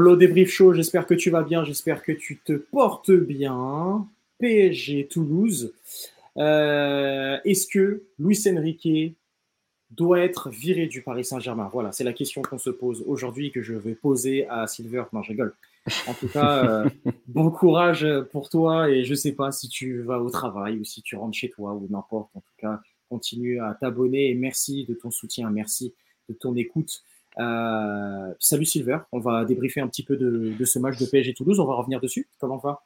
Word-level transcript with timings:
Lolo 0.00 0.16
débrief 0.16 0.50
chaud, 0.50 0.72
j'espère 0.72 1.06
que 1.06 1.12
tu 1.12 1.28
vas 1.28 1.42
bien, 1.42 1.62
j'espère 1.62 2.02
que 2.02 2.12
tu 2.12 2.38
te 2.38 2.54
portes 2.54 3.10
bien. 3.10 4.08
PSG 4.38 5.08
Toulouse. 5.08 5.74
Euh, 6.38 7.36
est-ce 7.44 7.66
que 7.66 8.02
Luis 8.18 8.40
Enrique 8.46 9.14
doit 9.90 10.20
être 10.20 10.48
viré 10.48 10.86
du 10.86 11.02
Paris 11.02 11.26
Saint-Germain? 11.26 11.68
Voilà, 11.70 11.92
c'est 11.92 12.04
la 12.04 12.14
question 12.14 12.40
qu'on 12.40 12.56
se 12.56 12.70
pose 12.70 13.04
aujourd'hui 13.06 13.52
que 13.52 13.60
je 13.60 13.74
vais 13.74 13.94
poser 13.94 14.46
à 14.48 14.66
Silver. 14.66 15.04
Non, 15.12 15.22
je 15.22 15.32
rigole. 15.32 15.54
En 16.06 16.14
tout 16.14 16.28
cas, 16.28 16.64
euh, 16.64 16.88
bon 17.28 17.50
courage 17.50 18.06
pour 18.32 18.48
toi 18.48 18.88
et 18.88 19.04
je 19.04 19.14
sais 19.14 19.32
pas 19.32 19.52
si 19.52 19.68
tu 19.68 20.00
vas 20.00 20.18
au 20.18 20.30
travail 20.30 20.78
ou 20.78 20.84
si 20.84 21.02
tu 21.02 21.16
rentres 21.16 21.36
chez 21.36 21.50
toi 21.50 21.74
ou 21.74 21.86
n'importe. 21.90 22.30
En 22.34 22.40
tout 22.40 22.56
cas, 22.56 22.80
continue 23.10 23.60
à 23.60 23.76
t'abonner 23.78 24.30
et 24.30 24.34
merci 24.34 24.86
de 24.86 24.94
ton 24.94 25.10
soutien, 25.10 25.50
merci 25.50 25.92
de 26.30 26.34
ton 26.34 26.56
écoute. 26.56 27.02
Euh, 27.38 28.34
salut 28.38 28.64
Silver, 28.64 28.98
on 29.12 29.20
va 29.20 29.44
débriefer 29.44 29.80
un 29.80 29.88
petit 29.88 30.02
peu 30.02 30.16
de, 30.16 30.52
de, 30.58 30.64
ce 30.64 30.78
match 30.78 30.98
de 30.98 31.06
PSG 31.06 31.34
Toulouse, 31.34 31.60
on 31.60 31.64
va 31.64 31.74
revenir 31.74 32.00
dessus. 32.00 32.28
Comment 32.38 32.58
va? 32.58 32.82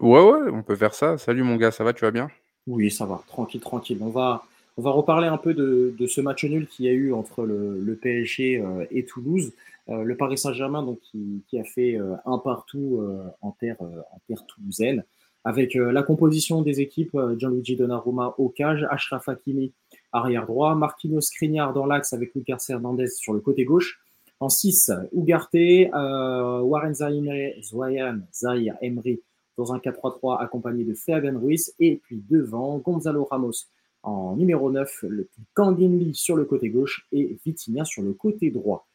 Ouais, 0.00 0.20
ouais, 0.20 0.50
on 0.52 0.62
peut 0.62 0.76
faire 0.76 0.94
ça. 0.94 1.18
Salut 1.18 1.42
mon 1.42 1.56
gars, 1.56 1.70
ça 1.70 1.84
va, 1.84 1.92
tu 1.92 2.04
vas 2.04 2.10
bien? 2.10 2.28
Oui, 2.66 2.90
ça 2.90 3.06
va, 3.06 3.22
tranquille, 3.28 3.60
tranquille. 3.60 3.98
On 4.00 4.08
va, 4.08 4.44
on 4.76 4.82
va 4.82 4.90
reparler 4.90 5.28
un 5.28 5.38
peu 5.38 5.54
de, 5.54 5.94
de 5.96 6.06
ce 6.06 6.20
match 6.20 6.44
nul 6.44 6.66
qu'il 6.66 6.86
y 6.86 6.88
a 6.88 6.92
eu 6.92 7.12
entre 7.12 7.44
le, 7.44 7.80
le 7.80 7.94
PSG 7.94 8.58
euh, 8.58 8.84
et 8.90 9.04
Toulouse. 9.04 9.52
Euh, 9.88 10.02
le 10.02 10.16
Paris 10.16 10.36
Saint-Germain, 10.36 10.82
donc 10.82 10.98
qui, 11.00 11.44
qui, 11.46 11.58
a 11.58 11.64
fait 11.64 11.96
un 12.24 12.38
partout 12.38 13.00
en 13.40 13.52
terre, 13.52 13.76
en 13.80 14.20
terre 14.26 14.44
toulousaine, 14.46 15.04
avec 15.44 15.74
la 15.74 16.02
composition 16.02 16.60
des 16.60 16.80
équipes 16.80 17.16
Gianluigi 17.38 17.76
Donnarumma 17.76 18.34
au 18.36 18.48
cage, 18.48 18.84
Ashraf 18.90 19.28
Hakimi 19.28 19.72
arrière 20.12 20.46
droit, 20.46 20.74
Marquinhos 20.74 21.20
Skriniar 21.20 21.72
dans 21.72 21.86
l'axe 21.86 22.12
avec 22.12 22.34
Lucas 22.34 22.64
Hernandez 22.68 23.08
sur 23.08 23.32
le 23.32 23.40
côté 23.40 23.64
gauche. 23.64 24.00
En 24.40 24.48
6, 24.48 24.92
Ugarte, 25.12 25.54
Warren 25.92 26.94
Zahir 26.94 28.76
Emery 28.82 29.20
dans 29.56 29.72
un 29.72 29.78
4-3-3 29.78 30.42
accompagné 30.42 30.84
de 30.84 30.94
Fabian 30.94 31.38
Ruiz 31.38 31.74
et 31.78 31.96
puis 32.04 32.22
devant 32.28 32.78
Gonzalo 32.78 33.24
Ramos 33.24 33.66
en 34.02 34.36
numéro 34.36 34.70
9, 34.70 35.04
le 35.08 35.28
Kanginli 35.54 36.14
sur 36.14 36.36
le 36.36 36.44
côté 36.44 36.68
gauche 36.68 37.06
et 37.12 37.36
Vitinha 37.44 37.84
sur 37.84 38.02
le 38.02 38.12
côté 38.12 38.50
droit. 38.50 38.86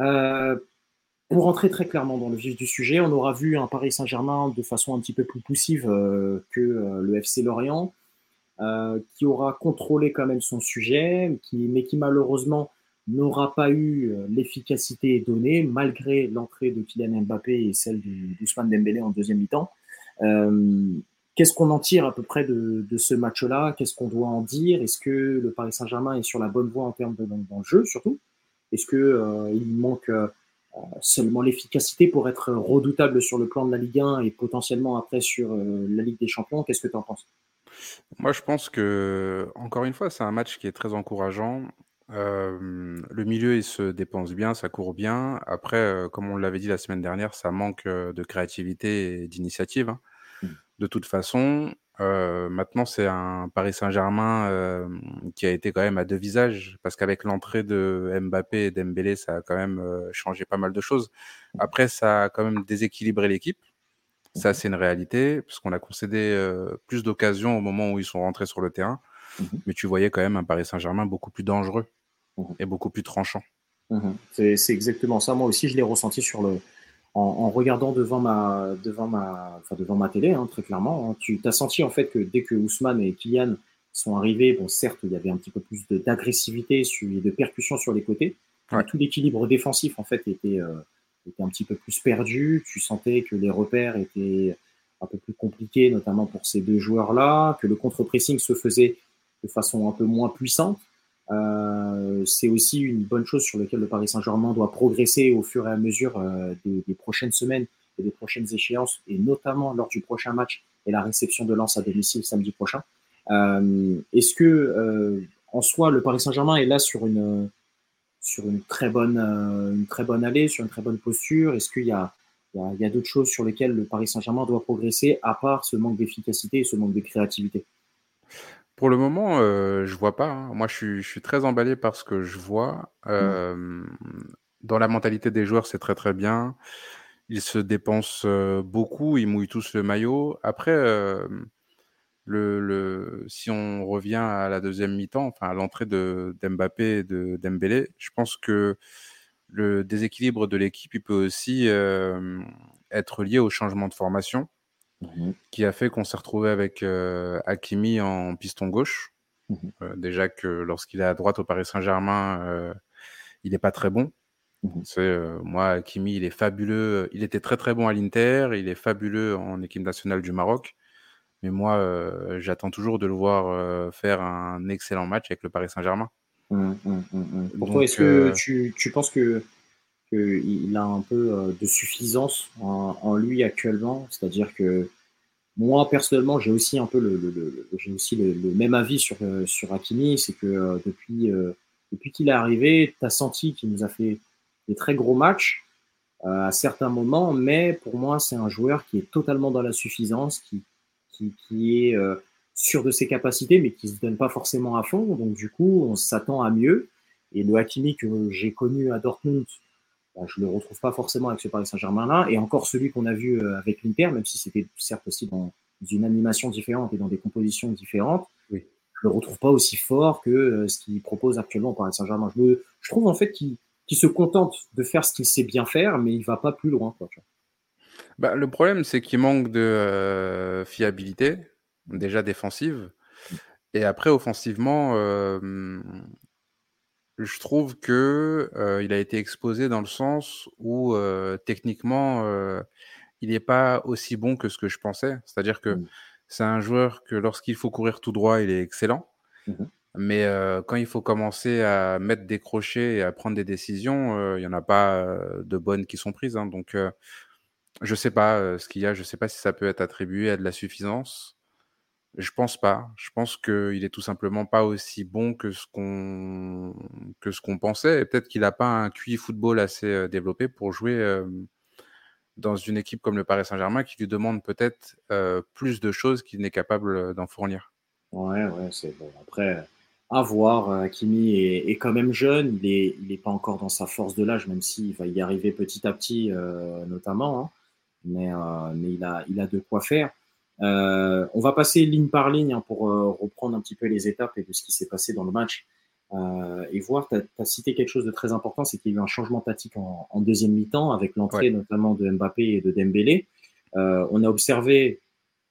Euh, 0.00 0.56
pour 1.28 1.44
rentrer 1.44 1.70
très 1.70 1.86
clairement 1.86 2.18
dans 2.18 2.28
le 2.28 2.36
vif 2.36 2.56
du 2.56 2.66
sujet, 2.66 3.00
on 3.00 3.12
aura 3.12 3.32
vu 3.32 3.56
un 3.56 3.68
Paris 3.68 3.92
Saint-Germain 3.92 4.52
de 4.56 4.62
façon 4.62 4.96
un 4.96 5.00
petit 5.00 5.12
peu 5.12 5.24
plus 5.24 5.40
poussive 5.40 5.88
euh, 5.88 6.44
que 6.50 6.60
euh, 6.60 7.00
le 7.02 7.16
FC 7.16 7.42
Lorient, 7.42 7.92
euh, 8.60 8.98
qui 9.14 9.26
aura 9.26 9.56
contrôlé 9.60 10.12
quand 10.12 10.26
même 10.26 10.40
son 10.40 10.60
sujet, 10.60 11.38
mais 11.52 11.84
qui 11.84 11.96
malheureusement 11.96 12.70
n'aura 13.06 13.54
pas 13.54 13.70
eu 13.70 14.10
euh, 14.10 14.26
l'efficacité 14.28 15.24
donnée 15.26 15.62
malgré 15.62 16.26
l'entrée 16.26 16.70
de 16.70 16.82
Kylian 16.82 17.22
Mbappé 17.22 17.68
et 17.68 17.72
celle 17.72 18.00
d'Ousmane 18.40 18.70
Dembélé 18.70 19.00
en 19.00 19.10
deuxième 19.10 19.38
mi-temps. 19.38 19.70
Qu'est-ce 21.38 21.52
qu'on 21.52 21.70
en 21.70 21.78
tire 21.78 22.04
à 22.04 22.12
peu 22.12 22.24
près 22.24 22.42
de, 22.42 22.84
ce 22.96 23.14
match-là? 23.14 23.72
Qu'est-ce 23.78 23.94
qu'on 23.94 24.08
doit 24.08 24.26
en 24.26 24.40
dire? 24.40 24.82
Est-ce 24.82 24.98
que 24.98 25.38
le 25.40 25.52
Paris 25.52 25.72
Saint-Germain 25.72 26.14
est 26.14 26.24
sur 26.24 26.40
la 26.40 26.48
bonne 26.48 26.66
voie 26.66 26.82
en 26.82 26.90
termes 26.90 27.14
de 27.14 27.24
dans 27.26 27.58
le 27.58 27.62
jeu 27.62 27.84
surtout? 27.84 28.18
Est-ce 28.72 28.86
que 28.86 28.96
euh, 28.96 29.48
il 29.52 29.72
manque 29.72 30.08
euh, 30.08 30.26
seulement 31.00 31.40
l'efficacité 31.40 32.08
pour 32.08 32.28
être 32.28 32.52
redoutable 32.52 33.22
sur 33.22 33.38
le 33.38 33.46
plan 33.46 33.64
de 33.64 33.70
la 33.70 33.78
Ligue 33.78 34.00
1 34.00 34.22
et 34.22 34.32
potentiellement 34.32 34.96
après 34.96 35.20
sur 35.20 35.52
euh, 35.52 35.86
la 35.88 36.02
Ligue 36.02 36.18
des 36.18 36.26
Champions? 36.26 36.64
Qu'est-ce 36.64 36.80
que 36.80 36.88
tu 36.88 36.96
en 36.96 37.02
penses? 37.02 37.24
Moi, 38.18 38.32
je 38.32 38.42
pense 38.42 38.68
que, 38.70 39.48
encore 39.54 39.84
une 39.84 39.94
fois, 39.94 40.10
c'est 40.10 40.24
un 40.24 40.32
match 40.32 40.58
qui 40.58 40.66
est 40.66 40.72
très 40.72 40.94
encourageant. 40.94 41.68
Euh, 42.10 42.98
le 43.10 43.24
milieu, 43.24 43.56
il 43.56 43.64
se 43.64 43.90
dépense 43.90 44.32
bien, 44.34 44.54
ça 44.54 44.68
court 44.68 44.94
bien. 44.94 45.40
Après, 45.46 45.76
euh, 45.76 46.08
comme 46.08 46.30
on 46.30 46.36
l'avait 46.36 46.58
dit 46.58 46.68
la 46.68 46.78
semaine 46.78 47.02
dernière, 47.02 47.34
ça 47.34 47.50
manque 47.50 47.86
de 47.86 48.22
créativité 48.24 49.22
et 49.22 49.28
d'initiative. 49.28 49.90
Hein. 49.90 50.00
Mmh. 50.42 50.48
De 50.78 50.86
toute 50.86 51.06
façon, 51.06 51.74
euh, 52.00 52.48
maintenant, 52.48 52.84
c'est 52.84 53.06
un 53.06 53.50
Paris 53.52 53.72
Saint-Germain 53.72 54.48
euh, 54.50 54.88
qui 55.34 55.46
a 55.46 55.50
été 55.50 55.72
quand 55.72 55.80
même 55.80 55.98
à 55.98 56.04
deux 56.04 56.16
visages, 56.16 56.76
parce 56.82 56.94
qu'avec 56.96 57.24
l'entrée 57.24 57.64
de 57.64 58.18
Mbappé 58.20 58.66
et 58.66 58.70
Dembélé, 58.70 59.16
ça 59.16 59.36
a 59.36 59.42
quand 59.42 59.56
même 59.56 59.80
euh, 59.80 60.08
changé 60.12 60.44
pas 60.44 60.56
mal 60.56 60.72
de 60.72 60.80
choses. 60.80 61.10
Après, 61.58 61.88
ça 61.88 62.24
a 62.24 62.28
quand 62.28 62.44
même 62.44 62.64
déséquilibré 62.64 63.26
l'équipe. 63.28 63.58
Ça, 64.38 64.54
c'est 64.54 64.68
une 64.68 64.74
réalité, 64.74 65.42
parce 65.42 65.58
qu'on 65.58 65.72
a 65.72 65.78
concédé 65.78 66.16
euh, 66.18 66.76
plus 66.86 67.02
d'occasions 67.02 67.58
au 67.58 67.60
moment 67.60 67.90
où 67.92 67.98
ils 67.98 68.04
sont 68.04 68.20
rentrés 68.20 68.46
sur 68.46 68.60
le 68.60 68.70
terrain. 68.70 69.00
Mmh 69.40 69.44
Mais 69.66 69.74
tu 69.74 69.86
voyais 69.86 70.10
quand 70.10 70.20
même 70.20 70.36
un 70.36 70.44
Paris 70.44 70.64
Saint-Germain 70.64 71.06
beaucoup 71.06 71.30
plus 71.30 71.44
dangereux 71.44 71.86
mmh 72.36 72.44
et 72.58 72.66
beaucoup 72.66 72.90
plus 72.90 73.02
tranchant. 73.02 73.42
Mmh 73.90 74.10
c'est 74.32 74.70
exactement 74.70 75.20
ça. 75.20 75.34
Moi 75.34 75.46
aussi, 75.46 75.68
je 75.68 75.76
l'ai 75.76 75.82
ressenti 75.82 76.22
sur 76.22 76.42
le, 76.42 76.60
en, 77.14 77.20
en, 77.20 77.50
regardant 77.50 77.92
devant 77.92 78.20
ma, 78.20 78.74
devant 78.84 79.06
ma, 79.06 79.60
enfin 79.60 79.76
devant 79.76 79.96
ma 79.96 80.08
télé, 80.08 80.32
hein, 80.32 80.48
très 80.50 80.62
clairement. 80.62 81.10
Hein, 81.10 81.16
tu 81.18 81.40
as 81.44 81.52
senti 81.52 81.82
en 81.82 81.90
fait 81.90 82.06
que 82.06 82.18
dès 82.18 82.42
que 82.42 82.54
Ousmane 82.54 83.00
et 83.00 83.12
Kylian 83.12 83.56
sont 83.92 84.16
arrivés, 84.16 84.52
bon 84.52 84.68
certes 84.68 84.98
il 85.02 85.10
y 85.10 85.16
avait 85.16 85.30
un 85.30 85.36
petit 85.36 85.50
peu 85.50 85.60
plus 85.60 85.86
d'agressivité 85.88 86.82
et 86.82 87.06
de 87.20 87.30
percussion 87.30 87.76
sur 87.76 87.92
les 87.92 88.02
côtés, 88.02 88.36
ouais. 88.72 88.84
tout 88.84 88.96
l'équilibre 88.98 89.46
défensif 89.46 89.98
en 89.98 90.04
fait 90.04 90.26
était, 90.28 90.60
euh, 90.60 90.74
était 91.28 91.42
un 91.42 91.48
petit 91.48 91.64
peu 91.64 91.74
plus 91.74 91.98
perdu. 92.00 92.64
Tu 92.70 92.80
sentais 92.80 93.22
que 93.22 93.36
les 93.36 93.50
repères 93.50 93.96
étaient 93.96 94.56
un 95.00 95.06
peu 95.06 95.18
plus 95.18 95.34
compliqués, 95.34 95.90
notamment 95.90 96.26
pour 96.26 96.44
ces 96.44 96.60
deux 96.60 96.78
joueurs-là, 96.78 97.58
que 97.60 97.66
le 97.66 97.76
contre-pressing 97.76 98.38
se 98.38 98.54
faisait 98.54 98.96
de 99.42 99.48
façon 99.48 99.88
un 99.88 99.92
peu 99.92 100.04
moins 100.04 100.28
puissante. 100.28 100.78
Euh, 101.30 102.24
c'est 102.24 102.48
aussi 102.48 102.80
une 102.80 103.02
bonne 103.02 103.26
chose 103.26 103.42
sur 103.42 103.58
laquelle 103.58 103.80
le 103.80 103.86
Paris 103.86 104.08
Saint-Germain 104.08 104.52
doit 104.54 104.72
progresser 104.72 105.32
au 105.32 105.42
fur 105.42 105.68
et 105.68 105.70
à 105.70 105.76
mesure 105.76 106.18
euh, 106.18 106.54
des, 106.64 106.94
prochaines 106.94 107.32
semaines 107.32 107.66
et 107.98 108.02
des 108.02 108.10
prochaines 108.10 108.46
échéances, 108.52 109.00
et 109.06 109.18
notamment 109.18 109.74
lors 109.74 109.88
du 109.88 110.00
prochain 110.00 110.32
match 110.32 110.64
et 110.86 110.90
la 110.90 111.02
réception 111.02 111.44
de 111.44 111.54
Lens 111.54 111.76
à 111.76 111.82
domicile 111.82 112.24
samedi 112.24 112.50
prochain. 112.50 112.82
Euh, 113.30 114.00
Est-ce 114.12 114.34
que, 114.34 115.22
en 115.52 115.60
soi, 115.60 115.90
le 115.90 116.02
Paris 116.02 116.20
Saint-Germain 116.20 116.56
est 116.56 116.66
là 116.66 116.78
sur 116.78 117.06
une 117.06 117.50
sur 118.20 118.44
une 118.48 118.62
très 118.62 118.90
bonne 118.90 119.18
euh, 119.18 119.74
une 119.74 119.86
très 119.86 120.04
bonne 120.04 120.24
allée, 120.24 120.48
sur 120.48 120.64
une 120.64 120.70
très 120.70 120.82
bonne 120.82 120.98
posture? 120.98 121.54
Est-ce 121.54 121.70
qu'il 121.70 121.86
y 121.86 121.92
a 121.92 122.14
il 122.54 122.80
y 122.80 122.84
a, 122.84 122.88
a 122.88 122.90
d'autres 122.90 123.06
choses 123.06 123.28
sur 123.28 123.44
lesquelles 123.44 123.72
le 123.72 123.84
Paris 123.84 124.08
Saint-Germain 124.08 124.46
doit 124.46 124.62
progresser, 124.62 125.18
à 125.22 125.34
part 125.34 125.64
ce 125.64 125.76
manque 125.76 125.96
d'efficacité 125.96 126.60
et 126.60 126.64
ce 126.64 126.76
manque 126.76 126.94
de 126.94 127.00
créativité? 127.00 127.66
Pour 128.74 128.90
le 128.90 128.96
moment, 128.96 129.38
euh, 129.40 129.84
je 129.86 129.96
vois 129.96 130.16
pas. 130.16 130.28
Hein. 130.28 130.54
Moi, 130.54 130.66
je 130.68 130.74
suis, 130.74 131.02
je 131.02 131.08
suis, 131.08 131.20
très 131.20 131.44
emballé 131.44 131.76
par 131.76 131.96
ce 131.96 132.04
que 132.04 132.22
je 132.22 132.38
vois. 132.38 132.92
Euh, 133.06 133.54
mmh. 133.54 133.86
Dans 134.62 134.78
la 134.78 134.88
mentalité 134.88 135.30
des 135.30 135.44
joueurs, 135.44 135.66
c'est 135.66 135.78
très 135.78 135.94
très 135.94 136.12
bien. 136.12 136.56
Ils 137.28 137.42
se 137.42 137.58
dépensent 137.58 138.22
euh, 138.26 138.62
beaucoup, 138.62 139.18
ils 139.18 139.26
mouillent 139.26 139.48
tous 139.48 139.74
le 139.74 139.82
maillot. 139.82 140.38
Après, 140.42 140.70
euh, 140.70 141.26
le, 142.28 142.60
le, 142.60 143.24
si 143.28 143.50
on 143.50 143.86
revient 143.86 144.16
à 144.16 144.48
la 144.48 144.60
deuxième 144.60 144.94
mi-temps, 144.94 145.26
enfin 145.26 145.48
à 145.48 145.54
l'entrée 145.54 145.86
de 145.86 146.36
d'Mbappé 146.42 146.98
et 146.98 147.04
de 147.04 147.38
Dembélé, 147.42 147.88
je 147.96 148.10
pense 148.14 148.36
que 148.36 148.76
le 149.48 149.82
déséquilibre 149.84 150.46
de 150.46 150.56
l'équipe, 150.58 150.92
il 150.94 151.02
peut 151.02 151.14
aussi 151.26 151.68
euh, 151.68 152.40
être 152.90 153.24
lié 153.24 153.38
au 153.38 153.50
changement 153.50 153.88
de 153.88 153.94
formation. 153.94 154.48
Mmh 155.00 155.32
qui 155.52 155.64
a 155.64 155.72
fait 155.72 155.90
qu'on 155.90 156.04
s'est 156.04 156.16
retrouvé 156.16 156.50
avec 156.50 156.82
euh, 156.82 157.40
Hakimi 157.46 158.00
en 158.00 158.36
piston 158.36 158.68
gauche. 158.68 159.14
Mmh 159.48 159.56
euh, 159.82 159.96
déjà 159.96 160.28
que 160.28 160.48
lorsqu'il 160.48 161.00
est 161.00 161.04
à 161.04 161.14
droite 161.14 161.38
au 161.38 161.44
Paris 161.44 161.64
Saint-Germain, 161.64 162.74
il 163.44 163.52
n'est 163.52 163.58
pas 163.58 163.72
très 163.72 163.90
bon. 163.90 164.12
Mmh 164.64 164.82
c'est 164.84 165.18
moi 165.44 165.70
Hakimi, 165.70 166.16
il 166.16 166.24
est 166.24 166.30
fabuleux. 166.30 167.08
Il 167.12 167.22
était 167.22 167.40
très 167.40 167.56
très 167.56 167.74
bon 167.74 167.88
à 167.88 167.92
l'Inter, 167.94 168.50
il 168.54 168.68
est 168.68 168.74
fabuleux 168.74 169.36
en 169.36 169.62
équipe 169.62 169.82
nationale 169.82 170.22
du 170.22 170.32
Maroc. 170.32 170.74
Mais 171.42 171.50
moi, 171.50 171.76
euh, 171.76 172.40
j'attends 172.40 172.70
toujours 172.70 172.98
de 172.98 173.06
le 173.06 173.12
voir 173.12 173.46
euh, 173.46 173.90
faire 173.92 174.20
un 174.20 174.68
excellent 174.68 175.06
match 175.06 175.26
avec 175.30 175.42
le 175.42 175.50
Paris 175.50 175.68
Saint-Germain. 175.68 176.08
Pour 177.58 177.70
toi, 177.70 177.84
est-ce 177.84 177.96
que 177.96 178.32
tu, 178.34 178.74
tu 178.76 178.90
penses 178.90 179.10
que 179.10 179.42
qu'il 180.08 180.74
a 180.76 180.84
un 180.84 181.02
peu 181.02 181.34
euh, 181.34 181.52
de 181.60 181.66
suffisance 181.66 182.48
en, 182.60 182.96
en 183.02 183.16
lui 183.16 183.42
actuellement? 183.44 184.08
C'est-à-dire 184.10 184.54
que 184.54 184.88
moi, 185.58 185.90
personnellement, 185.90 186.40
j'ai 186.40 186.50
aussi 186.50 186.78
un 186.78 186.86
peu 186.86 186.98
le, 186.98 187.16
le, 187.16 187.30
le 187.30 187.68
j'ai 187.76 187.92
aussi 187.92 188.16
le, 188.16 188.32
le, 188.32 188.50
même 188.54 188.74
avis 188.74 188.98
sur, 188.98 189.16
euh, 189.22 189.44
sur 189.44 189.72
Hakimi. 189.74 190.18
C'est 190.18 190.32
que 190.32 190.46
euh, 190.46 190.78
depuis, 190.86 191.30
depuis 191.92 192.10
qu'il 192.10 192.28
est 192.28 192.32
arrivé, 192.32 192.94
tu 192.98 193.04
as 193.06 193.10
senti 193.10 193.54
qu'il 193.54 193.70
nous 193.70 193.84
a 193.84 193.88
fait 193.88 194.18
des 194.66 194.74
très 194.74 194.94
gros 194.94 195.14
matchs 195.14 195.64
à 196.24 196.50
certains 196.50 196.88
moments, 196.88 197.32
mais 197.32 197.74
pour 197.84 197.96
moi, 197.96 198.18
c'est 198.18 198.34
un 198.34 198.48
joueur 198.48 198.84
qui 198.86 198.98
est 198.98 199.08
totalement 199.08 199.52
dans 199.52 199.62
la 199.62 199.70
suffisance, 199.72 200.40
qui, 200.40 200.62
qui, 201.18 201.34
qui 201.48 201.88
est 201.88 201.96
sûr 202.54 202.82
de 202.82 202.90
ses 202.90 203.06
capacités, 203.06 203.60
mais 203.60 203.72
qui 203.72 203.88
se 203.88 204.00
donne 204.00 204.16
pas 204.16 204.28
forcément 204.28 204.76
à 204.76 204.82
fond. 204.82 205.04
Donc, 205.04 205.34
du 205.34 205.50
coup, 205.50 205.86
on 205.88 205.96
s'attend 205.96 206.42
à 206.42 206.50
mieux. 206.50 206.88
Et 207.32 207.42
le 207.42 207.54
Hakimi 207.56 207.96
que 207.96 208.30
j'ai 208.30 208.52
connu 208.52 208.92
à 208.92 208.98
Dortmund, 208.98 209.44
bah, 210.16 210.22
je 210.26 210.40
le 210.40 210.48
retrouve 210.48 210.78
pas 210.80 210.92
forcément 210.92 211.28
avec 211.28 211.40
ce 211.40 211.48
Paris 211.48 211.66
Saint-Germain-là. 211.66 212.26
Et 212.30 212.38
encore 212.38 212.66
celui 212.66 212.90
qu'on 212.90 213.06
a 213.06 213.12
vu 213.12 213.40
euh, 213.40 213.58
avec 213.58 213.82
l'Inter, 213.84 214.08
même 214.08 214.24
si 214.24 214.38
c'était 214.38 214.66
certes 214.76 215.02
aussi 215.06 215.26
dans 215.26 215.52
une 215.88 216.04
animation 216.04 216.50
différente 216.50 216.92
et 216.92 216.96
dans 216.96 217.08
des 217.08 217.18
compositions 217.18 217.70
différentes, 217.70 218.26
oui. 218.50 218.64
je 219.00 219.08
le 219.08 219.14
retrouve 219.14 219.38
pas 219.38 219.50
aussi 219.50 219.76
fort 219.76 220.20
que 220.22 220.30
euh, 220.30 220.68
ce 220.68 220.78
qu'il 220.78 221.00
propose 221.02 221.38
actuellement 221.38 221.70
au 221.70 221.74
Paris 221.74 221.92
Saint-Germain. 221.92 222.32
Je, 222.36 222.60
je 222.80 222.90
trouve 222.90 223.06
en 223.06 223.14
fait 223.14 223.30
qu'il 223.30 223.56
qui 223.86 223.96
se 223.96 224.06
contente 224.06 224.54
de 224.74 224.82
faire 224.82 225.04
ce 225.04 225.14
qu'il 225.14 225.24
sait 225.24 225.44
bien 225.44 225.64
faire, 225.64 225.96
mais 225.98 226.12
il 226.14 226.22
va 226.22 226.36
pas 226.36 226.52
plus 226.52 226.70
loin. 226.70 226.94
Quoi, 226.98 227.08
bah, 228.18 228.34
le 228.34 228.50
problème, 228.50 228.82
c'est 228.82 229.00
qu'il 229.00 229.20
manque 229.20 229.50
de 229.52 229.60
euh, 229.60 230.64
fiabilité, 230.64 231.38
déjà 231.86 232.22
défensive. 232.22 232.90
Et 233.74 233.84
après, 233.84 234.10
offensivement, 234.10 234.94
euh, 234.96 235.80
je 237.16 237.38
trouve 237.38 237.78
que 237.78 238.50
euh, 238.56 238.82
il 238.82 238.92
a 238.92 238.98
été 238.98 239.18
exposé 239.18 239.68
dans 239.68 239.80
le 239.80 239.86
sens 239.86 240.48
où 240.58 240.96
techniquement, 241.46 242.24
il 243.20 243.30
n'est 243.30 243.40
pas 243.40 243.82
aussi 243.84 244.16
bon 244.16 244.36
que 244.36 244.48
ce 244.48 244.58
que 244.58 244.68
je 244.68 244.78
pensais. 244.78 245.18
C'est-à-dire 245.24 245.60
que 245.60 245.70
mmh. 245.70 245.86
c'est 246.26 246.44
un 246.44 246.60
joueur 246.60 247.04
que 247.04 247.14
lorsqu'il 247.14 247.54
faut 247.54 247.70
courir 247.70 248.00
tout 248.00 248.12
droit, 248.12 248.40
il 248.40 248.50
est 248.50 248.62
excellent. 248.62 249.08
Mmh 249.46 249.64
Mais 249.94 250.26
quand 250.66 250.76
il 250.76 250.86
faut 250.86 251.02
commencer 251.02 251.62
à 251.62 252.00
mettre 252.00 252.26
des 252.26 252.40
crochets 252.40 252.96
et 252.96 253.02
à 253.02 253.12
prendre 253.12 253.36
des 253.36 253.44
décisions, 253.44 254.36
il 254.36 254.40
n'y 254.40 254.46
en 254.46 254.52
a 254.52 254.62
pas 254.62 255.18
de 255.44 255.56
bonnes 255.56 255.86
qui 255.86 255.96
sont 255.96 256.12
prises. 256.12 256.36
Hein. 256.36 256.46
Donc, 256.46 256.74
je 257.80 257.94
sais 257.94 258.10
pas 258.10 258.58
ce 258.58 258.68
qu'il 258.68 258.82
y 258.82 258.86
a. 258.86 258.94
Je 258.94 259.02
sais 259.02 259.16
pas 259.16 259.28
si 259.28 259.38
ça 259.38 259.52
peut 259.52 259.66
être 259.68 259.80
attribué 259.80 260.30
à 260.30 260.36
de 260.36 260.42
la 260.42 260.52
suffisance. 260.52 261.36
Je 262.16 262.30
pense 262.34 262.56
pas. 262.56 262.90
Je 262.96 263.10
pense 263.14 263.36
qu'il 263.36 263.84
est 263.84 263.92
tout 263.92 264.00
simplement 264.00 264.46
pas 264.46 264.64
aussi 264.64 265.04
bon 265.04 265.34
que 265.34 265.52
ce 265.52 265.66
qu'on 265.66 266.74
pensait. 267.58 268.04
Peut-être 268.04 268.28
qu'il 268.28 268.40
n'a 268.40 268.52
pas 268.52 268.66
un 268.66 268.90
QI 268.90 269.16
football 269.16 269.60
assez 269.60 270.08
développé 270.08 270.48
pour 270.48 270.72
jouer 270.72 271.22
dans 272.36 272.56
une 272.56 272.76
équipe 272.76 273.02
comme 273.02 273.16
le 273.16 273.24
Paris 273.24 273.44
Saint-Germain 273.44 273.84
qui 273.84 273.96
lui 273.98 274.08
demande 274.08 274.42
peut-être 274.42 274.96
plus 275.54 275.80
de 275.80 275.92
choses 275.92 276.22
qu'il 276.22 276.40
n'est 276.40 276.50
capable 276.50 277.14
d'en 277.14 277.26
fournir. 277.26 277.72
Ouais, 278.10 278.44
ouais, 278.44 278.68
c'est 278.72 278.98
bon. 278.98 279.10
Après, 279.20 279.64
à 280.10 280.22
voir. 280.22 280.70
Hakimi 280.70 281.36
est, 281.36 281.76
quand 281.76 281.92
même 281.92 282.12
jeune. 282.12 282.58
Il 282.62 283.06
n'est 283.06 283.18
pas 283.18 283.30
encore 283.30 283.58
dans 283.58 283.68
sa 283.68 283.86
force 283.86 284.16
de 284.16 284.24
l'âge, 284.24 284.48
même 284.48 284.62
s'il 284.62 284.94
va 284.94 285.06
y 285.06 285.20
arriver 285.20 285.52
petit 285.52 285.86
à 285.86 285.92
petit, 285.92 286.32
notamment. 286.88 287.44
Hein 287.44 287.50
mais, 288.04 288.32
euh, 288.32 288.72
mais 288.74 288.92
il, 288.92 289.04
a, 289.04 289.24
il 289.28 289.40
a 289.40 289.46
de 289.46 289.58
quoi 289.58 289.80
faire. 289.80 290.10
Euh, 290.60 291.26
on 291.34 291.40
va 291.40 291.52
passer 291.52 291.86
ligne 291.86 292.08
par 292.08 292.30
ligne 292.30 292.52
hein, 292.52 292.64
pour 292.66 292.88
euh, 292.88 293.10
reprendre 293.10 293.56
un 293.56 293.60
petit 293.60 293.76
peu 293.76 293.86
les 293.86 294.08
étapes 294.08 294.32
et 294.36 294.42
de 294.42 294.52
ce 294.52 294.62
qui 294.62 294.72
s'est 294.72 294.86
passé 294.86 295.12
dans 295.12 295.24
le 295.24 295.30
match. 295.30 295.66
Et 296.72 296.80
voir, 296.80 297.06
tu 297.10 297.16
as, 297.16 297.44
cité 297.44 297.74
quelque 297.74 297.90
chose 297.90 298.06
de 298.06 298.10
très 298.10 298.32
important, 298.32 298.64
c'est 298.64 298.78
qu'il 298.78 298.92
y 298.92 298.94
a 298.94 298.96
eu 298.98 299.02
un 299.02 299.06
changement 299.06 299.42
tactique 299.42 299.76
en, 299.76 300.08
en 300.08 300.20
deuxième 300.22 300.52
mi-temps 300.52 300.90
avec 300.92 301.16
l'entrée 301.16 301.50
notamment 301.50 301.92
de 301.92 302.10
Mbappé 302.10 302.44
et 302.44 302.60
de 302.62 302.70
Dembélé. 302.70 303.26
On 303.74 304.24
a 304.24 304.28
observé 304.28 305.02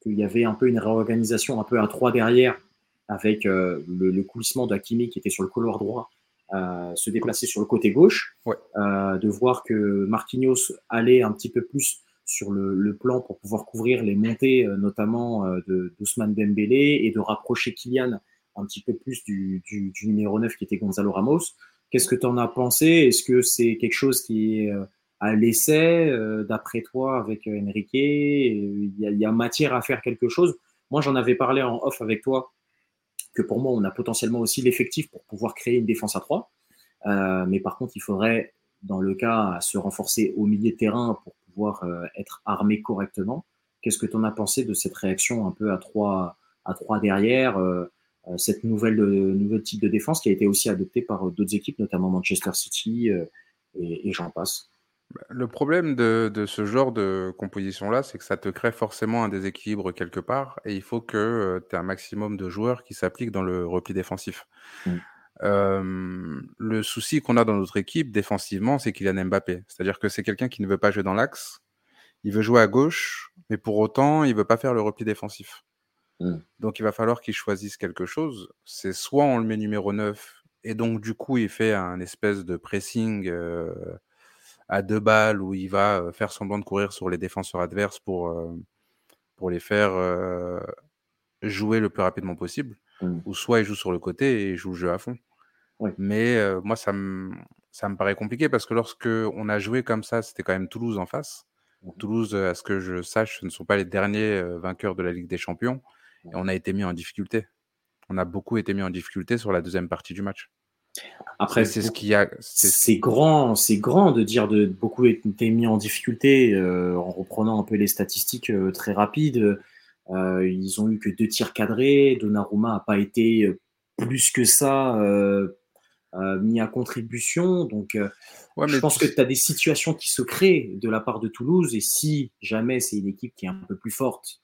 qu'il 0.02 0.14
y 0.14 0.24
avait 0.24 0.46
un 0.46 0.56
peu 0.56 0.68
une 0.68 0.80
réorganisation 0.80 1.62
un 1.62 1.64
peu 1.64 1.80
à 1.80 1.88
trois 1.88 2.12
derrière 2.12 2.60
avec 3.08 3.46
euh, 3.46 3.84
le, 3.88 4.10
le, 4.10 4.24
coulissement 4.24 4.66
d'Akimi 4.66 5.10
qui 5.10 5.20
était 5.20 5.30
sur 5.30 5.44
le 5.44 5.50
couloir 5.50 5.78
droit 5.78 6.10
se 6.96 7.12
déplacer 7.12 7.46
sur 7.46 7.62
le 7.62 7.68
côté 7.68 7.92
gauche, 7.92 8.36
ouais. 8.46 8.56
de 8.76 9.28
voir 9.28 9.64
que 9.64 10.06
Marquinhos 10.08 10.72
allait 10.90 11.22
un 11.22 11.32
petit 11.34 11.50
peu 11.50 11.62
plus 11.62 12.02
sur 12.28 12.52
le, 12.52 12.96
plan 12.96 13.22
pour 13.22 13.40
pouvoir 13.40 13.66
couvrir 13.66 14.04
les 14.04 14.16
montées, 14.16 14.66
euh, 14.66 14.78
notamment 14.78 15.46
euh, 15.46 15.60
de 15.68 15.96
d'Ousmane 15.98 16.36
Dembélé, 16.36 17.02
et 17.04 17.12
de 17.12 17.20
rapprocher 17.20 17.74
Kylian 17.74 18.20
un 18.56 18.66
petit 18.66 18.82
peu 18.82 18.94
plus 18.96 19.24
du, 19.24 19.64
numéro 20.04 20.40
9 20.40 20.56
qui 20.56 20.66
était 20.66 20.78
Gonzalo 20.78 21.12
Ramos. 21.12 21.42
Qu'est-ce 21.90 22.08
que 22.08 22.16
tu 22.16 22.26
en 22.26 22.38
as 22.38 22.48
pensé? 22.48 22.88
Est-ce 22.88 23.24
que 23.24 23.42
c'est 23.42 23.78
quelque 23.78 23.94
chose 23.94 24.22
qui 24.22 24.60
est 24.60 24.72
euh, 24.72 24.86
à 25.20 25.36
l'essai, 25.36 26.12
d'après 26.48 26.82
toi, 26.82 27.20
avec 27.20 27.48
Enrique? 27.48 27.90
Il 27.94 28.94
y, 28.98 29.26
a, 29.26 29.32
matière 29.32 29.74
à 29.74 29.82
faire 29.82 30.02
quelque 30.02 30.28
chose? 30.28 30.58
Moi, 30.92 31.02
j'en 31.02 31.16
avais 31.16 31.36
parlé 31.36 31.62
en 31.62 31.80
off 31.84 32.02
avec 32.02 32.22
toi, 32.22 32.54
que 33.34 33.42
pour 33.42 33.60
moi, 33.60 33.72
on 33.72 33.84
a 33.84 33.92
potentiellement 33.92 34.40
aussi 34.40 34.62
l'effectif 34.62 35.10
pour 35.10 35.24
pouvoir 35.24 35.54
créer 35.54 35.76
une 35.76 35.86
défense 35.86 36.16
à 36.16 36.20
3. 36.20 36.52
Euh, 37.06 37.46
mais 37.48 37.60
par 37.60 37.78
contre, 37.78 37.94
il 37.96 38.02
faudrait, 38.02 38.54
dans 38.82 39.00
le 39.00 39.16
cas, 39.16 39.60
se 39.62 39.78
renforcer 39.78 40.34
au 40.36 40.46
milieu 40.46 40.72
de 40.72 40.76
terrain 40.76 41.20
pour 41.24 41.36
euh, 41.66 42.06
être 42.16 42.42
armé 42.46 42.82
correctement. 42.82 43.46
Qu'est-ce 43.82 43.98
que 43.98 44.06
tu 44.06 44.16
en 44.16 44.24
as 44.24 44.32
pensé 44.32 44.64
de 44.66 44.74
cette 44.74 44.96
réaction 44.96 45.48
un 45.48 45.52
peu 45.52 45.72
à 45.72 45.78
trois, 45.78 46.38
à 46.66 46.74
trois 46.74 47.00
derrière, 47.00 47.58
euh, 47.58 47.86
euh, 48.28 48.38
cette 48.38 48.64
nouvelle, 48.64 48.96
nouvel 48.96 49.64
type 49.64 49.82
de 49.82 49.88
défense 49.88 50.22
qui 50.22 50.30
a 50.30 50.32
été 50.32 50.48
aussi 50.48 50.70
adoptée 50.70 51.02
par 51.02 51.32
d'autres 51.32 51.56
équipes, 51.56 51.80
notamment 51.80 52.10
Manchester 52.10 52.52
City 52.54 53.10
et, 53.80 54.12
j'en 54.12 54.32
passe 54.32 54.70
bah, 55.14 55.22
le 55.30 55.48
problème 55.48 55.96
de, 55.96 56.30
de, 56.34 56.46
ce 56.46 56.66
genre 56.66 56.92
de 56.92 57.34
composition-là, 57.38 58.04
c'est 58.04 58.18
que 58.18 58.24
ça 58.26 58.36
te 58.36 58.50
crée 58.50 58.74
forcément 58.74 59.24
un 59.24 59.30
déséquilibre 59.30 59.94
quelque 59.94 60.20
part 60.20 60.60
et 60.66 60.76
il 60.76 60.82
faut 60.82 61.00
que 61.00 61.64
tu 61.70 61.76
aies 61.76 61.80
un 61.80 61.84
maximum 61.84 62.36
de 62.36 62.50
joueurs 62.50 62.84
qui 62.84 62.94
s'appliquent 62.94 63.32
dans 63.32 63.44
le 63.44 63.66
repli 63.66 63.94
défensif. 63.94 64.48
Mmh. 64.86 64.98
Euh, 65.44 66.42
le 66.58 66.84
souci 66.84 67.22
qu'on 67.22 67.38
a 67.38 67.46
dans 67.46 67.56
notre 67.56 67.78
équipe 67.78 68.12
défensivement, 68.12 68.80
c'est 68.80 68.92
qu'il 68.92 69.08
a 69.08 69.14
Mbappé. 69.14 69.64
C'est-à-dire 69.68 70.00
que 70.00 70.10
c'est 70.10 70.24
quelqu'un 70.24 70.50
qui 70.50 70.62
ne 70.62 70.68
veut 70.68 70.78
pas 70.78 70.92
jouer 70.92 71.04
dans 71.04 71.14
l'axe, 71.14 71.62
il 72.24 72.34
veut 72.34 72.42
jouer 72.42 72.62
à 72.62 72.68
gauche, 72.68 73.32
mais 73.50 73.58
pour 73.58 73.78
autant, 73.78 74.24
il 74.24 74.36
veut 74.36 74.46
pas 74.46 74.58
faire 74.58 74.74
le 74.74 74.82
repli 74.82 75.06
défensif. 75.06 75.64
Mmh. 76.20 76.38
Donc 76.60 76.80
il 76.80 76.84
va 76.84 76.92
falloir 76.92 77.22
qu'il 77.22 77.34
choisisse 77.34 77.78
quelque 77.78 78.06
chose. 78.06 78.50
C'est 78.66 78.94
soit 78.94 79.24
on 79.24 79.38
le 79.38 79.46
met 79.46 79.58
numéro 79.58 79.94
9, 79.94 80.44
et 80.64 80.74
donc 80.74 81.02
du 81.02 81.14
coup, 81.14 81.38
il 81.38 81.50
fait 81.50 81.74
un 81.74 82.00
espèce 82.00 82.44
de 82.44 82.58
pressing 82.58 83.28
euh, 83.28 83.74
à 84.68 84.82
deux 84.82 85.00
balles 85.00 85.42
où 85.42 85.54
il 85.54 85.68
va 85.70 86.00
euh, 86.00 86.12
faire 86.12 86.32
semblant 86.32 86.60
de 86.60 86.66
courir 86.66 86.92
sur 86.92 87.10
les 87.10 87.18
défenseurs 87.18 87.62
adverses 87.62 88.00
pour, 88.00 88.30
euh, 88.30 88.54
pour 89.36 89.50
les 89.50 89.60
faire 89.60 89.92
jouer 91.44 91.80
le 91.80 91.90
plus 91.90 92.02
rapidement 92.02 92.36
possible. 92.36 92.78
Mmh. 93.02 93.20
Ou 93.26 93.36
soit 93.36 93.60
il 93.60 93.66
joue 93.66 93.76
sur 93.76 93.92
le 93.92 94.00
côté 94.00 94.42
et 94.42 94.52
il 94.52 94.58
joue 94.58 94.72
le 94.72 94.78
jeu 94.78 94.92
à 94.92 94.98
fond. 94.98 95.18
Mais 95.98 96.38
moi, 96.64 96.76
ça 96.76 96.94
me, 96.94 97.32
ça 97.72 97.90
me 97.90 97.96
paraît 97.96 98.16
compliqué 98.16 98.50
parce 98.50 98.66
que 98.66 98.74
lorsque 98.74 99.08
on 99.08 99.50
a 99.50 99.60
joué 99.60 99.84
comme 99.84 100.04
ça, 100.04 100.22
c'était 100.22 100.44
quand 100.44 100.54
même 100.54 100.68
Toulouse 100.68 100.98
en 100.98 101.06
face. 101.06 101.46
Mmh 101.84 101.92
Toulouse, 102.00 102.36
à 102.36 102.56
ce 102.56 102.64
que 102.64 102.80
je 102.80 103.02
sache, 103.04 103.40
ce 103.40 103.46
ne 103.46 103.52
sont 103.52 103.66
pas 103.66 103.78
les 103.78 103.86
derniers 103.86 104.42
vainqueurs 104.42 104.96
de 104.96 105.04
la 105.04 105.14
Ligue 105.14 105.28
des 105.28 105.38
Champions. 105.38 105.82
Et 106.26 106.36
on 106.36 106.48
a 106.48 106.56
été 106.56 106.74
mis 106.74 106.84
en 106.84 106.94
difficulté. 106.94 107.48
On 108.10 108.18
a 108.18 108.26
beaucoup 108.26 108.58
été 108.58 108.74
mis 108.74 108.82
en 108.82 108.90
difficulté 108.90 109.38
sur 109.38 109.52
la 109.52 109.62
deuxième 109.62 109.90
partie 109.90 110.14
du 110.14 110.22
match. 110.22 110.50
Après, 111.40 111.66
c'est 111.66 111.82
ce 111.82 111.92
qu'il 111.92 112.10
y 112.10 112.16
a. 112.16 112.30
C'est 112.40 112.98
grand, 112.98 113.56
c'est 113.56 113.78
grand 113.78 114.12
de 114.12 114.24
dire 114.24 114.48
de 114.48 114.66
beaucoup 114.66 115.06
été 115.06 115.50
mis 115.50 115.68
en 115.68 115.78
difficulté 115.78 116.54
euh, 116.54 116.98
en 116.98 117.12
reprenant 117.12 117.60
un 117.60 117.64
peu 117.64 117.76
les 117.76 117.88
statistiques 117.88 118.50
euh, 118.50 118.72
très 118.72 118.94
rapides. 118.94 119.60
Euh, 120.10 120.50
ils 120.50 120.82
ont 120.82 120.90
eu 120.90 121.00
que 121.00 121.10
deux 121.10 121.28
tirs 121.28 121.54
cadrés. 121.54 122.18
Donnarumma 122.20 122.74
n'a 122.74 122.80
pas 122.80 122.98
été 122.98 123.54
plus 123.98 124.32
que 124.32 124.46
ça 124.46 125.00
euh, 126.18 126.40
mis 126.40 126.60
à 126.60 126.68
contribution. 126.68 127.66
Donc, 127.66 127.96
euh, 127.96 128.10
je 128.68 128.80
pense 128.80 128.98
que 128.98 129.06
tu 129.06 129.20
as 129.20 129.26
des 129.26 129.36
situations 129.36 129.94
qui 129.94 130.10
se 130.10 130.22
créent 130.22 130.78
de 130.82 130.90
la 130.90 131.00
part 131.00 131.20
de 131.20 131.28
Toulouse. 131.28 131.76
Et 131.76 131.80
si 131.80 132.32
jamais 132.42 132.80
c'est 132.80 132.98
une 132.98 133.08
équipe 133.08 133.36
qui 133.36 133.46
est 133.46 133.50
un 133.50 133.62
peu 133.68 133.78
plus 133.78 133.92
forte 133.92 134.42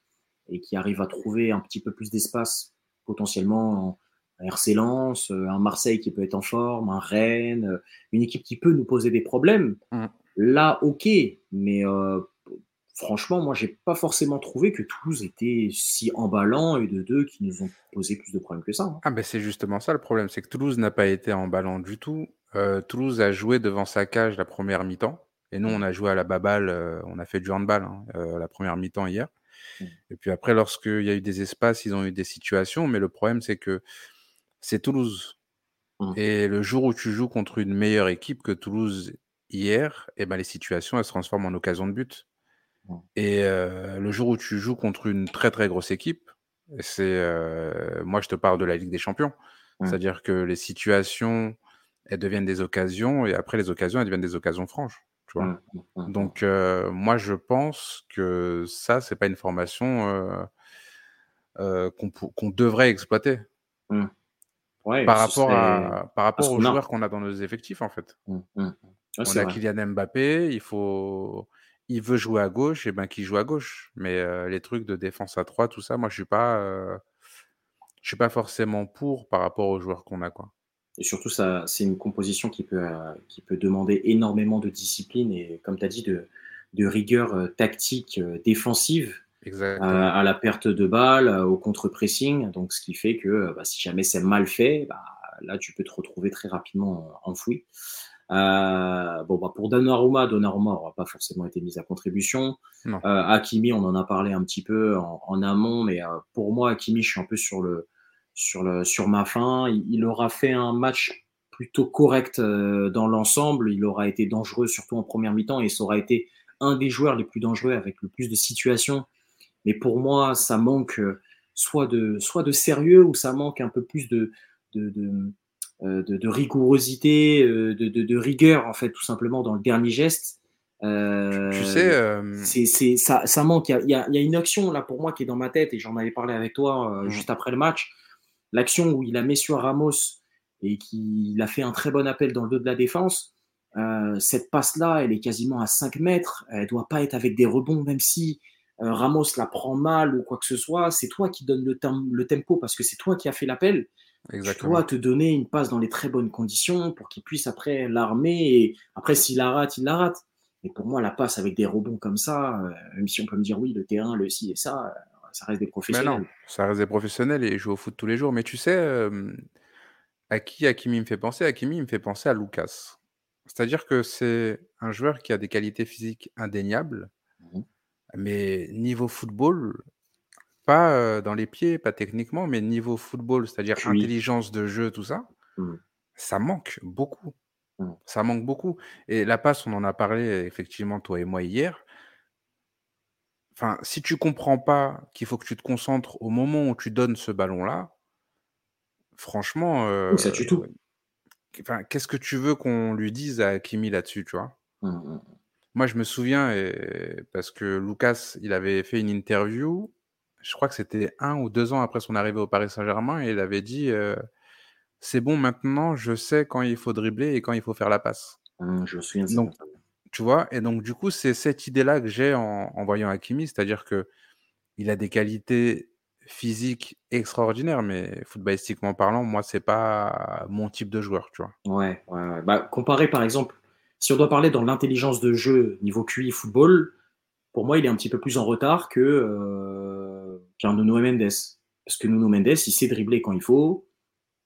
et 0.50 0.60
qui 0.60 0.76
arrive 0.76 1.02
à 1.02 1.08
trouver 1.08 1.52
un 1.52 1.60
petit 1.60 1.82
peu 1.82 1.92
plus 1.92 2.12
d'espace, 2.12 2.74
potentiellement 3.06 4.00
un 4.40 4.46
RC 4.46 4.74
Lens, 4.74 5.32
euh, 5.32 5.48
un 5.48 5.60
Marseille 5.60 6.00
qui 6.00 6.12
peut 6.12 6.24
être 6.24 6.36
en 6.36 6.42
forme, 6.42 6.90
un 6.90 7.00
Rennes, 7.00 7.80
une 8.12 8.22
équipe 8.22 8.44
qui 8.44 8.58
peut 8.58 8.72
nous 8.72 8.86
poser 8.86 9.12
des 9.12 9.22
problèmes, 9.22 9.78
mmh. 9.92 10.06
là, 10.38 10.80
ok. 10.84 11.08
Mais 11.52 11.86
euh, 11.86 12.20
franchement, 12.94 13.42
moi, 13.42 13.54
j'ai 13.54 13.80
pas 13.86 13.96
forcément 13.96 14.40
trouvé 14.40 14.72
que 14.72 14.84
Toulouse 14.84 15.24
était 15.24 15.70
si 15.72 16.12
emballant 16.14 16.78
et 16.78 16.88
de 16.88 17.02
deux 17.02 17.26
qui 17.26 17.44
nous 17.44 17.64
ont 17.64 17.70
posé 17.92 18.16
plus 18.16 18.32
de 18.32 18.40
problèmes 18.40 18.64
que 18.64 18.72
ça. 18.72 18.84
Hein. 18.84 19.00
Ah 19.04 19.12
ben 19.12 19.24
c'est 19.24 19.40
justement 19.40 19.80
ça 19.80 19.94
le 19.94 20.00
problème, 20.00 20.30
c'est 20.30 20.42
que 20.42 20.50
Toulouse 20.50 20.78
n'a 20.78 20.92
pas 20.92 21.08
été 21.08 21.34
emballant 21.34 21.80
du 21.80 21.98
tout. 21.98 22.28
Euh, 22.56 22.82
Toulouse 22.82 23.22
a 23.22 23.32
joué 23.32 23.60
devant 23.60 23.86
sa 23.86 24.06
cage 24.06 24.38
la 24.38 24.46
première 24.46 24.84
mi-temps, 24.84 25.20
et 25.52 25.60
nous, 25.60 25.70
mmh. 25.70 25.76
on 25.76 25.82
a 25.82 25.92
joué 25.92 26.12
à 26.12 26.16
la 26.16 26.24
baballe, 26.24 26.70
euh, 26.70 27.02
on 27.06 27.20
a 27.20 27.26
fait 27.26 27.40
du 27.40 27.52
handball 27.52 27.84
hein, 27.84 28.06
euh, 28.16 28.40
la 28.40 28.48
première 28.48 28.78
mi-temps 28.78 29.08
hier. 29.08 29.28
Mmh. 29.80 29.86
Et 30.12 30.16
puis 30.18 30.32
après, 30.32 30.54
lorsqu'il 30.54 31.04
y 31.04 31.10
a 31.10 31.16
eu 31.16 31.22
des 31.22 31.42
espaces, 31.42 31.86
ils 31.86 31.96
ont 31.96 32.06
eu 32.06 32.12
des 32.12 32.24
situations, 32.24 32.88
mais 32.88 33.00
le 33.00 33.10
problème, 33.10 33.42
c'est 33.42 33.58
que 33.58 33.82
c'est 34.62 34.80
Toulouse. 34.80 35.40
Mmh. 36.00 36.14
Et 36.18 36.48
le 36.48 36.62
jour 36.62 36.84
où 36.84 36.94
tu 36.94 37.12
joues 37.12 37.28
contre 37.28 37.58
une 37.58 37.74
meilleure 37.74 38.08
équipe 38.08 38.44
que 38.44 38.52
Toulouse 38.52 39.14
hier, 39.50 40.10
eh 40.18 40.26
ben, 40.26 40.38
les 40.38 40.44
situations, 40.44 40.98
elles 40.98 41.06
se 41.06 41.10
transforment 41.10 41.46
en 41.48 41.54
occasion 41.54 41.88
de 41.88 41.92
but. 41.92 42.28
Et 43.16 43.44
le 43.44 44.12
jour 44.12 44.30
où 44.30 44.38
tu 44.38 44.60
joues 44.60 44.76
contre 44.76 45.08
une 45.08 45.26
très 45.26 45.52
très 45.52 45.68
grosse 45.68 45.92
équipe, 45.92 46.30
c'est 46.80 47.22
moi 48.04 48.22
je 48.22 48.28
te 48.28 48.36
parle 48.36 48.58
de 48.58 48.66
la 48.66 48.78
Ligue 48.78 48.90
des 48.90 48.98
Champions, 48.98 49.32
c'est-à-dire 49.84 50.24
que 50.24 50.32
les 50.32 50.56
situations 50.56 51.56
elles 52.06 52.20
deviennent 52.20 52.46
des 52.46 52.62
occasions 52.62 53.26
et 53.26 53.34
après 53.34 53.58
les 53.58 53.70
occasions 53.70 54.00
elles 54.00 54.06
deviennent 54.06 54.22
des 54.22 54.36
occasions 54.36 54.68
franches. 54.68 55.02
Tu 55.28 55.40
vois? 55.40 55.62
Donc 56.10 56.44
moi 56.44 57.18
je 57.18 57.34
pense 57.34 58.06
que 58.14 58.66
ça 58.68 59.02
c'est 59.02 59.16
pas 59.16 59.28
une 59.28 59.36
formation 59.36 60.48
qu'on 61.56 62.50
devrait 62.50 62.90
exploiter. 62.90 63.40
Mmh. 63.90 64.06
Ouais, 64.86 65.06
par, 65.06 65.18
rapport 65.18 65.50
à, 65.50 66.12
par 66.14 66.26
rapport 66.26 66.52
aux 66.52 66.60
joueurs 66.60 66.90
qu'on 66.90 67.02
a 67.02 67.08
dans 67.08 67.22
nos 67.22 67.32
effectifs 67.32 67.82
en 67.82 67.88
fait. 67.88 68.18
Mmh, 68.28 68.40
on 69.18 69.38
a 69.38 69.46
Kylian 69.46 69.88
Mbappé, 69.88 70.50
il 70.52 70.60
faut 70.60 71.48
il 71.90 72.02
veut 72.02 72.18
jouer 72.18 72.42
à 72.42 72.50
gauche, 72.50 72.88
et 72.88 72.92
ben 72.92 73.08
qu'il 73.08 73.24
joue 73.24 73.38
à 73.38 73.44
gauche. 73.44 73.92
Mais 73.96 74.18
euh, 74.18 74.48
les 74.50 74.62
trucs 74.62 74.86
de 74.86 74.96
défense 74.96 75.38
à 75.38 75.44
3, 75.44 75.68
tout 75.68 75.82
ça, 75.82 75.98
moi 75.98 76.10
je 76.10 76.16
suis 76.16 76.26
pas, 76.26 76.58
euh, 76.58 76.98
je 78.02 78.10
suis 78.10 78.18
pas 78.18 78.30
forcément 78.30 78.86
pour 78.86 79.28
par 79.28 79.42
rapport 79.42 79.70
aux 79.70 79.80
joueurs 79.80 80.04
qu'on 80.04 80.22
a, 80.22 80.30
quoi. 80.30 80.52
Et 81.00 81.04
surtout, 81.04 81.30
ça, 81.30 81.64
c'est 81.66 81.84
une 81.84 81.98
composition 81.98 82.50
qui 82.50 82.64
peut, 82.64 82.78
euh, 82.78 83.14
qui 83.28 83.42
peut 83.42 83.58
demander 83.58 84.02
énormément 84.04 84.60
de 84.60 84.70
discipline 84.70 85.32
et, 85.32 85.60
comme 85.64 85.78
tu 85.78 85.86
as 85.86 85.88
dit, 85.88 86.04
de, 86.04 86.28
de 86.74 86.86
rigueur 86.86 87.50
tactique 87.56 88.22
défensive 88.46 89.16
à 89.62 90.22
la 90.24 90.34
perte 90.36 90.68
de 90.68 90.86
balle, 90.86 91.28
au 91.28 91.58
contre-pressing. 91.58 92.52
Donc, 92.52 92.74
ce 92.74 92.80
qui 92.80 92.94
fait 92.94 93.18
que 93.18 93.54
bah, 93.56 93.66
si 93.66 93.82
jamais 93.82 94.04
c'est 94.04 94.22
mal 94.22 94.46
fait, 94.46 94.86
bah, 94.88 95.04
là, 95.42 95.58
tu 95.58 95.74
peux 95.74 95.84
te 95.84 95.92
retrouver 95.92 96.30
très 96.30 96.48
rapidement 96.48 97.20
enfoui. 97.24 97.66
Euh, 98.32 99.24
bon, 99.24 99.38
bah, 99.38 99.52
pour 99.56 99.70
Donnarumma, 99.70 100.28
Donnarumma 100.28 100.72
n'aura 100.72 100.94
pas 100.96 101.06
forcément 101.06 101.46
été 101.46 101.62
mis 101.62 101.78
à 101.78 101.84
contribution. 101.84 102.58
Euh, 102.86 103.00
Hakimi, 103.04 103.74
on 103.74 103.84
en 103.84 103.96
a 103.96 104.04
parlé 104.04 104.34
un 104.34 104.44
petit 104.44 104.64
peu 104.64 104.98
en, 104.98 105.42
amont, 105.42 105.84
mais 105.84 106.02
pour 106.34 106.54
moi, 106.54 106.72
Hakimi, 106.72 107.04
je 107.04 107.12
suis 107.12 107.22
un 107.22 107.26
peu 107.26 107.38
sur 107.38 107.62
le, 107.62 107.88
sur, 108.34 108.64
le, 108.64 108.84
sur 108.84 109.08
ma 109.08 109.26
fin. 109.26 109.70
Il, 109.70 110.06
aura 110.06 110.30
fait 110.30 110.52
un 110.52 110.74
match 110.74 111.26
plutôt 111.52 111.86
correct 111.86 112.40
euh, 112.40 112.90
dans 112.90 113.08
l'ensemble. 113.08 113.72
Il 113.72 113.86
aura 113.86 114.08
été 114.08 114.26
dangereux, 114.26 114.68
surtout 114.68 114.98
en 114.98 115.04
première 115.04 115.34
mi-temps, 115.34 115.62
et 115.62 115.70
ça 115.70 115.84
aura 115.84 115.98
été 115.98 116.30
un 116.60 116.76
des 116.76 116.90
joueurs 116.90 117.16
les 117.16 117.24
plus 117.24 117.40
dangereux 117.40 117.74
avec 117.74 118.02
le 118.02 118.10
plus 118.10 118.30
de 118.30 118.36
situations. 118.36 119.06
Mais 119.66 119.74
pour 119.74 120.00
moi, 120.00 120.36
ça 120.36 120.58
manque 120.58 121.00
euh, 121.00 121.22
soit 121.54 121.88
de, 121.88 122.18
soit 122.20 122.44
de 122.44 122.52
sérieux 122.52 123.04
ou 123.04 123.14
ça 123.14 123.34
manque 123.34 123.62
un 123.62 123.70
peu 123.70 123.84
plus 123.84 124.10
de, 124.10 124.32
de, 124.74 124.90
de, 124.90 125.32
euh, 125.84 126.04
de 126.04 126.28
rigourosité, 126.28 127.44
de, 127.44 127.74
de, 127.74 128.18
rigueur, 128.18 128.68
en 128.68 128.74
fait, 128.74 128.92
tout 128.92 129.04
simplement 129.04 129.44
dans 129.44 129.54
le 129.54 129.62
dernier 129.62 129.90
geste. 129.90 130.40
Euh, 130.84 131.50
tu 131.52 131.64
sais, 131.64 131.94
euh... 131.94 132.42
c'est, 132.44 132.98
ça, 132.98 133.26
ça 133.26 133.44
manque. 133.44 133.70
Il 133.70 133.86
y, 133.86 133.92
y, 133.92 133.96
a, 133.96 134.22
une 134.22 134.36
action 134.36 134.72
là 134.72 134.82
pour 134.82 135.02
moi 135.02 135.14
qui 135.14 135.24
est 135.24 135.26
dans 135.26 135.38
ma 135.38 135.50
tête 135.50 135.74
et 135.74 135.80
j'en 135.80 135.96
avais 135.96 136.12
parlé 136.12 136.34
avec 136.34 136.54
toi 136.54 137.06
juste 137.08 137.30
après 137.30 137.52
le 137.52 137.58
match 137.58 137.90
l'action 138.54 138.92
où 138.92 139.04
il 139.04 139.18
a 139.18 139.22
mis 139.22 139.36
sur 139.36 139.60
Ramos 139.60 140.22
et 140.62 140.78
qu'il 140.78 141.42
a 141.42 141.48
fait 141.48 141.64
un 141.64 141.74
très 141.74 141.92
bon 141.92 142.08
appel 142.08 142.32
dans 142.32 142.44
le 142.44 142.50
dos 142.50 142.60
de 142.60 142.66
la 142.66 142.76
défense, 142.76 143.34
euh, 143.76 144.18
cette 144.20 144.50
passe-là, 144.50 145.04
elle 145.04 145.12
est 145.12 145.20
quasiment 145.20 145.60
à 145.60 145.68
5 145.68 146.00
mètres. 146.00 146.46
Elle 146.50 146.68
doit 146.68 146.88
pas 146.88 147.02
être 147.02 147.16
avec 147.16 147.36
des 147.36 147.46
rebonds, 147.46 147.84
même 147.84 148.00
si 148.00 148.40
euh, 148.82 148.94
Ramos 148.94 149.26
la 149.36 149.48
prend 149.48 149.76
mal 149.76 150.16
ou 150.16 150.24
quoi 150.24 150.38
que 150.38 150.46
ce 150.46 150.56
soit. 150.56 150.92
C'est 150.92 151.10
toi 151.10 151.28
qui 151.30 151.44
donne 151.44 151.66
le, 151.66 151.78
le 152.12 152.28
tempo 152.28 152.56
parce 152.58 152.76
que 152.76 152.84
c'est 152.84 152.96
toi 152.96 153.18
qui 153.18 153.28
as 153.28 153.34
fait 153.34 153.48
l'appel. 153.48 153.88
Tu 154.32 154.42
dois 154.64 154.84
te 154.84 154.96
donner 154.96 155.32
une 155.32 155.48
passe 155.48 155.70
dans 155.70 155.80
les 155.80 155.90
très 155.90 156.08
bonnes 156.08 156.32
conditions 156.32 156.94
pour 156.94 157.10
qu'il 157.10 157.24
puisse 157.24 157.46
après 157.48 157.90
l'armer. 157.90 158.56
Et 158.56 158.76
après, 158.96 159.16
s'il 159.16 159.38
la 159.38 159.52
rate, 159.52 159.78
il 159.78 159.84
la 159.84 159.98
rate. 159.98 160.26
Mais 160.64 160.70
pour 160.70 160.86
moi, 160.86 161.02
la 161.02 161.12
passe 161.12 161.38
avec 161.40 161.56
des 161.56 161.66
rebonds 161.66 161.98
comme 161.98 162.16
ça, 162.16 162.62
euh, 162.62 162.70
même 162.96 163.08
si 163.08 163.22
on 163.22 163.26
peut 163.26 163.36
me 163.36 163.44
dire 163.44 163.60
oui, 163.60 163.74
le 163.74 163.84
terrain, 163.84 164.16
le 164.16 164.30
ci 164.30 164.52
et 164.52 164.56
ça, 164.56 164.94
ça 165.34 165.46
reste 165.46 165.60
des 165.60 165.68
professionnels. 165.68 166.22
non, 166.22 166.26
ça 166.48 166.66
reste 166.68 166.80
des 166.80 166.86
professionnels 166.86 167.44
et 167.44 167.50
ils 167.50 167.58
jouent 167.58 167.74
au 167.74 167.76
foot 167.76 167.96
tous 167.98 168.06
les 168.06 168.16
jours. 168.16 168.32
Mais 168.32 168.44
tu 168.44 168.56
sais, 168.56 169.10
à 170.30 170.40
qui 170.40 170.66
Hakimi 170.68 171.02
me 171.02 171.06
fait 171.06 171.18
penser? 171.18 171.44
Hakimi 171.44 171.82
me 171.82 171.88
fait 171.88 172.00
penser 172.00 172.30
à 172.30 172.34
Lucas. 172.34 172.98
C'est-à-dire 173.46 173.86
que 173.86 174.04
c'est 174.04 174.62
un 174.80 174.94
joueur 174.94 175.20
qui 175.20 175.34
a 175.34 175.38
des 175.38 175.50
qualités 175.50 175.86
physiques 175.86 176.32
indéniables, 176.38 177.10
mmh 177.40 177.62
mais 178.16 178.70
niveau 178.74 179.08
football, 179.08 179.74
pas 180.66 181.22
dans 181.22 181.34
les 181.34 181.46
pieds, 181.46 181.78
pas 181.78 181.92
techniquement, 181.92 182.48
mais 182.48 182.62
niveau 182.62 182.98
football, 182.98 183.48
c'est-à-dire 183.48 183.78
intelligence 183.86 184.52
de 184.52 184.66
jeu, 184.66 184.92
tout 184.92 185.04
ça, 185.04 185.28
mmh. 185.58 185.74
ça 186.16 186.40
manque 186.40 186.80
beaucoup. 186.82 187.34
Mmh. 187.80 187.92
Ça 188.06 188.24
manque 188.24 188.46
beaucoup. 188.46 188.78
Et 189.08 189.26
la 189.26 189.38
passe, 189.38 189.68
on 189.68 189.74
en 189.74 189.84
a 189.84 189.94
parlé 189.94 190.46
effectivement, 190.46 191.00
toi 191.00 191.20
et 191.20 191.26
moi, 191.26 191.44
hier. 191.44 191.86
Enfin, 193.54 193.78
si 193.84 194.02
tu 194.02 194.18
comprends 194.18 194.58
pas 194.58 195.02
qu'il 195.14 195.28
faut 195.28 195.38
que 195.38 195.46
tu 195.46 195.56
te 195.56 195.62
concentres 195.62 196.20
au 196.22 196.30
moment 196.30 196.70
où 196.70 196.76
tu 196.76 196.92
donnes 196.92 197.16
ce 197.16 197.32
ballon-là, 197.32 197.96
franchement, 199.18 200.18
ça 200.18 200.32
tue 200.32 200.48
tout. 200.48 200.66
enfin, 201.62 201.84
qu'est-ce 201.84 202.08
que 202.08 202.18
tu 202.18 202.38
veux 202.38 202.56
qu'on 202.56 202.94
lui 202.94 203.12
dise 203.12 203.42
à 203.42 203.60
Kimi 203.60 203.90
là-dessus, 203.90 204.26
tu 204.26 204.38
vois? 204.38 204.58
Mmh. 204.82 205.20
Moi, 205.76 205.88
je 205.88 205.96
me 205.96 206.04
souviens 206.04 206.54
parce 207.32 207.52
que 207.52 207.78
Lucas, 207.78 208.38
il 208.42 208.54
avait 208.54 208.84
fait 208.84 209.00
une 209.00 209.10
interview, 209.10 209.92
je 210.44 210.54
crois 210.54 210.68
que 210.68 210.76
c'était 210.76 211.16
un 211.20 211.38
ou 211.38 211.50
deux 211.50 211.74
ans 211.74 211.82
après 211.82 212.00
son 212.00 212.16
arrivée 212.16 212.40
au 212.40 212.48
Paris 212.48 212.70
Saint-Germain 212.70 213.24
et 213.24 213.32
il 213.32 213.40
avait 213.40 213.62
dit, 213.62 213.92
«C'est 215.00 215.22
bon 215.22 215.38
maintenant, 215.38 215.96
je 215.96 216.16
sais 216.16 216.46
quand 216.46 216.62
il 216.62 216.78
faut 216.78 216.94
dribbler 216.94 217.34
et 217.34 217.42
quand 217.42 217.54
il 217.54 217.62
faut 217.62 217.74
faire 217.74 217.90
la 217.90 218.00
passe». 218.00 218.40
je 218.60 218.98
me 218.98 219.02
souviens 219.02 219.26
de 219.26 219.30
ça. 219.30 219.44
Tu 220.14 220.22
vois 220.22 220.48
Et 220.52 220.62
donc, 220.62 220.84
du 220.84 220.94
coup, 220.94 221.10
c'est 221.10 221.34
cette 221.34 221.66
idée-là 221.66 222.00
que 222.00 222.08
j'ai 222.08 222.36
en, 222.36 222.86
voyant 222.86 223.10
Hakimi, 223.10 223.48
c'est-à-dire 223.48 223.84
que 223.84 224.08
il 224.78 224.92
a 224.92 224.96
des 224.96 225.10
qualités 225.10 225.90
physiques 226.28 227.00
extraordinaires, 227.10 227.82
mais 227.82 228.22
footballistiquement 228.26 228.94
parlant, 228.94 229.24
moi, 229.24 229.42
c'est 229.42 229.60
pas 229.60 230.46
mon 230.50 230.70
type 230.70 230.90
de 230.90 231.02
joueur, 231.02 231.30
tu 231.34 231.42
vois. 231.42 231.52
Ouais, 231.66 232.04
ouais, 232.08 232.42
Bah, 232.44 232.60
comparé, 232.60 233.08
par 233.08 233.24
exemple, 233.24 233.56
si 233.98 234.14
on 234.14 234.18
doit 234.18 234.30
parler 234.30 234.52
dans 234.52 234.64
l'intelligence 234.64 235.20
de 235.20 235.34
jeu 235.34 235.80
niveau 235.82 236.04
QI 236.04 236.30
football, 236.30 236.94
pour 237.52 237.66
moi, 237.66 237.80
il 237.80 237.86
est 237.86 237.90
un 237.90 237.96
petit 237.96 238.10
peu 238.10 238.20
plus 238.20 238.38
en 238.38 238.46
retard 238.46 238.90
que 238.90 239.00
euh, 239.00 240.23
qu'un 240.58 240.74
Nuno 240.74 241.00
Mendes. 241.00 241.34
Parce 241.86 241.98
que 241.98 242.08
Nuno 242.08 242.28
Mendes, 242.28 242.48
il 242.48 242.72
sait 242.72 242.88
dribbler 242.88 243.22
quand 243.22 243.34
il 243.34 243.42
faut, 243.42 243.88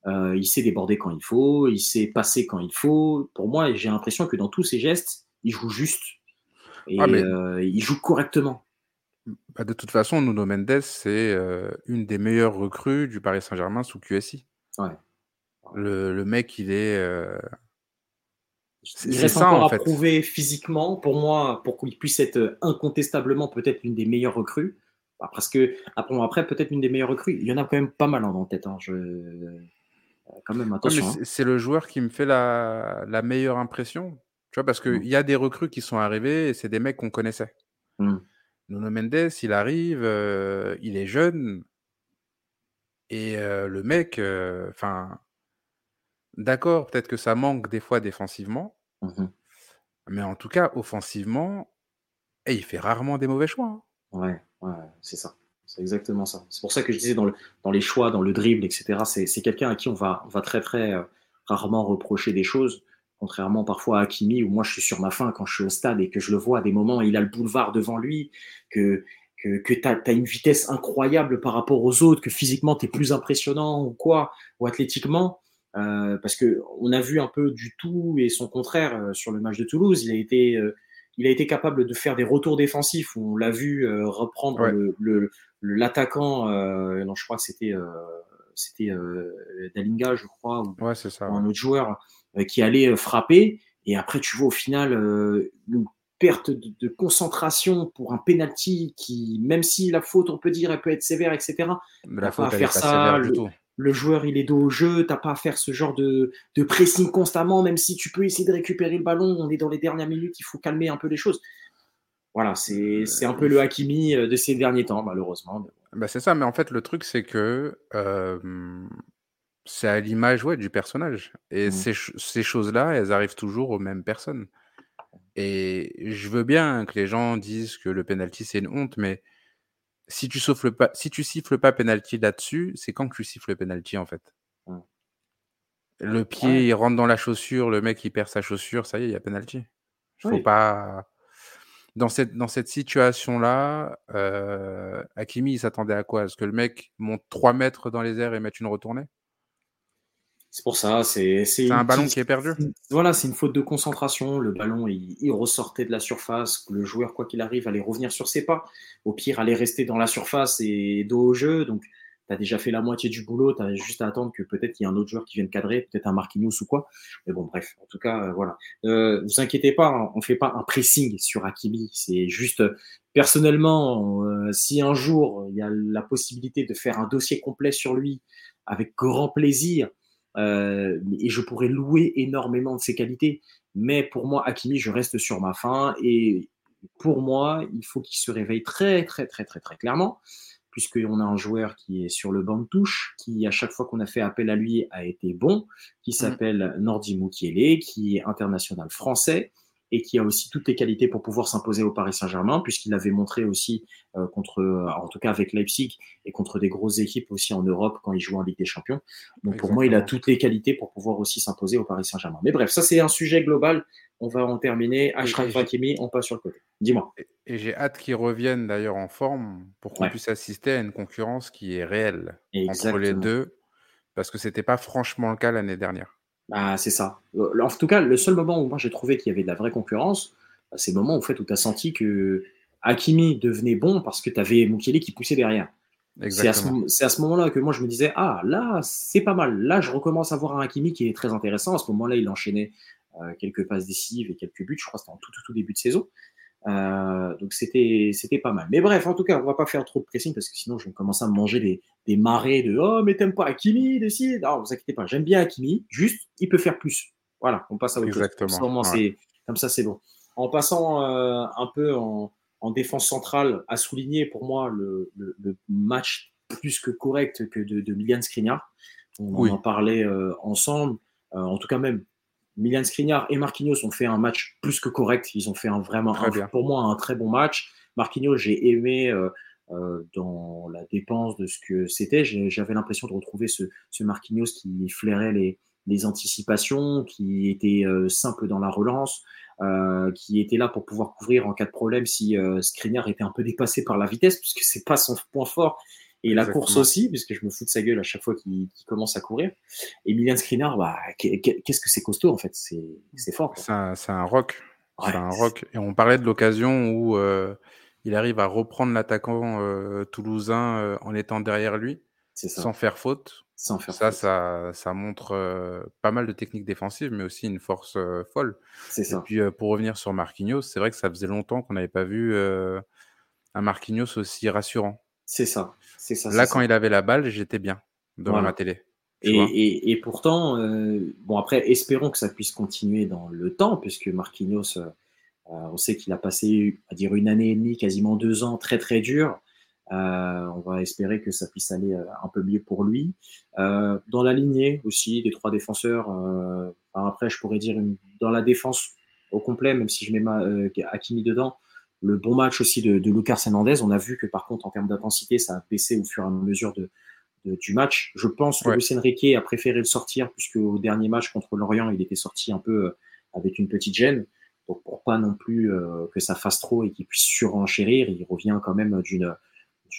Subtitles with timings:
[0.07, 3.29] euh, il sait déborder quand il faut, il sait passer quand il faut.
[3.33, 6.03] Pour moi, j'ai l'impression que dans tous ses gestes, il joue juste
[6.87, 8.65] et ah, euh, il joue correctement.
[9.55, 13.83] Bah, de toute façon, Nuno Mendes, c'est euh, une des meilleures recrues du Paris Saint-Germain
[13.83, 14.45] sous QSI.
[14.77, 14.91] Ouais.
[15.75, 16.95] Le, mec, il est.
[19.03, 19.75] Il reste ça, encore en fait.
[19.75, 24.77] à prouver physiquement, pour moi, pour qu'il puisse être incontestablement peut-être une des meilleures recrues.
[25.19, 27.37] Bah, parce que, après, après peut-être une des meilleures recrues.
[27.39, 28.67] Il y en a quand même pas mal en tête.
[28.67, 28.77] Hein.
[28.79, 28.93] Je...
[30.45, 31.07] Quand même, attention.
[31.07, 31.23] Hein.
[31.23, 34.19] C'est le joueur qui me fait la, la meilleure impression
[34.63, 35.03] parce qu'il mmh.
[35.03, 37.53] y a des recrues qui sont arrivés et c'est des mecs qu'on connaissait.
[37.99, 38.17] Mmh.
[38.69, 41.63] Nuno Mendes, il arrive, euh, il est jeune.
[43.09, 45.19] Et euh, le mec, euh, enfin,
[46.35, 48.77] d'accord, peut-être que ça manque des fois défensivement.
[49.01, 49.27] Mmh
[50.09, 51.69] mais en tout cas, offensivement,
[52.45, 53.65] et il fait rarement des mauvais choix.
[53.65, 53.83] Hein.
[54.13, 54.71] Ouais, ouais,
[55.01, 55.35] c'est ça.
[55.65, 56.45] C'est exactement ça.
[56.49, 57.33] C'est pour ça que je disais dans, le,
[57.63, 58.99] dans les choix, dans le dribble, etc.
[59.03, 60.93] C'est quelqu'un à qui on va, on va très, très
[61.45, 62.83] rarement reprocher des choses.
[63.19, 65.69] Contrairement parfois à Hakimi, où moi je suis sur ma faim quand je suis au
[65.69, 68.31] stade et que je le vois à des moments, il a le boulevard devant lui,
[68.69, 69.05] que,
[69.41, 72.89] que, que tu as, une vitesse incroyable par rapport aux autres, que physiquement tu es
[72.89, 75.41] plus impressionnant ou quoi, ou athlétiquement.
[75.75, 79.31] Euh, parce que on a vu un peu du tout et son contraire euh, sur
[79.31, 80.03] le match de Toulouse.
[80.03, 80.75] Il a été, euh,
[81.17, 83.15] il a été capable de faire des retours défensifs.
[83.17, 85.31] On l'a vu reprendre le
[85.61, 86.45] l'attaquant.
[86.47, 87.73] non, je crois que c'était
[88.55, 88.91] c'était
[89.75, 91.97] Dalinga, je crois, ou, ouais, ça, un autre joueur
[92.37, 93.61] euh, qui allait euh, frapper.
[93.85, 95.85] Et après, tu vois au final euh, une
[96.19, 100.81] perte de, concentration pour un penalty qui, même si la faute, on peut dire, elle
[100.81, 101.55] peut être sévère, etc.
[102.07, 103.17] Mais la faute, pas à faire ça.
[103.17, 103.31] Le,
[103.77, 105.05] le, joueur, il est dos au jeu.
[105.05, 108.45] T'as pas à faire ce genre de, de, pressing constamment, même si tu peux essayer
[108.45, 109.37] de récupérer le ballon.
[109.39, 111.41] On est dans les dernières minutes, il faut calmer un peu les choses.
[112.33, 115.67] Voilà, c'est un peu le Hakimi de ces derniers temps, malheureusement.
[115.93, 117.79] Bah c'est ça, mais en fait, le truc, c'est que
[119.65, 121.71] c'est à l'image, ouais, du personnage et mmh.
[121.71, 124.47] ces ces choses-là, elles arrivent toujours aux mêmes personnes
[125.37, 129.21] et je veux bien que les gens disent que le penalty, c'est une honte, mais
[130.07, 133.51] si tu souffles pas si tu siffles pas penalty là-dessus, c'est quand que tu siffles
[133.51, 134.21] le penalty, en fait?
[134.67, 134.79] Mmh.
[135.99, 139.03] Le pied, il rentre dans la chaussure, le mec, il perd sa chaussure, ça y
[139.03, 139.65] est, il y a penalty.
[140.23, 141.07] Il faut pas.
[141.95, 146.25] Dans cette, dans cette situation-là, euh, Hakimi, il s'attendait à quoi?
[146.25, 149.05] Est-ce que le mec monte 3 mètres dans les airs et mette une retournée?
[150.49, 151.03] C'est pour ça.
[151.03, 152.51] C'est un ballon qui est perdu.
[152.89, 154.39] Voilà, c'est une faute de concentration.
[154.39, 156.65] Le ballon, il, il ressortait de la surface.
[156.69, 158.65] Le joueur, quoi qu'il arrive, allait revenir sur ses pas.
[159.05, 161.65] Au pire, allait rester dans la surface et dos au jeu.
[161.65, 161.83] Donc,
[162.27, 164.73] tu as déjà fait la moitié du boulot, tu as juste à attendre que peut-être
[164.73, 166.87] qu'il y ait un autre joueur qui vienne cadrer, peut-être un Marquinhos ou quoi.
[167.25, 168.57] Mais bon, bref, en tout cas, euh, voilà.
[168.85, 172.63] Euh, vous inquiétez pas, hein, on fait pas un pressing sur Hakimi, c'est juste,
[173.13, 177.71] personnellement, euh, si un jour il y a la possibilité de faire un dossier complet
[177.71, 178.21] sur lui,
[178.65, 179.89] avec grand plaisir,
[180.37, 183.41] euh, et je pourrais louer énormément de ses qualités,
[183.75, 186.49] mais pour moi, Hakimi, je reste sur ma fin, et
[186.99, 190.19] pour moi, il faut qu'il se réveille très, très, très, très, très clairement
[190.77, 193.87] puisqu'on a un joueur qui est sur le banc de touche, qui à chaque fois
[193.87, 195.65] qu'on a fait appel à lui a été bon,
[196.03, 196.13] qui mmh.
[196.13, 199.53] s'appelle Nordi Mukiele, qui est international français
[199.91, 203.11] et qui a aussi toutes les qualités pour pouvoir s'imposer au Paris Saint-Germain, puisqu'il avait
[203.11, 204.61] montré aussi euh, contre,
[204.97, 208.19] en tout cas avec Leipzig et contre des grosses équipes aussi en Europe quand il
[208.19, 208.99] joue en Ligue des Champions.
[209.43, 212.39] Donc pour moi, il a toutes les qualités pour pouvoir aussi s'imposer au Paris Saint-Germain.
[212.43, 213.85] Mais bref, ça c'est un sujet global.
[214.19, 215.13] On va en terminer.
[215.13, 216.59] Ashraf Hakimi, on passe sur le côté.
[216.81, 217.13] Dis-moi.
[217.45, 221.51] Et j'ai hâte qu'il revienne d'ailleurs en forme pour qu'on puisse assister à une concurrence
[221.51, 223.55] qui est réelle entre les deux,
[224.15, 226.16] parce que c'était pas franchement le cas l'année dernière.
[226.51, 227.19] Ah, c'est ça.
[227.35, 229.47] Euh, en tout cas, le seul moment où moi j'ai trouvé qu'il y avait de
[229.47, 230.33] la vraie concurrence,
[230.71, 232.43] bah, c'est le moment en fait, où tu as senti que
[232.81, 235.67] Hakimi devenait bon parce que tu avais Mukele qui poussait derrière.
[236.29, 239.59] C'est à ce, moment-là que moi je me disais, ah là, c'est pas mal.
[239.61, 241.75] Là, je recommence à voir un Hakimi qui est très intéressant.
[241.75, 242.71] À ce moment-là, il enchaînait
[243.21, 244.77] euh, quelques passes décisives et quelques buts.
[244.79, 246.07] Je crois que c'était en tout, tout, tout début de saison.
[246.65, 248.67] Euh, donc c'était c'était pas mal.
[248.71, 250.77] Mais bref, en tout cas, on va pas faire trop de pressing parce que sinon
[250.77, 253.99] je vais commencer à me manger des, des marées de oh mais t'aimes pas Hakimi,
[253.99, 254.41] décide.
[254.41, 255.85] Non, vous inquiétez pas, j'aime bien Hakimi.
[255.89, 257.13] Juste, il peut faire plus.
[257.39, 258.83] Voilà, on passe à autre Exactement.
[258.83, 259.13] chose.
[259.45, 259.99] Comme ça, c'est bon.
[260.35, 265.55] En passant euh, un peu en, en, défense centrale, à souligner pour moi le, le,
[265.69, 268.73] match plus que correct que de, de Milian Skriniar.
[269.19, 270.97] On en parlait euh, ensemble.
[271.31, 272.03] en tout cas même
[272.57, 275.33] Milan Skriniar et Marquinhos ont fait un match plus que correct.
[275.35, 276.15] Ils ont fait un, vraiment,
[276.51, 277.71] pour moi, un très bon match.
[277.95, 279.29] Marquinhos, j'ai aimé euh,
[279.71, 282.25] euh, dans la dépense de ce que c'était.
[282.25, 288.09] J'avais l'impression de retrouver ce, ce, Marquinhos qui flairait les, les anticipations, qui était euh,
[288.09, 289.23] simple dans la relance,
[290.13, 293.43] qui était là pour pouvoir couvrir en cas de problème si Skriniar était un peu
[293.43, 295.79] dépassé par la vitesse, puisque c'est pas son point fort.
[296.23, 298.69] Et la course aussi, puisque je me fous de sa gueule à chaque fois qu'il
[298.87, 299.51] commence à courir.
[300.05, 303.53] Et Milian Skriniar, bah, qu'est-ce que c'est costaud en fait, c'est fort.
[303.57, 304.61] C'est un, rock.
[305.05, 305.65] c'est un rock.
[305.73, 307.55] Et on parlait de l'occasion où euh,
[308.03, 312.01] il arrive à reprendre l'attaquant euh, toulousain euh, en étant derrière lui,
[312.33, 313.43] sans faire faute.
[313.59, 317.97] Sans faire ça, ça, ça, montre pas mal de techniques défensives, mais aussi une force
[318.31, 318.55] folle.
[318.91, 319.17] C'est ça.
[319.17, 322.03] Et puis pour revenir sur Marquinhos, c'est vrai que ça faisait longtemps qu'on n'avait pas
[322.03, 325.01] vu un Marquinhos aussi rassurant.
[325.25, 325.75] C'est ça.
[325.97, 326.29] C'est ça.
[326.29, 327.81] Là, quand il avait la balle, j'étais bien
[328.17, 328.81] devant ma télé.
[329.23, 334.07] Et, et, pourtant, euh, bon après, espérons que ça puisse continuer dans le temps, puisque
[334.07, 334.85] Marquinhos, euh,
[335.49, 338.57] euh, on sait qu'il a passé, à dire une année et demie, quasiment deux ans,
[338.57, 339.39] très très dur.
[339.89, 343.13] on va espérer que ça puisse aller un peu mieux pour lui.
[343.57, 346.09] dans la lignée aussi, des trois défenseurs.
[346.93, 347.81] après, je pourrais dire
[348.19, 348.91] dans la défense
[349.31, 350.41] au complet, même si je mets ma,
[350.91, 351.57] Hakimi dedans,
[352.01, 353.81] le bon match aussi de, de Lucas Hernandez.
[353.81, 356.27] On a vu que par contre, en termes d'intensité, ça a baissé au fur et
[356.27, 356.89] à mesure de,
[357.55, 358.11] du match.
[358.15, 362.01] Je pense que Enrique a préféré le sortir, puisque au dernier match contre Lorient, il
[362.01, 362.97] était sorti un peu euh,
[363.33, 364.25] avec une petite gêne.
[364.67, 368.25] Donc pour pas non plus euh, que ça fasse trop et qu'il puisse surenchérir, il
[368.29, 369.35] revient quand même d'une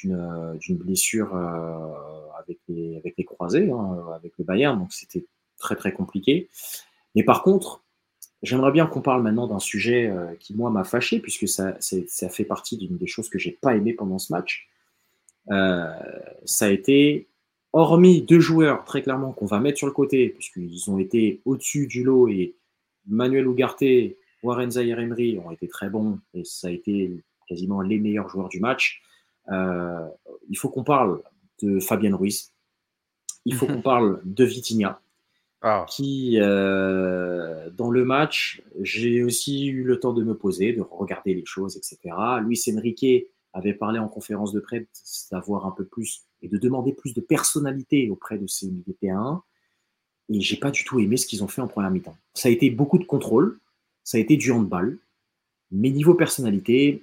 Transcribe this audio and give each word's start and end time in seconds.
d'une 0.02 0.76
blessure 0.76 1.34
euh, 1.34 1.78
avec 2.38 2.58
les 2.68 2.98
avec 2.98 3.14
les 3.16 3.24
croisés, 3.24 3.70
hein, 3.70 4.04
avec 4.14 4.34
le 4.38 4.44
Bayern. 4.44 4.78
Donc 4.78 4.92
c'était 4.92 5.26
très 5.56 5.74
très 5.74 5.92
compliqué. 5.92 6.50
Mais 7.14 7.24
par 7.24 7.42
contre, 7.42 7.82
J'aimerais 8.42 8.70
bien 8.70 8.86
qu'on 8.86 9.00
parle 9.00 9.22
maintenant 9.22 9.48
d'un 9.48 9.58
sujet 9.58 10.08
euh, 10.08 10.34
qui, 10.38 10.54
moi, 10.54 10.70
m'a 10.70 10.84
fâché, 10.84 11.18
puisque 11.20 11.48
ça, 11.48 11.76
ça 11.80 12.28
fait 12.28 12.44
partie 12.44 12.76
d'une 12.76 12.96
des 12.96 13.06
choses 13.06 13.28
que 13.28 13.38
j'ai 13.38 13.52
pas 13.52 13.74
aimé 13.74 13.92
pendant 13.92 14.18
ce 14.18 14.32
match. 14.32 14.68
Euh, 15.50 15.86
ça 16.44 16.66
a 16.66 16.70
été, 16.70 17.28
hormis 17.72 18.22
deux 18.22 18.40
joueurs, 18.40 18.84
très 18.84 19.02
clairement, 19.02 19.32
qu'on 19.32 19.46
va 19.46 19.60
mettre 19.60 19.78
sur 19.78 19.86
le 19.86 19.92
côté, 19.92 20.28
puisqu'ils 20.28 20.90
ont 20.90 20.98
été 20.98 21.40
au-dessus 21.44 21.86
du 21.86 22.04
lot, 22.04 22.28
et 22.28 22.54
Manuel 23.06 23.46
Ugarte, 23.46 23.84
Warren 24.42 24.70
Zahir 24.70 25.00
Emery 25.00 25.38
ont 25.38 25.50
été 25.50 25.68
très 25.68 25.90
bons, 25.90 26.20
et 26.34 26.44
ça 26.44 26.68
a 26.68 26.70
été 26.70 27.22
quasiment 27.48 27.80
les 27.80 27.98
meilleurs 27.98 28.28
joueurs 28.28 28.48
du 28.48 28.60
match. 28.60 29.02
Euh, 29.50 30.06
il 30.48 30.56
faut 30.56 30.68
qu'on 30.68 30.84
parle 30.84 31.22
de 31.62 31.80
Fabien 31.80 32.14
Ruiz. 32.14 32.52
Il 33.44 33.54
faut 33.54 33.66
qu'on 33.66 33.82
parle 33.82 34.20
de 34.24 34.44
Vitinha. 34.44 35.00
Ah. 35.60 35.86
qui, 35.88 36.38
euh, 36.40 37.68
dans 37.70 37.90
le 37.90 38.04
match, 38.04 38.62
j'ai 38.80 39.24
aussi 39.24 39.66
eu 39.66 39.82
le 39.82 39.98
temps 39.98 40.12
de 40.12 40.22
me 40.22 40.36
poser, 40.36 40.72
de 40.72 40.82
regarder 40.82 41.34
les 41.34 41.44
choses, 41.44 41.76
etc. 41.76 42.14
Luis 42.42 42.62
Enrique 42.72 43.26
avait 43.52 43.74
parlé 43.74 43.98
en 43.98 44.08
conférence 44.08 44.52
de 44.52 44.60
presse 44.60 45.28
d'avoir 45.32 45.66
un 45.66 45.72
peu 45.72 45.84
plus 45.84 46.22
et 46.42 46.48
de 46.48 46.58
demander 46.58 46.92
plus 46.92 47.12
de 47.12 47.20
personnalité 47.20 48.08
auprès 48.08 48.38
de 48.38 48.46
ses 48.46 48.68
milieux. 48.68 48.96
Et 50.30 50.40
j'ai 50.40 50.56
pas 50.56 50.70
du 50.70 50.84
tout 50.84 51.00
aimé 51.00 51.16
ce 51.16 51.26
qu'ils 51.26 51.42
ont 51.42 51.48
fait 51.48 51.62
en 51.62 51.68
première 51.68 51.90
mi-temps. 51.90 52.16
Ça 52.34 52.48
a 52.48 52.52
été 52.52 52.70
beaucoup 52.70 52.98
de 52.98 53.04
contrôle, 53.04 53.58
ça 54.04 54.18
a 54.18 54.20
été 54.20 54.36
du 54.36 54.52
handball, 54.52 54.98
mais 55.72 55.90
niveau 55.90 56.14
personnalité, 56.14 57.02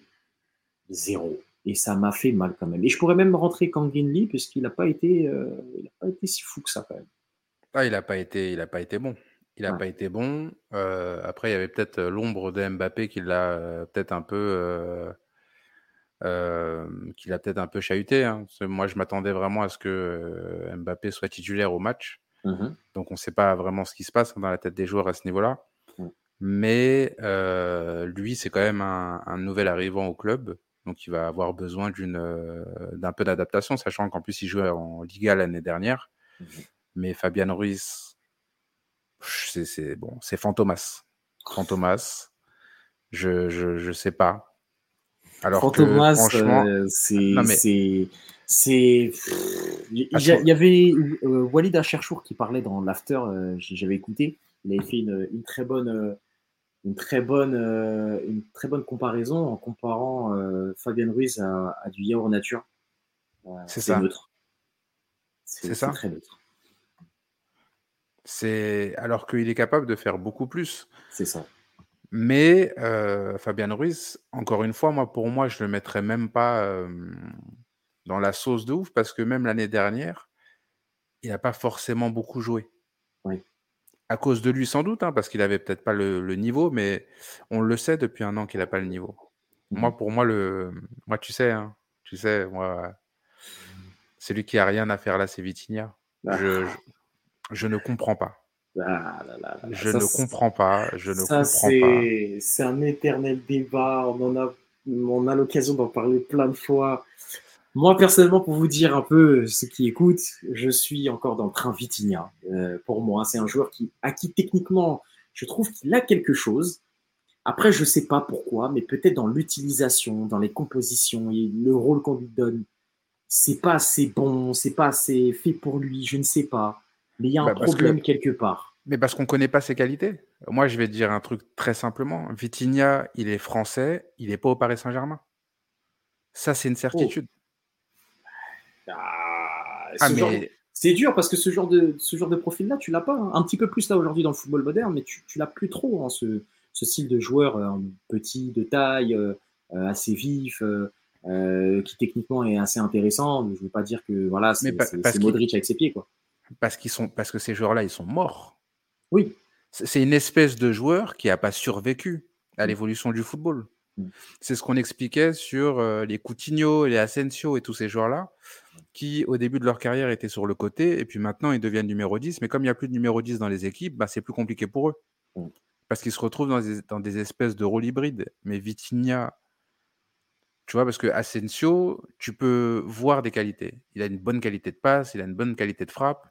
zéro. 0.90 1.38
Et 1.66 1.76
ça 1.76 1.96
m'a 1.96 2.12
fait 2.12 2.32
mal 2.32 2.56
quand 2.60 2.68
même. 2.68 2.84
Et 2.86 2.90
je 2.90 2.98
pourrais 2.98 3.16
même 3.16 3.36
rentrer 3.36 3.70
Kangin 3.70 4.08
Lee, 4.08 4.28
puisqu'il 4.28 4.62
n'a 4.62 4.70
pas, 4.70 4.88
été, 4.88 5.28
euh, 5.28 5.50
pas 6.00 6.08
été 6.08 6.28
si 6.28 6.42
fou 6.44 6.62
que 6.62 6.70
ça 6.70 6.86
quand 6.88 6.96
même. 6.96 7.08
Ah, 7.76 7.84
il 7.84 7.92
n'a 7.92 8.02
pas 8.02 8.16
été, 8.16 8.54
il 8.54 8.62
a 8.62 8.68
pas 8.68 8.80
été 8.80 9.00
bon. 9.00 9.16
Il 9.58 9.64
n'a 9.64 9.74
pas 9.74 9.86
été 9.86 10.08
bon. 10.08 10.52
Euh, 10.74 11.22
après, 11.24 11.50
il 11.50 11.52
y 11.54 11.56
avait 11.56 11.68
peut-être 11.68 12.02
l'ombre 12.02 12.52
de 12.52 12.68
Mbappé 12.68 13.10
qui 13.10 13.20
l'a 13.22 13.86
peut-être 13.94 14.14
un 14.14 14.22
peu, 14.22 15.14
qui 16.22 17.30
l'a 17.30 17.40
peut-être 17.40 17.58
un 17.58 17.68
peu 17.68 17.82
chahuté. 17.82 18.24
Hein. 18.24 18.46
Moi, 18.62 18.88
je 18.88 18.96
m'attendais 18.96 19.34
vraiment 19.34 19.64
à 19.64 19.70
ce 19.70 19.78
que 19.78 20.70
Mbappé 20.76 21.12
soit 21.12 21.30
titulaire 21.30 21.74
au 21.74 21.80
match. 21.80 22.22
Mmh 22.46 22.76
Donc, 22.94 23.12
on 23.12 23.16
ne 23.16 23.20
sait 23.20 23.32
pas 23.32 23.56
vraiment 23.56 23.86
ce 23.86 23.94
qui 23.94 24.04
se 24.04 24.12
passe 24.12 24.34
dans 24.36 24.50
la 24.50 24.58
tête 24.58 24.74
des 24.74 24.86
joueurs 24.86 25.08
à 25.08 25.14
ce 25.14 25.22
niveau-là. 25.26 25.60
Mmh. 25.98 26.08
Mais 26.40 27.16
lui, 28.06 28.36
c'est 28.36 28.50
quand 28.50 28.62
même 28.62 28.82
un, 28.82 29.38
nouvel 29.38 29.68
arrivant 29.68 30.08
au 30.08 30.16
club. 30.16 30.58
Donc, 30.86 31.08
il 31.08 31.12
va 31.12 31.28
avoir 31.28 31.54
besoin 31.54 31.92
d'un 31.92 33.14
peu 33.14 33.24
d'adaptation, 33.26 33.76
sachant 33.76 34.10
qu'en 34.10 34.22
plus, 34.22 34.42
il 34.42 34.48
jouait 34.48 34.70
en 34.70 35.04
Liga 35.04 35.36
l'année 35.36 35.62
dernière. 35.62 36.10
Mmh 36.40 36.46
Mais 36.96 37.14
Fabian 37.14 37.56
Ruiz, 37.56 38.18
c'est 39.22 39.96
bon, 39.96 40.18
c'est 40.22 40.38
Fantomas. 40.38 41.04
Fantomas, 41.48 42.32
je, 43.12 43.50
je, 43.50 43.78
je 43.78 43.92
sais 43.92 44.12
pas. 44.12 44.56
Alors 45.44 45.62
Fantomas, 45.62 46.16
franchement, 46.16 46.66
euh, 46.66 46.86
c'est 46.88 47.36
c'est 48.48 49.12
il 49.92 50.08
y, 50.12 50.52
avait 50.52 50.92
euh, 51.24 51.50
Walid 51.52 51.76
Acherchour 51.76 52.24
qui 52.24 52.36
parlait 52.36 52.62
dans 52.62 52.82
l'after, 52.82 53.16
euh, 53.16 53.56
j'avais 53.58 53.96
écouté, 53.96 54.38
il 54.64 54.74
avait 54.80 54.88
fait 54.88 55.00
une, 55.00 55.28
une 55.32 55.44
très 55.44 55.66
bonne 55.66 56.18
une 56.84 56.96
très 56.96 57.22
bonne 57.22 57.56
une 58.28 58.44
très 58.54 58.68
bonne 58.68 58.84
comparaison 58.84 59.48
en 59.48 59.58
comparant 59.58 60.36
Fabien 60.78 61.12
Ruiz 61.12 61.40
à, 61.40 61.76
à, 61.84 61.90
du 61.90 62.04
yaourt 62.04 62.30
nature. 62.30 62.66
c'est 63.68 63.82
ça. 63.82 64.02
C'est 65.44 65.76
ça. 65.76 65.90
Très 65.90 66.10
neutre. 66.10 66.40
C'est 68.26 68.94
alors 68.98 69.28
qu'il 69.28 69.48
est 69.48 69.56
capable 69.56 69.86
de 69.86 69.96
faire 69.96 70.18
beaucoup 70.18 70.48
plus. 70.48 70.90
C'est 71.10 71.26
ça. 71.26 71.46
Mais 72.12 72.74
euh, 72.78 73.38
Fabien 73.38 73.74
Ruiz, 73.74 74.20
encore 74.32 74.64
une 74.64 74.74
fois, 74.74 74.92
moi, 74.92 75.12
pour 75.14 75.30
moi, 75.30 75.48
je 75.48 75.64
le 75.64 75.70
mettrais 75.70 76.02
même 76.02 76.30
pas 76.30 76.68
dans 78.06 78.20
la 78.20 78.34
sauce 78.34 78.66
de 78.66 78.74
ouf 78.74 78.92
parce 78.92 79.14
que 79.14 79.22
même 79.22 79.46
l'année 79.46 79.68
dernière, 79.68 80.30
il 81.22 81.30
n'a 81.30 81.38
pas 81.38 81.54
forcément 81.54 82.10
beaucoup 82.10 82.42
joué. 82.42 82.70
Oui. 83.24 83.44
À 84.10 84.18
cause 84.18 84.42
de 84.42 84.52
lui, 84.52 84.68
sans 84.68 84.84
doute, 84.84 85.02
hein, 85.02 85.12
parce 85.12 85.30
qu'il 85.30 85.42
avait 85.42 85.60
peut-être 85.60 85.84
pas 85.84 85.94
le, 85.94 86.36
niveau, 86.36 86.70
mais 86.70 87.08
on 87.50 87.62
le 87.62 87.78
sait 87.78 87.98
depuis 87.98 88.24
un 88.24 88.38
an 88.38 88.46
qu'il 88.46 88.60
n'a 88.60 88.68
pas 88.68 88.80
le 88.80 88.86
niveau. 88.86 89.16
Mmh 89.72 89.80
moi, 89.80 89.98
pour 89.98 90.12
moi, 90.12 90.24
le, 90.24 90.72
moi, 91.08 91.18
tu 91.18 91.34
sais, 91.34 91.50
hein, 91.50 91.76
tu 92.04 92.18
sais, 92.18 92.46
moi, 92.46 92.94
celui 94.20 94.46
qui 94.46 94.60
a 94.60 94.66
rien 94.66 94.90
à 94.92 94.98
faire 94.98 95.18
là, 95.18 95.26
c'est 95.26 95.42
Vitinha. 95.42 95.96
je, 96.24 96.66
ah. 96.66 96.78
Je 97.52 97.68
ne 97.68 97.78
comprends 97.78 98.16
pas. 98.16 98.38
Ah 98.86 99.24
je 99.72 99.90
ne 99.90 100.18
comprends 100.18 100.52
pas. 100.52 100.90
Je 100.98 101.12
ne 101.12 101.22
comprends 101.22 101.42
pas. 101.42 102.40
C'est 102.42 102.64
un 102.64 102.82
éternel 102.82 103.42
débat. 103.48 104.08
On 104.08 104.22
en 104.28 104.36
a, 104.36 104.54
on 104.88 105.28
a 105.28 105.36
l'occasion 105.36 105.76
d'en 105.76 105.88
parler 105.88 106.20
plein 106.20 106.48
de 106.48 106.54
fois. 106.54 107.06
Moi, 107.74 107.98
personnellement, 107.98 108.40
pour 108.40 108.54
vous 108.54 108.68
dire 108.68 108.96
un 108.96 109.02
peu 109.02 109.48
ce 109.48 109.66
qui 109.66 109.88
écoute, 109.88 110.20
je 110.52 110.70
suis 110.70 111.10
encore 111.10 111.36
dans 111.36 111.46
le 111.46 111.52
train 111.52 111.74
Vitinha. 111.74 112.32
Euh, 112.52 112.78
pour 112.86 113.02
moi, 113.02 113.26
c'est 113.26 113.38
un 113.38 113.48
joueur 113.48 113.70
qui, 113.70 113.92
à 114.02 114.12
qui 114.14 114.32
techniquement, 114.32 115.04
je 115.34 115.46
trouve 115.46 115.70
qu'il 115.72 115.94
a 115.94 116.00
quelque 116.00 116.34
chose. 116.34 116.80
Après, 117.44 117.72
je 117.72 117.82
ne 117.82 117.86
sais 117.86 118.08
pas 118.08 118.22
pourquoi, 118.22 118.70
mais 118.70 118.82
peut-être 118.82 119.14
dans 119.14 119.28
l'utilisation, 119.28 120.26
dans 120.26 120.40
les 120.40 120.52
compositions 120.52 121.30
et 121.32 121.52
le 121.54 121.76
rôle 121.76 122.02
qu'on 122.02 122.16
lui 122.16 122.28
donne, 122.28 122.64
c'est 123.28 123.60
pas 123.60 123.74
assez 123.74 124.08
bon, 124.08 124.54
c'est 124.54 124.74
pas 124.74 124.88
assez 124.88 125.34
fait 125.34 125.52
pour 125.52 125.78
lui, 125.78 126.06
je 126.06 126.18
ne 126.18 126.24
sais 126.24 126.44
pas. 126.44 126.82
Mais 127.20 127.30
il 127.30 127.34
y 127.34 127.38
a 127.38 127.44
un 127.44 127.54
bah, 127.54 127.54
problème 127.54 128.02
quelque 128.02 128.30
part. 128.30 128.76
Mais 128.86 128.98
parce 128.98 129.16
qu'on 129.16 129.24
ne 129.24 129.28
connaît 129.28 129.48
pas 129.48 129.62
ses 129.62 129.76
qualités. 129.76 130.20
Moi, 130.48 130.68
je 130.68 130.78
vais 130.78 130.88
te 130.88 130.92
dire 130.92 131.12
un 131.12 131.20
truc 131.20 131.42
très 131.56 131.74
simplement. 131.74 132.28
Vitinha, 132.38 133.10
il 133.16 133.30
est 133.30 133.40
français, 133.40 134.12
il 134.20 134.30
n'est 134.30 134.38
pas 134.38 134.50
au 134.50 134.56
Paris 134.56 134.78
Saint-Germain. 134.78 135.20
Ça, 136.34 136.54
c'est 136.54 136.70
une 136.70 136.76
certitude. 136.76 137.26
Oh. 137.28 138.92
Ah, 138.92 139.92
ah 140.02 140.10
C'est 140.74 140.94
dur 140.94 141.16
parce 141.16 141.30
que 141.30 141.38
ce 141.38 141.50
genre 141.50 141.68
de, 141.68 141.96
ce 141.98 142.16
genre 142.16 142.30
de 142.30 142.36
profil-là, 142.36 142.78
tu 142.78 142.92
l'as 142.92 143.02
pas. 143.02 143.16
Hein. 143.16 143.32
Un 143.34 143.42
petit 143.42 143.58
peu 143.58 143.70
plus 143.70 143.90
là 143.90 143.98
aujourd'hui 143.98 144.22
dans 144.22 144.30
le 144.30 144.36
football 144.36 144.62
moderne, 144.62 144.94
mais 144.94 145.02
tu, 145.02 145.24
tu 145.26 145.40
l'as 145.40 145.48
plus 145.48 145.70
trop, 145.70 146.06
hein, 146.06 146.10
ce, 146.10 146.44
ce, 146.74 146.86
style 146.86 147.08
de 147.08 147.20
joueur 147.20 147.58
euh, 147.58 147.70
petit, 148.10 148.52
de 148.52 148.64
taille, 148.64 149.16
euh, 149.16 149.34
euh, 149.74 149.88
assez 149.88 150.14
vif, 150.14 150.62
qui 151.24 151.98
techniquement 151.98 152.44
est 152.44 152.58
assez 152.58 152.80
intéressant. 152.80 153.48
Je 153.48 153.54
ne 153.54 153.64
veux 153.64 153.70
pas 153.70 153.82
dire 153.82 154.04
que 154.06 154.28
voilà, 154.28 154.54
c'est 154.54 154.76
Modric 155.20 155.54
avec 155.56 155.66
ses 155.66 155.74
pieds. 155.74 155.92
Quoi 155.92 156.08
parce, 156.60 156.78
qu'ils 156.78 156.92
sont, 156.92 157.08
parce 157.08 157.32
que 157.32 157.40
ces 157.40 157.56
joueurs-là, 157.56 157.84
ils 157.84 157.90
sont 157.90 158.06
morts. 158.06 158.60
Oui. 159.12 159.34
C'est 159.72 160.02
une 160.02 160.14
espèce 160.14 160.56
de 160.56 160.72
joueur 160.72 161.18
qui 161.18 161.28
n'a 161.28 161.38
pas 161.38 161.52
survécu 161.52 162.26
à 162.58 162.66
mmh. 162.66 162.68
l'évolution 162.68 163.12
du 163.12 163.24
football. 163.24 163.68
Mmh. 163.98 164.08
C'est 164.40 164.56
ce 164.56 164.64
qu'on 164.64 164.78
expliquait 164.78 165.34
sur 165.34 165.80
euh, 165.80 166.06
les 166.06 166.18
Coutinho, 166.18 166.86
les 166.86 166.98
Asensio 166.98 167.58
et 167.58 167.62
tous 167.62 167.74
ces 167.74 167.90
joueurs-là, 167.90 168.32
qui 168.94 169.26
au 169.26 169.38
début 169.38 169.60
de 169.60 169.66
leur 169.66 169.80
carrière 169.80 170.10
étaient 170.10 170.30
sur 170.30 170.46
le 170.46 170.56
côté, 170.56 171.00
et 171.00 171.06
puis 171.06 171.20
maintenant 171.20 171.52
ils 171.52 171.60
deviennent 171.60 171.88
numéro 171.88 172.20
10. 172.20 172.42
Mais 172.42 172.48
comme 172.48 172.62
il 172.64 172.68
n'y 172.68 172.70
a 172.70 172.76
plus 172.76 172.88
de 172.88 172.94
numéro 172.94 173.22
10 173.22 173.40
dans 173.40 173.50
les 173.50 173.66
équipes, 173.66 173.98
bah, 173.98 174.08
c'est 174.08 174.22
plus 174.22 174.34
compliqué 174.34 174.68
pour 174.68 174.90
eux. 174.90 174.96
Mmh. 175.36 175.48
Parce 175.88 176.02
qu'ils 176.02 176.14
se 176.14 176.20
retrouvent 176.20 176.50
dans 176.50 176.62
des, 176.62 176.82
dans 176.88 177.00
des, 177.00 177.18
espèces 177.18 177.56
de 177.56 177.66
rôles 177.66 177.86
hybrides. 177.86 178.26
Mais 178.44 178.58
Vitinha, 178.60 179.38
tu 180.66 180.78
vois, 180.78 180.86
parce 180.86 180.98
que 180.98 181.08
Asensio, 181.08 182.04
tu 182.18 182.34
peux 182.34 182.82
voir 182.86 183.22
des 183.22 183.32
qualités. 183.32 183.82
Il 183.94 184.02
a 184.02 184.08
une 184.08 184.18
bonne 184.18 184.40
qualité 184.40 184.72
de 184.72 184.78
passe, 184.78 185.14
il 185.14 185.22
a 185.22 185.26
une 185.26 185.36
bonne 185.36 185.56
qualité 185.56 185.86
de 185.86 185.92
frappe. 185.92 186.28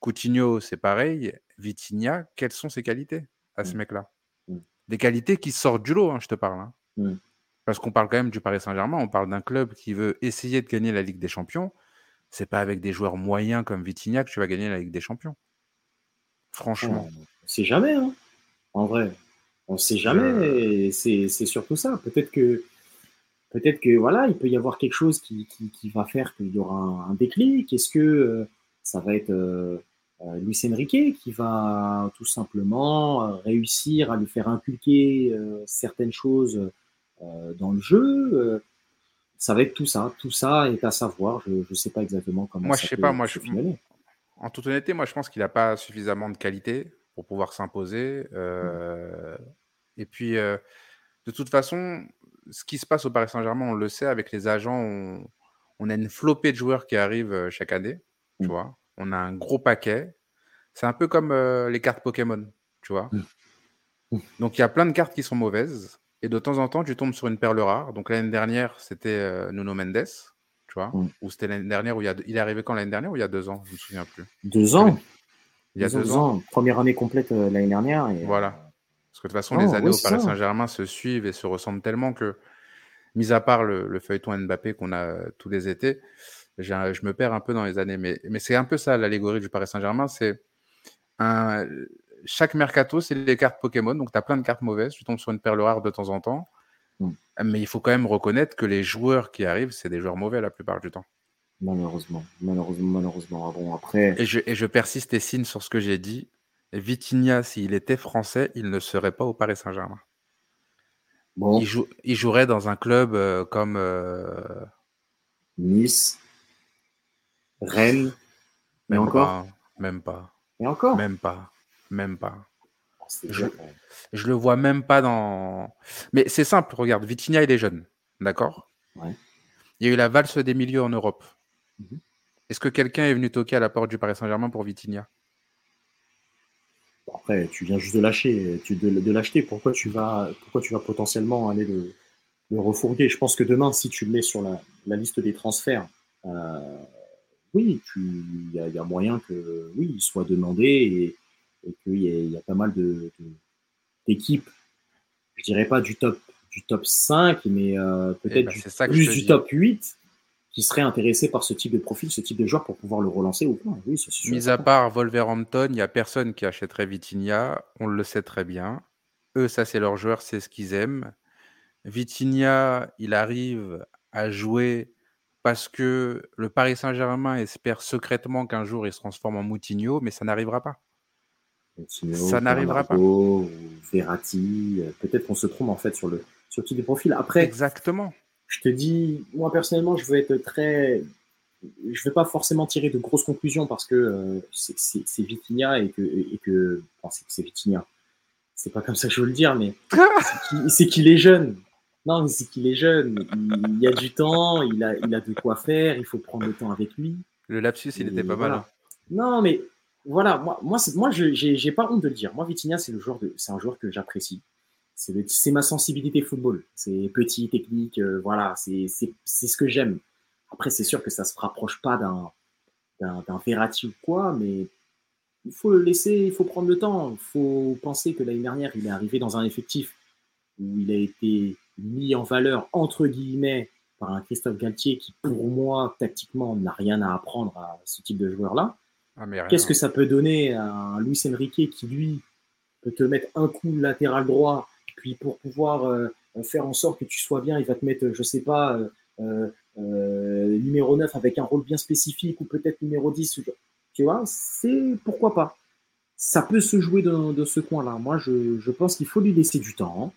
Coutinho, 0.00 0.60
c'est 0.60 0.76
pareil. 0.76 1.32
Vitinha, 1.58 2.24
quelles 2.36 2.52
sont 2.52 2.68
ses 2.68 2.82
qualités 2.82 3.26
à 3.56 3.64
ce 3.64 3.74
mmh. 3.74 3.78
mec-là? 3.78 4.10
Mmh. 4.48 4.58
Des 4.88 4.98
qualités 4.98 5.36
qui 5.36 5.52
sortent 5.52 5.82
du 5.82 5.94
lot, 5.94 6.10
hein, 6.10 6.18
je 6.20 6.28
te 6.28 6.34
parle. 6.34 6.60
Hein. 6.60 6.72
Mmh. 6.96 7.14
Parce 7.64 7.78
qu'on 7.78 7.92
parle 7.92 8.08
quand 8.08 8.16
même 8.16 8.30
du 8.30 8.40
Paris 8.40 8.60
Saint-Germain, 8.60 8.98
on 8.98 9.08
parle 9.08 9.28
d'un 9.28 9.42
club 9.42 9.74
qui 9.74 9.92
veut 9.92 10.16
essayer 10.22 10.62
de 10.62 10.68
gagner 10.68 10.92
la 10.92 11.02
Ligue 11.02 11.18
des 11.18 11.28
Champions. 11.28 11.72
C'est 12.30 12.48
pas 12.48 12.60
avec 12.60 12.80
des 12.80 12.92
joueurs 12.92 13.16
moyens 13.16 13.64
comme 13.64 13.84
Vitinha 13.84 14.24
que 14.24 14.30
tu 14.30 14.40
vas 14.40 14.46
gagner 14.46 14.68
la 14.68 14.78
Ligue 14.78 14.90
des 14.90 15.00
Champions. 15.00 15.36
Franchement. 16.52 17.08
On 17.10 17.20
ne 17.20 17.48
sait 17.48 17.64
jamais, 17.64 17.94
hein. 17.94 18.14
en 18.74 18.86
vrai. 18.86 19.12
On 19.66 19.74
ne 19.74 19.78
sait 19.78 19.98
jamais. 19.98 20.90
C'est 20.92 21.28
surtout 21.28 21.76
ça. 21.76 22.00
Peut-être 22.02 22.30
que 22.30 22.64
peut-être 23.50 23.80
que 23.80 23.96
voilà, 23.96 24.26
il 24.28 24.34
peut 24.34 24.48
y 24.48 24.56
avoir 24.56 24.78
quelque 24.78 24.94
chose 24.94 25.20
qui, 25.20 25.46
va 25.94 26.04
faire 26.04 26.34
qu'il 26.36 26.54
y 26.54 26.58
aura 26.58 27.06
un, 27.08 27.14
déclic. 27.14 27.72
Est-ce 27.72 27.90
que 27.90 27.98
euh, 27.98 28.48
ça 28.88 29.00
va 29.00 29.14
être 29.14 29.28
euh, 29.28 29.84
euh, 30.22 30.38
Luis 30.38 30.58
Enrique 30.64 31.18
qui 31.18 31.30
va 31.30 32.10
tout 32.16 32.24
simplement 32.24 33.22
euh, 33.22 33.36
réussir 33.36 34.10
à 34.10 34.16
lui 34.16 34.26
faire 34.26 34.48
inculquer 34.48 35.38
certaines 35.66 36.12
choses 36.12 36.70
dans 37.20 37.72
le 37.72 37.80
jeu. 37.80 38.62
ça 39.36 39.52
va 39.54 39.62
être 39.62 39.74
tout 39.74 39.86
ça. 39.86 40.14
Tout 40.18 40.30
ça 40.30 40.70
est 40.70 40.82
à 40.84 40.90
savoir. 40.90 41.42
Je 41.46 41.52
ne 41.68 41.74
sais 41.74 41.90
pas 41.90 42.02
exactement 42.02 42.46
comment 42.46 42.68
moi, 42.68 42.76
ça 42.76 42.84
je 42.84 42.88
sais 42.88 42.96
pas, 42.96 43.12
moi, 43.12 43.26
je, 43.26 43.38
En 44.38 44.48
toute 44.48 44.66
honnêteté, 44.66 44.94
moi, 44.94 45.04
je 45.04 45.12
pense 45.12 45.28
qu'il 45.28 45.40
n'a 45.40 45.48
pas 45.48 45.76
suffisamment 45.76 46.30
de 46.30 46.38
qualité 46.38 46.90
pour 47.14 47.26
pouvoir 47.26 47.52
s'imposer. 47.52 48.24
Et 49.98 50.06
puis, 50.06 50.32
de 50.32 51.30
toute 51.34 51.50
façon, 51.50 52.06
ce 52.50 52.64
qui 52.64 52.78
se 52.78 52.86
passe 52.86 53.04
au 53.04 53.10
Paris 53.10 53.28
Saint-Germain, 53.28 53.68
on 53.68 53.74
le 53.74 53.90
sait, 53.90 54.06
avec 54.06 54.32
les 54.32 54.48
agents, 54.48 54.80
on, 55.78 55.90
a 55.90 55.94
une 55.94 56.08
flopée 56.08 56.52
de 56.52 56.56
joueurs 56.56 56.86
qui 56.86 56.96
arrivent 56.96 57.50
chaque 57.50 57.72
année. 57.72 57.98
Tu 58.40 58.46
mmh. 58.46 58.50
vois, 58.50 58.77
on 58.98 59.12
a 59.12 59.16
un 59.16 59.32
gros 59.32 59.58
paquet. 59.58 60.14
C'est 60.74 60.86
un 60.86 60.92
peu 60.92 61.08
comme 61.08 61.32
euh, 61.32 61.70
les 61.70 61.80
cartes 61.80 62.02
Pokémon, 62.02 62.46
tu 62.82 62.92
vois? 62.92 63.08
Mm. 63.12 63.22
Mm. 64.12 64.18
Donc 64.40 64.58
il 64.58 64.60
y 64.60 64.64
a 64.64 64.68
plein 64.68 64.86
de 64.86 64.92
cartes 64.92 65.14
qui 65.14 65.22
sont 65.22 65.36
mauvaises. 65.36 65.98
Et 66.20 66.28
de 66.28 66.38
temps 66.38 66.58
en 66.58 66.68
temps, 66.68 66.84
tu 66.84 66.96
tombes 66.96 67.14
sur 67.14 67.28
une 67.28 67.38
perle 67.38 67.60
rare. 67.60 67.92
Donc 67.92 68.10
l'année 68.10 68.30
dernière, 68.30 68.78
c'était 68.80 69.08
euh, 69.08 69.52
Nuno 69.52 69.72
Mendes, 69.74 70.04
tu 70.66 70.74
vois? 70.74 70.88
Mm. 70.88 71.08
Ou 71.22 71.30
c'était 71.30 71.46
l'année 71.46 71.68
dernière 71.68 71.96
où 71.96 72.02
il, 72.02 72.14
il 72.26 72.36
est 72.36 72.40
arrivé 72.40 72.62
quand 72.62 72.74
l'année 72.74 72.90
dernière 72.90 73.10
ou 73.10 73.16
il 73.16 73.20
y 73.20 73.22
a 73.22 73.28
deux 73.28 73.48
ans? 73.48 73.62
Je 73.64 73.70
ne 73.70 73.74
me 73.74 73.78
souviens 73.78 74.04
plus. 74.04 74.24
Deux 74.44 74.76
ans 74.76 74.98
Il 75.74 75.82
y 75.82 75.84
a 75.84 75.88
deux, 75.88 76.16
ans. 76.16 76.42
Première 76.50 76.78
année 76.80 76.94
complète 76.94 77.32
euh, 77.32 77.50
l'année 77.50 77.68
dernière. 77.68 78.08
Et... 78.10 78.24
Voilà. 78.24 78.50
Parce 79.12 79.22
que 79.22 79.28
de 79.28 79.32
toute 79.32 79.32
façon, 79.32 79.56
les 79.56 79.74
années 79.74 79.90
au 79.90 79.98
Paris 80.02 80.20
Saint-Germain 80.20 80.66
se 80.66 80.84
suivent 80.84 81.26
et 81.26 81.32
se 81.32 81.46
ressemblent 81.46 81.82
tellement 81.82 82.12
que, 82.12 82.36
mis 83.16 83.32
à 83.32 83.40
part 83.40 83.64
le, 83.64 83.88
le 83.88 84.00
feuilleton 84.00 84.36
Mbappé 84.38 84.74
qu'on 84.74 84.92
a 84.92 85.16
tous 85.38 85.48
les 85.48 85.68
étés, 85.68 86.00
je 86.58 87.04
me 87.04 87.12
perds 87.12 87.32
un 87.32 87.40
peu 87.40 87.54
dans 87.54 87.64
les 87.64 87.78
années. 87.78 87.96
Mais, 87.96 88.20
mais 88.28 88.38
c'est 88.38 88.54
un 88.54 88.64
peu 88.64 88.76
ça 88.76 88.96
l'allégorie 88.96 89.40
du 89.40 89.48
Paris 89.48 89.66
Saint-Germain. 89.66 90.08
C'est 90.08 90.42
un, 91.18 91.66
chaque 92.24 92.54
mercato, 92.54 93.00
c'est 93.00 93.14
les 93.14 93.36
cartes 93.36 93.60
Pokémon. 93.60 93.94
Donc, 93.94 94.12
tu 94.12 94.18
as 94.18 94.22
plein 94.22 94.36
de 94.36 94.42
cartes 94.42 94.62
mauvaises. 94.62 94.92
Tu 94.92 95.04
tombes 95.04 95.18
sur 95.18 95.32
une 95.32 95.40
perle 95.40 95.60
rare 95.60 95.82
de 95.82 95.90
temps 95.90 96.08
en 96.08 96.20
temps. 96.20 96.46
Mm. 97.00 97.10
Mais 97.44 97.60
il 97.60 97.66
faut 97.66 97.80
quand 97.80 97.90
même 97.90 98.06
reconnaître 98.06 98.56
que 98.56 98.66
les 98.66 98.82
joueurs 98.82 99.30
qui 99.30 99.44
arrivent, 99.46 99.70
c'est 99.70 99.88
des 99.88 100.00
joueurs 100.00 100.16
mauvais 100.16 100.40
la 100.40 100.50
plupart 100.50 100.80
du 100.80 100.90
temps. 100.90 101.04
Malheureusement, 101.60 102.24
malheureusement, 102.40 103.00
malheureusement. 103.00 103.48
Ah 103.48 103.52
bon, 103.52 103.74
après... 103.74 104.14
et, 104.16 104.26
je, 104.26 104.38
et 104.46 104.54
je 104.54 104.66
persiste 104.66 105.12
et 105.14 105.20
signe 105.20 105.44
sur 105.44 105.62
ce 105.62 105.70
que 105.70 105.80
j'ai 105.80 105.98
dit. 105.98 106.28
Vitinha, 106.72 107.42
s'il 107.42 107.74
était 107.74 107.96
français, 107.96 108.52
il 108.54 108.70
ne 108.70 108.78
serait 108.78 109.12
pas 109.12 109.24
au 109.24 109.34
Paris 109.34 109.56
Saint-Germain. 109.56 109.98
Bon. 111.36 111.60
Il, 111.60 111.68
il, 112.04 112.16
jouerait 112.16 112.46
dans 112.46 112.68
un 112.68 112.76
club 112.76 113.14
euh, 113.14 113.44
comme 113.44 113.76
euh, 113.76 114.24
Nice, 115.56 116.18
Rennes, 117.60 118.12
mais 118.88 118.96
même 118.96 119.08
encore 119.08 119.46
Même 119.78 120.02
pas. 120.02 120.32
Et 120.60 120.66
encore 120.66 120.96
Même 120.96 121.18
pas. 121.18 121.50
Même 121.90 122.18
pas. 122.18 122.46
Oh, 123.00 123.04
je, 123.28 123.46
je 124.12 124.26
le 124.26 124.34
vois 124.34 124.56
même 124.56 124.82
pas 124.82 125.00
dans. 125.00 125.74
Mais 126.12 126.28
c'est 126.28 126.44
simple, 126.44 126.74
regarde, 126.74 127.04
Vitinha, 127.04 127.42
il 127.42 127.50
est 127.50 127.58
jeune. 127.58 127.86
D'accord? 128.20 128.70
Ouais. 128.96 129.14
Il 129.80 129.86
y 129.86 129.90
a 129.90 129.92
eu 129.92 129.96
la 129.96 130.08
valse 130.08 130.38
des 130.38 130.54
milieux 130.54 130.82
en 130.82 130.88
Europe. 130.88 131.24
Mhm. 131.78 132.00
Est-ce 132.48 132.60
que 132.60 132.68
quelqu'un 132.68 133.04
est 133.04 133.14
venu 133.14 133.30
toquer 133.30 133.56
à 133.56 133.60
la 133.60 133.68
porte 133.68 133.90
du 133.90 133.98
Paris 133.98 134.16
Saint-Germain 134.16 134.50
pour 134.50 134.64
Vitinha? 134.64 135.08
Après, 137.14 137.48
tu 137.48 137.64
viens 137.64 137.78
juste 137.78 137.94
de 137.94 138.00
lâcher, 138.00 138.60
tu, 138.64 138.76
de, 138.76 139.12
l'acheter. 139.12 139.42
Pourquoi 139.42 139.72
tu 139.72 139.88
vas, 139.88 140.30
pourquoi 140.40 140.60
tu 140.60 140.72
vas 140.72 140.80
potentiellement 140.80 141.48
aller 141.48 141.64
le, 141.64 141.94
le 142.50 142.60
refourguer? 142.60 143.08
Je 143.08 143.18
pense 143.18 143.36
que 143.36 143.44
demain, 143.44 143.72
si 143.72 143.88
tu 143.88 144.04
le 144.04 144.12
mets 144.12 144.22
sur 144.22 144.42
la, 144.42 144.60
liste 144.96 145.20
des 145.20 145.32
transferts, 145.32 145.86
euh, 146.26 146.78
oui, 147.54 147.80
il 147.96 148.50
y, 148.52 148.78
a 148.78 148.84
moyen 148.84 149.20
que 149.28 149.72
oui, 149.76 149.92
il 149.94 150.00
soit 150.00 150.24
demandé 150.24 151.14
et, 151.64 151.74
qu'il 151.82 152.02
y, 152.02 152.36
a 152.36 152.40
pas 152.40 152.54
mal 152.54 152.72
de, 152.74 153.10
d'équipes. 154.06 154.48
Je 155.36 155.44
dirais 155.44 155.66
pas 155.66 155.80
du 155.80 155.96
top 155.96 156.18
du 156.50 156.64
top 156.64 156.86
5, 156.86 157.44
mais 157.44 157.78
euh, 157.78 158.12
eh 158.12 158.28
peut-être 158.28 158.46
ben, 158.46 158.88
plus 158.88 159.10
du 159.10 159.26
top 159.26 159.48
8 159.50 159.98
qui 160.50 160.62
serait 160.62 160.82
intéressé 160.82 161.30
par 161.30 161.44
ce 161.44 161.54
type 161.54 161.72
de 161.72 161.78
profil, 161.78 162.10
ce 162.10 162.20
type 162.20 162.38
de 162.38 162.46
joueur 162.46 162.64
pour 162.64 162.76
pouvoir 162.76 163.00
le 163.00 163.08
relancer 163.08 163.46
ou 163.46 163.54
pas. 163.54 163.70
Oui, 163.86 164.02
Mis 164.30 164.48
à 164.48 164.58
part 164.58 164.90
Wolverhampton, 164.90 165.66
il 165.70 165.74
n'y 165.74 165.80
a 165.80 165.88
personne 165.88 166.34
qui 166.34 166.46
achèterait 166.46 166.86
Vitinha, 166.86 167.62
on 167.80 167.86
le 167.86 168.02
sait 168.02 168.22
très 168.22 168.44
bien. 168.44 168.82
Eux, 169.36 169.46
ça 169.46 169.64
c'est 169.64 169.78
leur 169.78 169.96
joueur, 169.96 170.22
c'est 170.22 170.40
ce 170.40 170.48
qu'ils 170.48 170.74
aiment. 170.74 171.12
Vitinha, 171.84 172.92
il 172.98 173.14
arrive 173.14 173.86
à 174.10 174.30
jouer 174.30 174.90
parce 175.48 175.70
que 175.70 176.20
le 176.36 176.50
Paris 176.50 176.76
Saint-Germain 176.76 177.36
espère 177.36 177.80
secrètement 177.80 178.46
qu'un 178.46 178.66
jour 178.66 178.86
il 178.86 178.92
se 178.92 178.98
transforme 178.98 179.38
en 179.38 179.42
Moutinho, 179.42 179.98
mais 180.02 180.10
ça 180.10 180.26
n'arrivera 180.26 180.62
pas. 180.62 180.78
ça 181.88 182.42
n'arrivera 182.42 182.84
pas. 182.84 182.96
Verratti, 183.90 184.82
euh, 184.82 184.90
peut-être 185.00 185.26
qu'on 185.26 185.34
se 185.34 185.46
trompe 185.46 185.70
en 185.70 185.76
fait 185.76 185.96
sur 185.96 186.08
le, 186.08 186.22
sur 186.50 186.62
type 186.64 186.76
de 186.76 186.82
profil. 186.82 187.14
Après, 187.14 187.44
exactement. 187.44 188.12
Je 188.46 188.60
te 188.60 188.68
dis, 188.68 189.24
moi 189.32 189.50
personnellement, 189.50 189.96
je 189.96 190.04
veux 190.04 190.18
être 190.18 190.36
très, 190.36 191.00
je 191.62 192.04
vais 192.04 192.12
pas 192.12 192.26
forcément 192.26 192.66
tirer 192.66 192.90
de 192.90 192.98
grosses 192.98 193.24
conclusions 193.24 193.66
parce 193.66 193.86
que 193.86 193.94
euh, 193.94 194.40
c'est 194.52 195.22
Vitinha 195.22 195.78
et 195.78 195.88
que, 195.88 196.02
et 196.02 196.38
que, 196.44 196.82
enfin, 197.02 197.24
c'est 197.26 197.42
Vitinha. 197.42 197.86
C'est 198.54 198.70
pas 198.70 198.82
comme 198.82 198.96
ça 198.96 199.08
que 199.08 199.14
je 199.14 199.22
veux 199.22 199.28
le 199.28 199.32
dire, 199.32 199.54
mais 199.54 199.72
c'est 200.68 200.84
qu'il 200.84 201.08
est 201.08 201.16
jeune. 201.16 201.56
Non, 202.08 202.26
c'est 202.26 202.48
qu'il 202.48 202.66
est 202.66 202.74
jeune. 202.74 203.26
Il, 203.34 203.80
y 203.82 203.86
a 203.86 203.92
du 203.92 204.10
temps, 204.14 204.62
il 204.62 204.82
a, 204.82 204.96
il 204.96 205.14
a 205.14 205.20
de 205.20 205.34
quoi 205.34 205.56
faire, 205.56 205.98
il 205.98 206.06
faut 206.06 206.16
prendre 206.16 206.46
le 206.46 206.54
temps 206.54 206.70
avec 206.70 206.96
lui. 206.96 207.18
Le 207.48 207.60
lapsus, 207.60 207.92
il 207.98 208.08
était 208.08 208.24
pas 208.24 208.36
mal. 208.36 208.52
Hein. 208.52 208.64
Non, 209.10 209.42
mais 209.42 209.60
voilà, 210.06 210.38
moi, 210.38 210.58
moi, 210.62 210.78
moi 210.94 211.10
je 211.10 211.34
j'ai 211.34 211.72
pas 211.72 211.86
honte 211.90 212.02
de 212.02 212.08
le 212.08 212.14
dire. 212.14 212.32
Moi, 212.32 212.46
Vitinha, 212.46 212.78
c'est 212.78 212.94
un 212.94 213.58
joueur 213.58 213.78
que 213.78 213.90
j'apprécie. 213.90 214.40
C'est 214.94 215.50
ma 215.50 215.60
sensibilité 215.60 216.22
football. 216.22 216.64
C'est 216.74 217.10
petit, 217.12 217.50
technique, 217.50 217.98
euh, 217.98 218.22
voilà, 218.24 218.54
c'est 218.56 218.88
ce 218.88 219.56
que 219.58 219.68
j'aime. 219.68 219.98
Après, 220.50 220.70
c'est 220.70 220.84
sûr 220.84 221.02
que 221.02 221.10
ça 221.10 221.24
se 221.24 221.38
rapproche 221.38 221.82
pas 221.82 221.98
d'un 221.98 222.32
d'un 223.00 223.40
Verratti 223.46 223.86
ou 223.86 223.92
quoi, 224.02 224.32
mais 224.32 224.66
il 225.44 225.52
faut 225.52 225.70
le 225.70 225.82
laisser, 225.82 226.16
il 226.16 226.32
faut 226.32 226.44
prendre 226.44 226.68
le 226.68 226.78
temps. 226.78 227.12
Il 227.12 227.18
faut 227.18 227.78
penser 227.82 228.14
que 228.14 228.22
l'année 228.22 228.40
dernière, 228.40 228.72
il 228.74 228.86
est 228.86 228.90
arrivé 228.90 229.18
dans 229.18 229.36
un 229.36 229.44
effectif 229.44 229.94
où 230.58 230.78
il 230.78 230.90
a 230.90 230.96
été 230.96 231.56
mis 231.78 232.14
en 232.14 232.22
valeur, 232.22 232.68
entre 232.72 233.06
guillemets, 233.06 233.70
par 233.98 234.12
un 234.12 234.20
Christophe 234.20 234.58
Galtier 234.58 234.98
qui, 234.98 235.14
pour 235.22 235.48
moi, 235.48 235.96
tactiquement, 235.98 236.54
n'a 236.56 236.72
rien 236.72 237.02
à 237.02 237.14
apprendre 237.14 237.56
à 237.56 237.80
ce 237.84 238.02
type 238.02 238.18
de 238.18 238.30
joueur-là. 238.30 238.76
Ah, 239.16 239.26
Qu'est-ce 239.48 239.66
que 239.66 239.74
ça 239.74 239.88
peut 239.88 240.06
donner 240.06 240.54
à 240.54 240.64
un 240.64 241.00
Luis 241.00 241.20
Enrique 241.26 241.70
qui, 241.70 241.86
lui, 241.86 242.20
peut 242.82 242.92
te 242.92 243.02
mettre 243.02 243.26
un 243.34 243.48
coup 243.48 243.76
latéral 243.76 244.24
droit, 244.24 244.68
puis 244.96 245.14
pour 245.14 245.38
pouvoir 245.38 245.84
euh, 245.86 246.08
faire 246.44 246.66
en 246.66 246.72
sorte 246.72 247.00
que 247.00 247.04
tu 247.04 247.18
sois 247.18 247.40
bien, 247.40 247.58
il 247.58 247.64
va 247.64 247.74
te 247.74 247.84
mettre, 247.84 248.12
je 248.12 248.22
sais 248.22 248.42
pas, 248.42 248.78
euh, 249.20 249.48
euh, 249.78 250.58
numéro 250.58 250.96
9 250.96 251.14
avec 251.16 251.38
un 251.38 251.44
rôle 251.44 251.64
bien 251.64 251.76
spécifique, 251.76 252.40
ou 252.40 252.44
peut-être 252.44 252.80
numéro 252.82 253.10
10, 253.10 253.40
tu 253.92 254.02
vois, 254.04 254.22
c'est 254.26 254.94
pourquoi 255.04 255.34
pas. 255.34 255.56
Ça 256.16 256.42
peut 256.42 256.60
se 256.60 256.80
jouer 256.80 257.02
de, 257.02 257.44
ce 257.44 257.60
coin-là. 257.60 257.92
Moi, 257.98 258.18
je, 258.18 258.58
je 258.58 258.70
pense 258.70 258.96
qu'il 258.96 259.06
faut 259.06 259.20
lui 259.20 259.32
laisser 259.32 259.58
du 259.58 259.74
temps. 259.74 260.12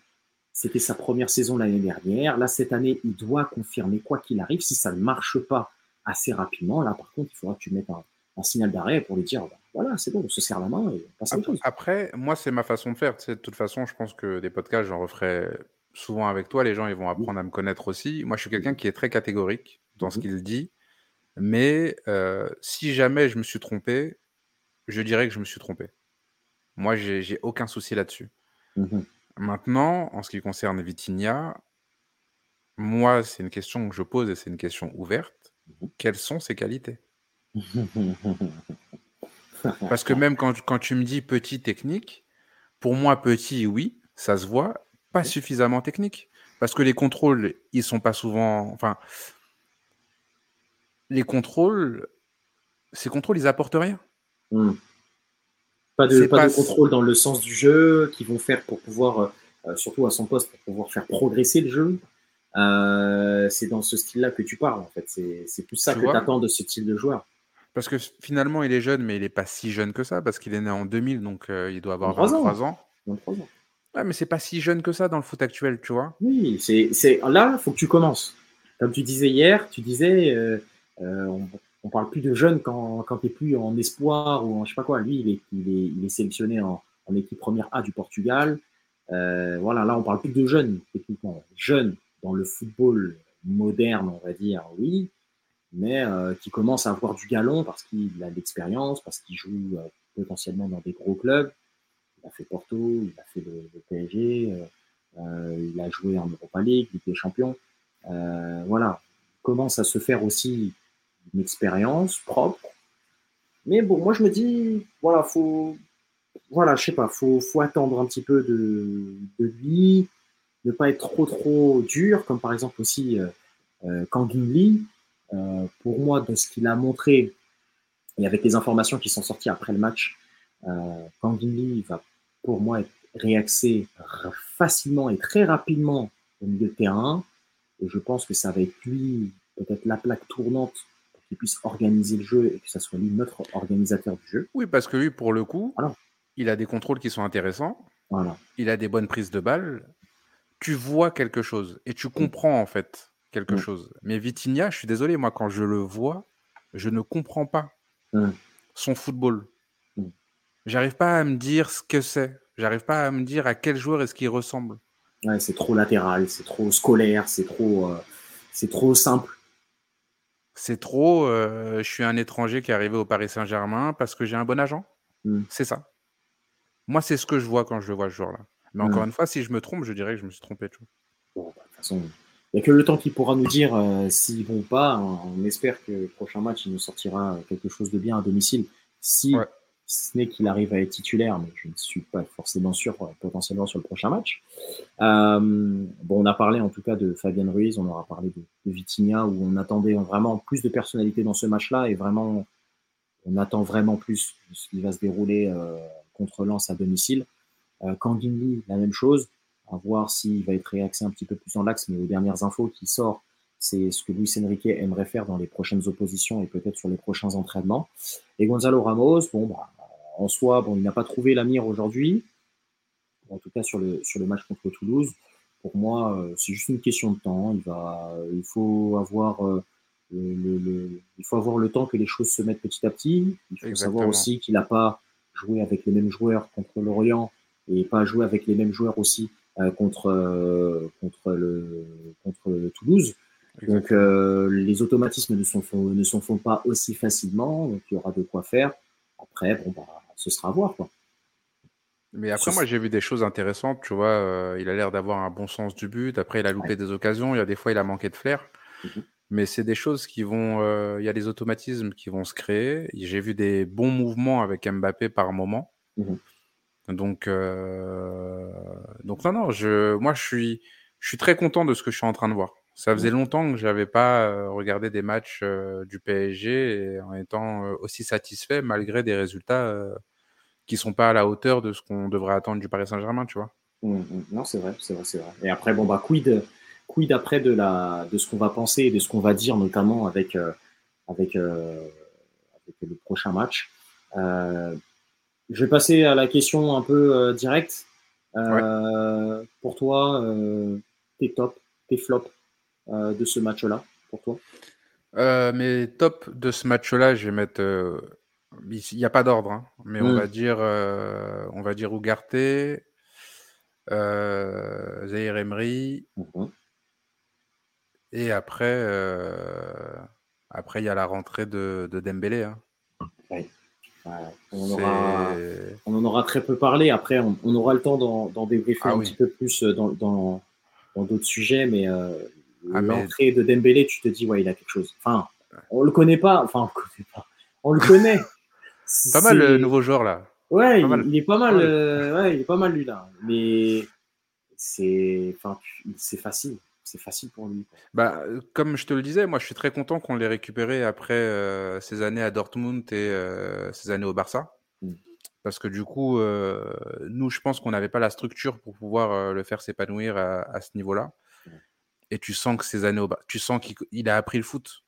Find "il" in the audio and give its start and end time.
3.04-3.14, 7.32-7.36, 68.62-68.72, 69.16-69.22, 71.48-71.80, 77.58-77.62, 85.20-85.28, 85.52-85.68, 85.96-86.04, 102.22-102.28, 102.76-103.12, 105.74-105.80, 109.38-109.42, 146.36-146.48, 148.58-148.68, 182.52-182.56, 186.66-186.72, 220.76-220.82, 227.54-227.62, 228.32-228.42, 231.18-231.24, 233.50-233.58, 247.90-247.94, 254.60-254.68, 256.40-256.46, 257.34-257.38, 257.72-257.78, 261.00-261.04, 308.92-308.98, 320.80-320.84, 334.40-334.48, 340.82-341.16, 342.34-342.40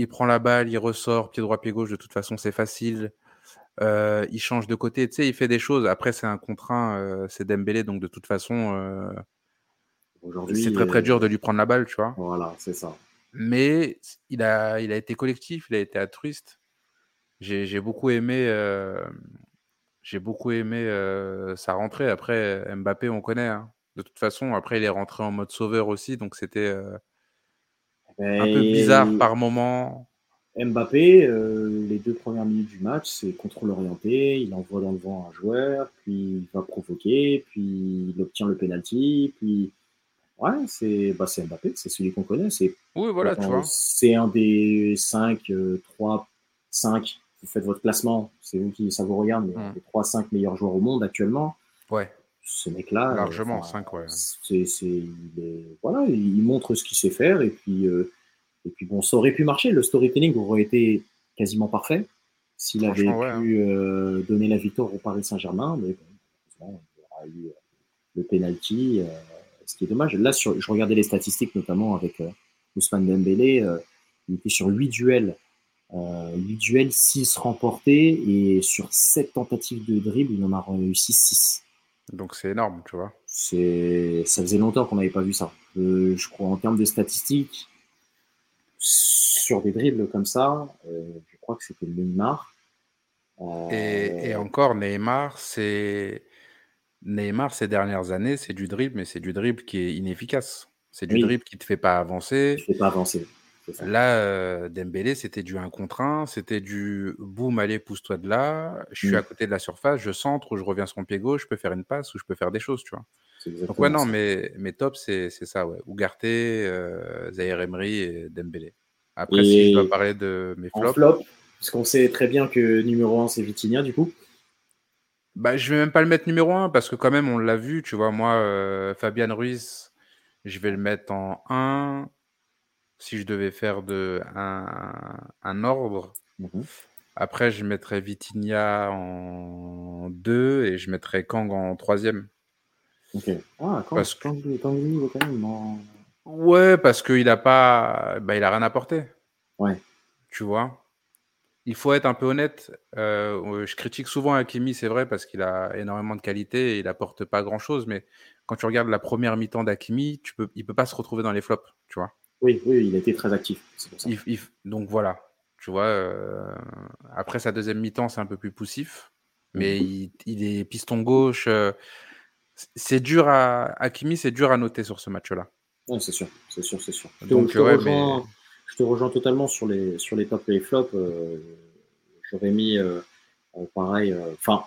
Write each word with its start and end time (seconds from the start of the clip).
Il 0.00 0.08
prend 0.08 0.24
la 0.24 0.38
balle, 0.38 0.70
il 0.70 0.78
ressort, 0.78 1.30
pied 1.30 1.42
droit, 1.42 1.60
pied 1.60 1.72
gauche, 1.72 1.90
de 1.90 1.96
toute 1.96 2.14
façon, 2.14 2.38
c'est 2.38 2.52
facile. 2.52 3.12
Euh, 3.82 4.26
il 4.30 4.40
change 4.40 4.66
de 4.66 4.74
côté, 4.74 5.06
tu 5.10 5.16
sais, 5.16 5.28
il 5.28 5.34
fait 5.34 5.46
des 5.46 5.58
choses. 5.58 5.86
Après, 5.86 6.12
c'est 6.12 6.26
un 6.26 6.38
contraint, 6.38 6.96
euh, 6.96 7.26
c'est 7.28 7.44
Dembélé, 7.44 7.84
donc 7.84 8.00
de 8.00 8.06
toute 8.06 8.26
façon, 8.26 8.74
euh, 8.74 9.12
aujourd'hui, 10.22 10.62
c'est 10.62 10.72
très 10.72 10.86
très 10.86 11.02
dur 11.02 11.20
de 11.20 11.26
lui 11.26 11.36
prendre 11.36 11.58
la 11.58 11.66
balle, 11.66 11.84
tu 11.84 11.96
vois. 11.96 12.14
Voilà, 12.16 12.54
c'est 12.56 12.72
ça. 12.72 12.96
Mais 13.34 14.00
il 14.30 14.42
a, 14.42 14.80
il 14.80 14.90
a 14.90 14.96
été 14.96 15.14
collectif, 15.14 15.66
il 15.68 15.76
a 15.76 15.80
été 15.80 15.98
altruiste. 15.98 16.60
J'ai 17.40 17.80
beaucoup 17.80 18.08
aimé, 18.08 18.50
j'ai 20.00 20.18
beaucoup 20.18 20.50
aimé 20.50 20.88
sa 21.56 21.74
rentrée. 21.74 22.08
Après, 22.08 22.74
Mbappé, 22.74 23.10
on 23.10 23.20
connaît. 23.20 23.48
Hein. 23.48 23.70
De 23.96 24.02
toute 24.02 24.18
façon, 24.18 24.54
après, 24.54 24.78
il 24.78 24.84
est 24.84 24.88
rentré 24.88 25.24
en 25.24 25.30
mode 25.30 25.50
sauveur 25.50 25.88
aussi, 25.88 26.16
donc 26.16 26.36
c'était 26.36 26.74
un 28.20 28.44
peu 28.44 28.60
bizarre 28.60 29.08
par 29.18 29.36
moment. 29.36 30.06
Mbappé, 30.56 31.24
euh, 31.26 31.86
les 31.88 31.98
deux 31.98 32.12
premières 32.12 32.44
minutes 32.44 32.68
du 32.68 32.80
match, 32.80 33.08
c'est 33.08 33.32
contrôle 33.32 33.70
orienté, 33.70 34.40
il 34.40 34.52
envoie 34.52 34.80
dans 34.80 34.92
le 34.92 34.98
vent 34.98 35.28
un 35.30 35.32
joueur, 35.32 35.88
puis 36.02 36.12
il 36.12 36.46
va 36.52 36.62
provoquer, 36.62 37.44
puis 37.48 38.12
il 38.14 38.20
obtient 38.20 38.46
le 38.46 38.56
penalty, 38.56 39.32
puis 39.38 39.70
ouais, 40.38 40.50
c'est 40.66 41.12
bah, 41.12 41.26
Mbappé, 41.26 41.72
c'est 41.76 41.88
celui 41.88 42.12
qu'on 42.12 42.24
connaît. 42.24 42.50
C'est 42.50 42.74
oui, 42.96 43.10
voilà, 43.12 43.36
tu 43.36 43.46
vois. 43.46 43.62
C'est 43.64 44.14
un 44.14 44.26
des 44.26 44.94
5, 44.96 45.52
3, 45.94 46.28
5. 46.70 47.20
Vous 47.42 47.48
faites 47.48 47.64
votre 47.64 47.80
classement, 47.80 48.30
c'est 48.42 48.58
vous 48.58 48.70
qui 48.70 48.90
ça 48.90 49.04
vous 49.04 49.16
regarde, 49.16 49.46
mais 49.46 49.54
mmh. 49.54 49.74
les 49.76 49.82
3-5 49.94 50.26
meilleurs 50.32 50.56
joueurs 50.56 50.74
au 50.74 50.80
monde 50.80 51.02
actuellement. 51.04 51.54
Ouais 51.90 52.10
ce 52.42 52.70
mec-là. 52.70 53.14
Largement, 53.14 53.62
5, 53.62 53.92
ouais. 53.92 54.04
C'est, 54.08 55.02
voilà, 55.82 56.04
il 56.08 56.42
montre 56.42 56.74
ce 56.74 56.84
qu'il 56.84 56.96
sait 56.96 57.10
faire. 57.10 57.42
Et 57.42 57.50
puis, 57.50 57.86
euh, 57.86 58.12
et 58.64 58.70
puis, 58.70 58.86
bon, 58.86 59.02
ça 59.02 59.16
aurait 59.16 59.32
pu 59.32 59.44
marcher. 59.44 59.70
Le 59.70 59.82
storytelling 59.82 60.36
aurait 60.36 60.62
été 60.62 61.02
quasiment 61.36 61.68
parfait 61.68 62.06
s'il 62.56 62.84
avait 62.84 63.04
pu 63.04 63.08
hein. 63.08 63.42
euh, 63.42 64.22
donner 64.28 64.48
la 64.48 64.58
victoire 64.58 64.92
au 64.92 64.98
Paris 64.98 65.24
Saint-Germain. 65.24 65.78
Mais 65.82 65.94
bon, 66.58 66.80
il 66.96 67.02
aura 67.02 67.26
eu 67.26 67.46
euh, 67.46 67.52
le 68.16 68.22
penalty, 68.24 69.00
ce 69.64 69.76
qui 69.76 69.84
est 69.84 69.88
dommage. 69.88 70.14
Là, 70.14 70.32
sur, 70.32 70.60
je 70.60 70.70
regardais 70.70 70.94
les 70.94 71.04
statistiques, 71.04 71.54
notamment 71.54 71.94
avec 71.94 72.22
Ousmane 72.76 73.06
Dembélé. 73.06 73.64
il 74.28 74.34
était 74.34 74.48
sur 74.48 74.66
8 74.66 74.88
duels. 74.88 75.36
8 75.92 76.56
duels, 76.56 76.92
6 76.92 77.36
remportés. 77.36 78.20
Et 78.26 78.62
sur 78.62 78.88
7 78.90 79.32
tentatives 79.32 79.84
de 79.86 80.00
dribble, 80.00 80.34
il 80.34 80.44
en 80.44 80.52
a 80.52 80.60
réussi 80.60 81.12
6. 81.12 81.64
Donc 82.12 82.34
c'est 82.34 82.50
énorme, 82.50 82.82
tu 82.88 82.96
vois. 82.96 83.12
C'est, 83.26 84.24
ça 84.26 84.42
faisait 84.42 84.58
longtemps 84.58 84.84
qu'on 84.84 84.96
n'avait 84.96 85.10
pas 85.10 85.22
vu 85.22 85.32
ça. 85.32 85.52
Euh, 85.76 86.16
je 86.16 86.28
crois 86.28 86.48
en 86.48 86.56
termes 86.56 86.76
de 86.76 86.84
statistiques, 86.84 87.68
sur 88.78 89.62
des 89.62 89.72
dribbles 89.72 90.08
comme 90.08 90.26
ça, 90.26 90.66
euh, 90.88 91.12
je 91.28 91.36
crois 91.40 91.56
que 91.56 91.64
c'était 91.64 91.86
Neymar. 91.86 92.54
Et, 93.70 94.34
encore, 94.34 94.74
Neymar, 94.74 95.38
c'est 95.38 96.22
Neymar 97.02 97.54
ces 97.54 97.68
dernières 97.68 98.10
années, 98.10 98.36
c'est 98.36 98.52
du 98.52 98.68
dribble, 98.68 98.96
mais 98.96 99.04
c'est 99.04 99.20
du 99.20 99.32
dribble 99.32 99.64
qui 99.64 99.78
est 99.78 99.94
inefficace. 99.94 100.68
C'est 100.92 101.06
du 101.06 101.18
dribble 101.18 101.44
qui 101.44 101.56
te 101.56 101.64
fait 101.64 101.76
pas 101.76 101.98
avancer. 101.98 102.56
Qui 102.58 102.66
te 102.66 102.72
fait 102.72 102.78
pas 102.78 102.88
avancer. 102.88 103.26
Là, 103.82 104.16
euh, 104.16 104.68
Dembélé, 104.68 105.14
c'était 105.14 105.42
du 105.42 105.58
1 105.58 105.70
contre 105.70 106.00
1, 106.00 106.26
c'était 106.26 106.60
du 106.60 107.14
boum, 107.18 107.58
allez, 107.58 107.78
pousse-toi 107.78 108.16
de 108.16 108.28
là, 108.28 108.84
je 108.90 109.06
suis 109.06 109.16
à 109.16 109.20
mm. 109.20 109.24
côté 109.24 109.46
de 109.46 109.50
la 109.50 109.58
surface, 109.58 110.00
je 110.00 110.12
centre 110.12 110.52
ou 110.52 110.56
je 110.56 110.64
reviens 110.64 110.86
sur 110.86 110.98
mon 110.98 111.04
pied 111.04 111.18
gauche, 111.18 111.42
je 111.42 111.46
peux 111.46 111.56
faire 111.56 111.72
une 111.72 111.84
passe 111.84 112.14
ou 112.14 112.18
je 112.18 112.24
peux 112.24 112.34
faire 112.34 112.50
des 112.50 112.60
choses, 112.60 112.82
tu 112.82 112.90
vois. 112.90 113.04
Donc, 113.66 113.78
ouais, 113.78 113.90
non, 113.90 114.04
mais, 114.04 114.52
mais 114.58 114.72
top, 114.72 114.96
c'est 114.96 115.30
ça, 115.30 115.66
ouais. 115.66 115.78
Ougarté, 115.86 116.66
euh, 116.66 117.30
Zahir 117.32 117.60
Emery 117.60 118.00
et 118.00 118.28
Dembélé. 118.28 118.74
Après, 119.16 119.42
si 119.42 119.70
je 119.70 119.74
dois 119.74 119.88
parler 119.88 120.14
de 120.14 120.54
mes 120.58 120.68
flops. 120.68 120.94
flop, 120.94 121.24
parce 121.58 121.70
qu'on 121.70 121.84
sait 121.84 122.08
très 122.10 122.26
bien 122.26 122.48
que 122.48 122.80
numéro 122.82 123.20
1, 123.20 123.28
c'est 123.28 123.42
Vitinha, 123.42 123.82
du 123.82 123.92
coup. 123.92 124.12
Bah, 125.36 125.56
je 125.56 125.70
vais 125.70 125.80
même 125.80 125.92
pas 125.92 126.02
le 126.02 126.08
mettre 126.08 126.26
numéro 126.26 126.52
1 126.52 126.70
parce 126.70 126.88
que, 126.88 126.96
quand 126.96 127.10
même, 127.10 127.28
on 127.28 127.38
l'a 127.38 127.56
vu, 127.56 127.82
tu 127.82 127.96
vois, 127.96 128.10
moi, 128.10 128.34
euh, 128.34 128.94
Fabian 128.94 129.34
Ruiz, 129.34 129.92
je 130.44 130.58
vais 130.58 130.70
le 130.70 130.76
mettre 130.76 131.12
en 131.12 131.42
1 131.48 132.10
si 133.00 133.18
je 133.18 133.24
devais 133.24 133.50
faire 133.50 133.82
de, 133.82 134.20
un, 134.34 135.64
ordre. 135.64 136.12
Mhm. 136.38 136.64
Après, 137.16 137.50
je 137.50 137.64
mettrais 137.64 138.00
Vitinha 138.00 138.90
en 138.92 140.08
2 140.10 140.66
et 140.66 140.78
je 140.78 140.90
mettrais 140.90 141.24
Kang 141.24 141.50
en 141.50 141.74
troisième. 141.76 142.28
Ok. 143.14 143.30
Ah, 143.58 143.84
Kang, 143.88 143.96
parce 143.96 144.14
Kang, 144.14 144.40
Kang, 144.62 145.10
quand 145.12 145.26
même. 145.26 145.44
Ouais, 146.24 146.78
parce 146.78 147.02
qu'il 147.02 147.28
a 147.28 147.36
pas, 147.36 148.18
bah, 148.20 148.36
il 148.36 148.44
a 148.44 148.50
rien 148.50 148.62
apporté. 148.62 149.04
Ouais. 149.58 149.80
Tu 150.30 150.44
vois? 150.44 150.84
Il 151.66 151.74
faut 151.74 151.92
être 151.92 152.06
un 152.06 152.14
peu 152.14 152.26
honnête. 152.26 152.70
Euh, 152.96 153.66
je 153.66 153.76
critique 153.76 154.08
souvent 154.08 154.34
Hakimi, 154.34 154.74
c'est 154.74 154.88
vrai, 154.88 155.08
parce 155.08 155.26
qu'il 155.26 155.42
a 155.42 155.76
énormément 155.76 156.16
de 156.16 156.20
qualité 156.20 156.76
et 156.76 156.78
il 156.80 156.88
apporte 156.88 157.24
pas 157.24 157.42
grand 157.42 157.58
chose. 157.58 157.86
Mais 157.86 158.04
quand 158.46 158.56
tu 158.56 158.66
regardes 158.66 158.88
la 158.88 158.98
première 158.98 159.36
mi-temps 159.36 159.64
d'Hakimi, 159.64 160.20
tu 160.22 160.34
peux, 160.34 160.50
il 160.54 160.64
peut 160.64 160.74
pas 160.74 160.86
se 160.86 160.94
retrouver 160.94 161.22
dans 161.22 161.32
les 161.32 161.40
flops, 161.40 161.66
tu 161.88 161.98
vois? 161.98 162.12
Oui, 162.40 162.60
oui, 162.64 162.86
il 162.86 162.94
a 162.94 162.98
été 162.98 163.14
très 163.14 163.32
actif. 163.32 163.60
donc 164.64 164.88
voilà, 164.88 165.20
tu 165.58 165.70
vois. 165.70 165.84
Euh, 165.84 166.54
après 167.14 167.38
sa 167.38 167.52
deuxième 167.52 167.80
mi-temps, 167.80 168.08
c'est 168.08 168.20
un 168.20 168.26
peu 168.26 168.36
plus 168.36 168.50
poussif, 168.50 169.12
mais 169.54 169.78
mhm. 169.80 170.10
il, 170.26 170.44
est 170.44 170.64
piston 170.64 171.02
gauche. 171.02 171.46
Euh, 171.48 171.72
c'est 172.74 173.00
dur 173.00 173.28
à 173.28 173.72
Hakimi, 173.82 174.16
c'est 174.16 174.30
dur 174.30 174.52
à 174.52 174.56
noter 174.56 174.84
sur 174.84 175.00
ce 175.00 175.10
match-là. 175.10 175.50
c'est 175.98 176.12
sûr, 176.12 176.28
c'est 176.48 176.62
sûr, 176.62 176.80
c'est 176.80 176.92
sûr. 176.92 177.10
Donc, 177.22 177.48
je, 177.48 177.54
te 177.54 177.58
rejoins, 177.58 178.24
je, 178.66 178.76
te 178.76 178.82
rejoins, 178.82 179.10
totalement 179.10 179.48
sur 179.48 179.66
les 179.66 179.98
sur 179.98 180.16
les 180.16 180.26
tops 180.26 180.48
et 180.48 180.52
les 180.52 180.60
flops. 180.60 180.94
Euh, 180.94 181.36
j'aurais 182.30 182.50
mis 182.50 182.78
pareil. 183.74 184.14
Enfin, 184.32 184.64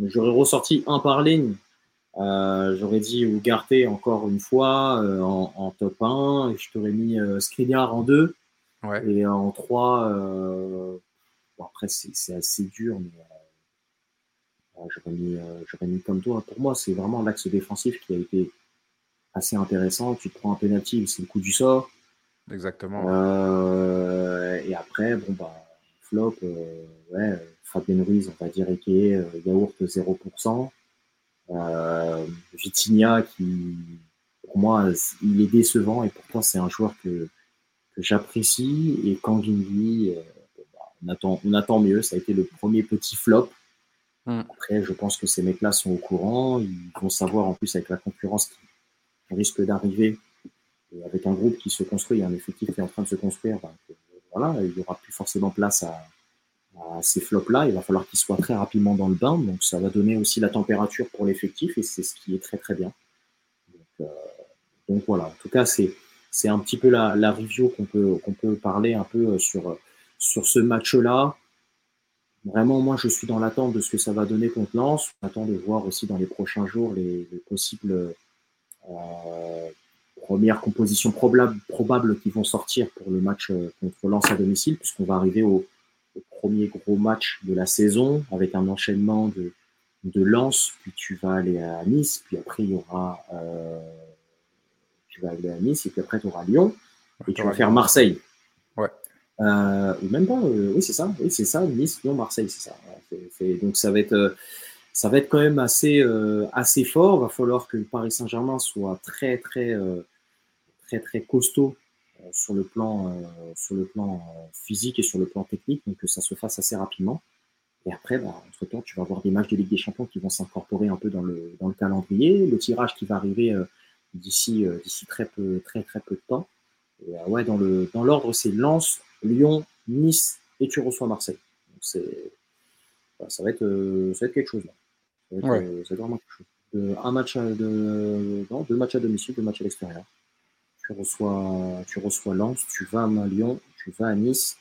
j'aurais 0.00 0.30
ressorti 0.30 0.84
un 0.86 1.00
par 1.00 1.22
ligne 1.22 1.54
j'aurais 2.16 3.00
dit 3.00 3.22
Ugarte 3.24 3.74
encore 3.88 4.28
une 4.28 4.40
fois 4.40 5.02
euh, 5.02 5.20
en, 5.20 5.70
top 5.78 5.96
1, 6.00 6.50
et 6.50 6.58
je 6.58 6.70
t'aurais 6.72 6.92
mis 6.92 7.20
euh, 7.20 7.40
Skriniar 7.40 7.94
en 7.94 8.02
2. 8.02 8.34
Et 9.08 9.26
en 9.26 9.50
3, 9.50 10.12
après 11.58 11.88
c'est 11.88 12.34
assez 12.34 12.62
dur, 12.64 13.00
mais 13.00 13.10
j'aurais 14.76 15.16
mis, 15.16 15.38
mis, 15.82 16.00
comme 16.00 16.20
toi. 16.20 16.44
Pour 16.46 16.60
moi, 16.60 16.76
c'est 16.76 16.92
vraiment 16.92 17.22
l'axe 17.22 17.48
défensif 17.48 17.98
qui 18.06 18.14
a 18.14 18.18
été 18.18 18.50
assez 19.34 19.56
intéressant. 19.56 20.14
Tu 20.14 20.30
te 20.30 20.38
prends 20.38 20.52
un 20.52 20.54
penalty, 20.54 21.08
c'est 21.08 21.22
le 21.22 21.26
coup 21.26 21.40
du 21.40 21.50
sort. 21.50 21.90
Exactement. 22.52 23.02
et 24.54 24.74
après, 24.76 25.16
bon, 25.16 25.32
bah, 25.32 25.66
flop, 26.02 26.36
ouais, 27.10 27.42
Fabien 27.64 28.04
Ruiz, 28.04 28.28
on 28.28 28.44
va 28.44 28.48
dire, 28.50 28.70
Eke, 28.70 29.44
yaourt 29.44 29.74
0%. 29.80 30.70
Euh, 31.50 32.26
Vitinha, 32.54 33.22
qui, 33.22 33.76
pour 34.42 34.58
moi, 34.58 34.90
il 35.22 35.40
est 35.40 35.46
décevant 35.46 36.04
et 36.04 36.08
pourtant 36.08 36.42
c'est 36.42 36.58
un 36.58 36.68
joueur 36.68 36.94
que, 37.02 37.28
que 37.94 38.02
j'apprécie. 38.02 39.00
Et 39.04 39.16
Kangindi, 39.16 40.14
euh, 40.16 40.62
on, 41.04 41.08
attend, 41.08 41.40
on 41.44 41.52
attend 41.54 41.80
mieux. 41.80 42.02
Ça 42.02 42.16
a 42.16 42.18
été 42.18 42.32
le 42.32 42.44
premier 42.44 42.82
petit 42.82 43.16
flop. 43.16 43.50
Mm. 44.26 44.40
Après, 44.40 44.82
je 44.82 44.92
pense 44.92 45.16
que 45.16 45.26
ces 45.26 45.42
mecs-là 45.42 45.72
sont 45.72 45.92
au 45.92 45.98
courant. 45.98 46.60
Ils 46.60 46.90
vont 47.00 47.10
savoir 47.10 47.46
en 47.46 47.54
plus 47.54 47.74
avec 47.76 47.88
la 47.88 47.96
concurrence 47.96 48.46
qui 48.46 49.34
risque 49.34 49.64
d'arriver, 49.64 50.18
avec 51.04 51.26
un 51.26 51.32
groupe 51.32 51.58
qui 51.58 51.70
se 51.70 51.82
construit, 51.82 52.22
un 52.22 52.32
effectif 52.32 52.72
qui 52.72 52.80
est 52.80 52.82
en 52.82 52.88
train 52.88 53.02
de 53.02 53.08
se 53.08 53.16
construire. 53.16 53.58
Bah, 53.60 53.72
voilà, 54.32 54.60
il 54.62 54.72
n'y 54.72 54.82
aura 54.82 54.96
plus 54.96 55.12
forcément 55.12 55.50
place 55.50 55.82
à, 55.82 56.06
ces 57.02 57.20
flops-là, 57.20 57.66
il 57.66 57.74
va 57.74 57.82
falloir 57.82 58.06
qu'ils 58.06 58.18
soient 58.18 58.36
très 58.36 58.54
rapidement 58.54 58.94
dans 58.94 59.08
le 59.08 59.14
bain. 59.14 59.38
Donc, 59.38 59.62
ça 59.62 59.78
va 59.78 59.88
donner 59.88 60.16
aussi 60.16 60.40
la 60.40 60.48
température 60.48 61.06
pour 61.10 61.26
l'effectif 61.26 61.76
et 61.78 61.82
c'est 61.82 62.02
ce 62.02 62.14
qui 62.14 62.34
est 62.34 62.42
très, 62.42 62.56
très 62.56 62.74
bien. 62.74 62.92
Donc, 63.72 64.08
euh, 64.08 65.00
voilà, 65.06 65.26
en 65.26 65.34
tout 65.40 65.48
cas, 65.48 65.66
c'est, 65.66 65.94
c'est 66.30 66.48
un 66.48 66.58
petit 66.58 66.76
peu 66.76 66.88
la, 66.88 67.32
review 67.32 67.68
qu'on 67.70 67.84
peut, 67.84 68.18
qu'on 68.24 68.32
peut 68.32 68.56
parler 68.56 68.94
un 68.94 69.04
peu 69.04 69.26
euh, 69.26 69.38
sur, 69.38 69.78
sur 70.18 70.46
ce 70.46 70.58
match-là. 70.58 71.36
Vraiment, 72.44 72.80
moi, 72.80 72.96
je 72.96 73.08
suis 73.08 73.26
dans 73.26 73.38
l'attente 73.38 73.72
de 73.72 73.80
ce 73.80 73.90
que 73.90 73.98
ça 73.98 74.12
va 74.12 74.24
donner 74.24 74.48
contre 74.48 74.76
Lens. 74.76 75.10
On 75.22 75.26
attend 75.26 75.46
de 75.46 75.54
voir 75.54 75.84
aussi 75.84 76.06
dans 76.06 76.16
les 76.16 76.26
prochains 76.26 76.66
jours 76.66 76.92
les, 76.94 77.28
possibles 77.48 78.14
euh, 78.88 79.68
premières 80.22 80.60
compositions 80.60 81.10
probables, 81.10 81.56
probables 81.68 82.20
qui 82.20 82.30
vont 82.30 82.44
sortir 82.44 82.88
pour 82.90 83.10
le 83.10 83.20
match 83.20 83.50
contre 83.80 84.08
Lens 84.08 84.30
à 84.30 84.36
domicile, 84.36 84.76
puisqu'on 84.76 85.04
va 85.04 85.16
arriver 85.16 85.42
au, 85.42 85.66
premier 86.40 86.68
gros 86.68 86.96
match 86.96 87.40
de 87.44 87.54
la 87.54 87.66
saison 87.66 88.24
avec 88.32 88.54
un 88.54 88.68
enchaînement 88.68 89.28
de, 89.28 89.52
de 90.04 90.22
Lens, 90.22 90.72
puis 90.82 90.92
tu 90.94 91.16
vas 91.16 91.34
aller 91.34 91.58
à 91.58 91.84
Nice, 91.84 92.22
puis 92.26 92.36
après 92.36 92.62
il 92.62 92.70
y 92.70 92.74
aura 92.74 93.24
euh, 93.32 93.80
tu 95.08 95.20
vas 95.20 95.30
aller 95.30 95.50
à 95.50 95.56
Nice 95.56 95.86
et 95.86 95.90
puis 95.90 96.00
après 96.00 96.20
tu 96.20 96.26
auras 96.26 96.44
Lyon 96.44 96.74
et 97.26 97.32
tu 97.32 97.42
vas 97.42 97.52
faire 97.52 97.70
Marseille. 97.70 98.18
Ouais. 98.76 98.88
Euh, 99.40 99.94
ou 100.02 100.08
même 100.08 100.26
pas, 100.26 100.38
euh, 100.38 100.72
oui 100.74 100.82
c'est 100.82 100.92
ça, 100.92 101.12
oui 101.20 101.30
c'est 101.30 101.44
ça, 101.44 101.62
Nice, 101.62 102.02
Lyon, 102.02 102.14
Marseille, 102.14 102.48
c'est 102.48 102.70
ça. 102.70 102.76
donc 103.62 103.76
ça 103.76 103.90
va 103.90 104.00
être 104.00 104.36
ça 104.92 105.08
va 105.10 105.18
être 105.18 105.28
quand 105.28 105.40
même 105.40 105.58
assez 105.58 106.02
assez 106.52 106.84
fort. 106.84 107.18
Il 107.18 107.22
va 107.22 107.28
falloir 107.28 107.66
que 107.66 107.76
le 107.76 107.84
Paris 107.84 108.10
Saint-Germain 108.10 108.58
soit 108.58 108.98
très 109.02 109.38
très 109.38 109.76
très 110.86 111.00
très 111.00 111.20
costaud 111.20 111.76
euh, 111.76 111.85
sur 112.32 112.54
le 112.54 112.64
plan, 112.64 113.08
euh, 113.08 113.52
sur 113.54 113.74
le 113.74 113.84
plan 113.84 114.14
euh, 114.14 114.46
physique 114.52 114.98
et 114.98 115.02
sur 115.02 115.18
le 115.18 115.26
plan 115.26 115.44
technique, 115.44 115.82
donc 115.86 115.96
que 115.96 116.06
ça 116.06 116.20
se 116.20 116.34
fasse 116.34 116.58
assez 116.58 116.76
rapidement. 116.76 117.22
Et 117.86 117.92
après, 117.92 118.18
bah, 118.18 118.42
entre-temps, 118.48 118.82
tu 118.82 118.96
vas 118.96 119.02
avoir 119.02 119.22
des 119.22 119.30
matchs 119.30 119.48
de 119.48 119.56
Ligue 119.56 119.68
des 119.68 119.76
Champions 119.76 120.06
qui 120.06 120.18
vont 120.18 120.28
s'incorporer 120.28 120.88
un 120.88 120.96
peu 120.96 121.08
dans 121.08 121.22
le, 121.22 121.56
dans 121.60 121.68
le 121.68 121.74
calendrier, 121.74 122.46
le 122.46 122.58
tirage 122.58 122.94
qui 122.96 123.06
va 123.06 123.16
arriver 123.16 123.54
d'ici 124.12 124.66
d'ici 124.82 125.06
très 125.06 125.26
peu 125.26 125.60
très 125.64 125.84
très 125.84 126.00
peu 126.00 126.16
de 126.16 126.20
temps. 126.26 126.48
Et, 127.06 127.12
ouais, 127.28 127.44
dans 127.44 127.56
le 127.56 127.88
dans 127.94 128.02
l'ordre, 128.02 128.32
c'est 128.32 128.50
Lens, 128.50 129.00
Lyon, 129.22 129.64
Nice 129.86 130.40
et 130.58 130.66
tu 130.66 130.80
reçois 130.80 131.06
Marseille. 131.06 131.38
Donc 131.68 131.78
c'est 131.80 132.32
ça 133.28 133.44
va 133.44 133.50
être 133.50 134.12
ça 134.14 134.26
va 134.26 134.28
être 134.30 134.34
quelque 134.34 134.50
chose 134.50 134.64
là. 134.64 134.72
Ça 135.30 135.46
va 135.46 135.58
être, 135.58 135.94
vraiment 135.94 136.18
quelque 136.18 136.32
chose. 136.38 136.96
un 137.04 137.12
match 137.12 137.36
de 137.36 138.46
non, 138.50 138.62
deux 138.62 138.76
matchs 138.76 138.96
à 138.96 139.00
domicile, 139.00 139.36
deux 139.36 139.42
matchs 139.42 139.60
à 139.60 139.64
l'extérieur 139.64 140.04
tu 140.86 140.92
reçois, 140.92 141.82
tu 141.86 141.98
reçois 141.98 142.34
Lens, 142.34 142.64
tu 142.72 142.84
vas 142.84 143.04
à 143.04 143.26
Lyon, 143.26 143.60
tu 143.82 143.90
vas 143.98 144.08
à 144.08 144.14
Nice 144.14 144.56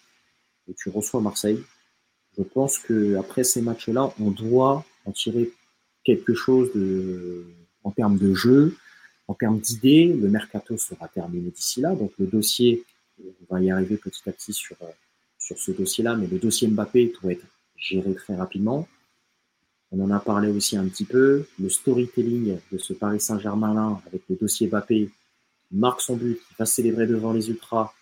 et 0.68 0.74
tu 0.74 0.90
reçois 0.90 1.22
Marseille. 1.22 1.62
Je 2.38 2.44
pense 2.44 2.80
que 2.80 3.16
après 3.16 3.44
ces 3.44 3.62
matchs-là, 3.62 4.14
on 4.20 4.32
doit 4.32 4.84
en 5.06 5.12
tirer 5.12 5.52
quelque 6.04 6.34
chose 6.34 6.70
de, 6.74 7.46
en 7.84 7.92
termes 7.92 8.18
de 8.18 8.34
jeu, 8.34 8.76
en 9.28 9.34
termes 9.34 9.60
d'idées. 9.60 10.08
Le 10.08 10.28
mercato 10.28 10.78
sera 10.78 11.08
terminé 11.08 11.50
d'ici 11.50 11.82
là, 11.82 11.96
donc 11.96 12.12
le 12.18 12.26
dossier, 12.26 12.84
on 13.20 13.54
va 13.54 13.62
y 13.62 13.72
arriver 13.72 13.98
petit 13.98 14.28
à 14.28 14.32
petit 14.32 14.54
sur, 14.54 14.78
sur 15.38 15.58
ce 15.58 15.72
dossier-là, 15.72 16.16
mais 16.16 16.28
le 16.28 16.40
dossier 16.40 16.68
Mbappé 16.68 17.14
doit 17.22 17.34
être 17.34 17.46
géré 17.78 18.14
très 18.16 18.36
rapidement. 18.36 18.88
On 19.92 20.04
en 20.04 20.12
a 20.12 20.20
parlé 20.20 20.50
aussi 20.50 20.76
un 20.76 20.88
petit 20.88 21.06
peu. 21.06 21.46
Le 21.60 21.70
storytelling 21.70 22.58
de 22.72 22.78
ce 22.78 22.94
Paris 22.94 23.22
Saint-Germain-là, 23.22 24.02
avec 24.08 24.24
le 24.28 24.36
dossier 24.36 24.68
Mbappé, 24.68 25.10
marque 25.76 26.02
son 26.02 26.16
but, 26.16 26.36
qui 26.36 26.56
va 26.58 26.66
célébrer 26.66 27.08
devant 27.08 27.34
les 27.34 27.50
Ultras, 27.50 27.94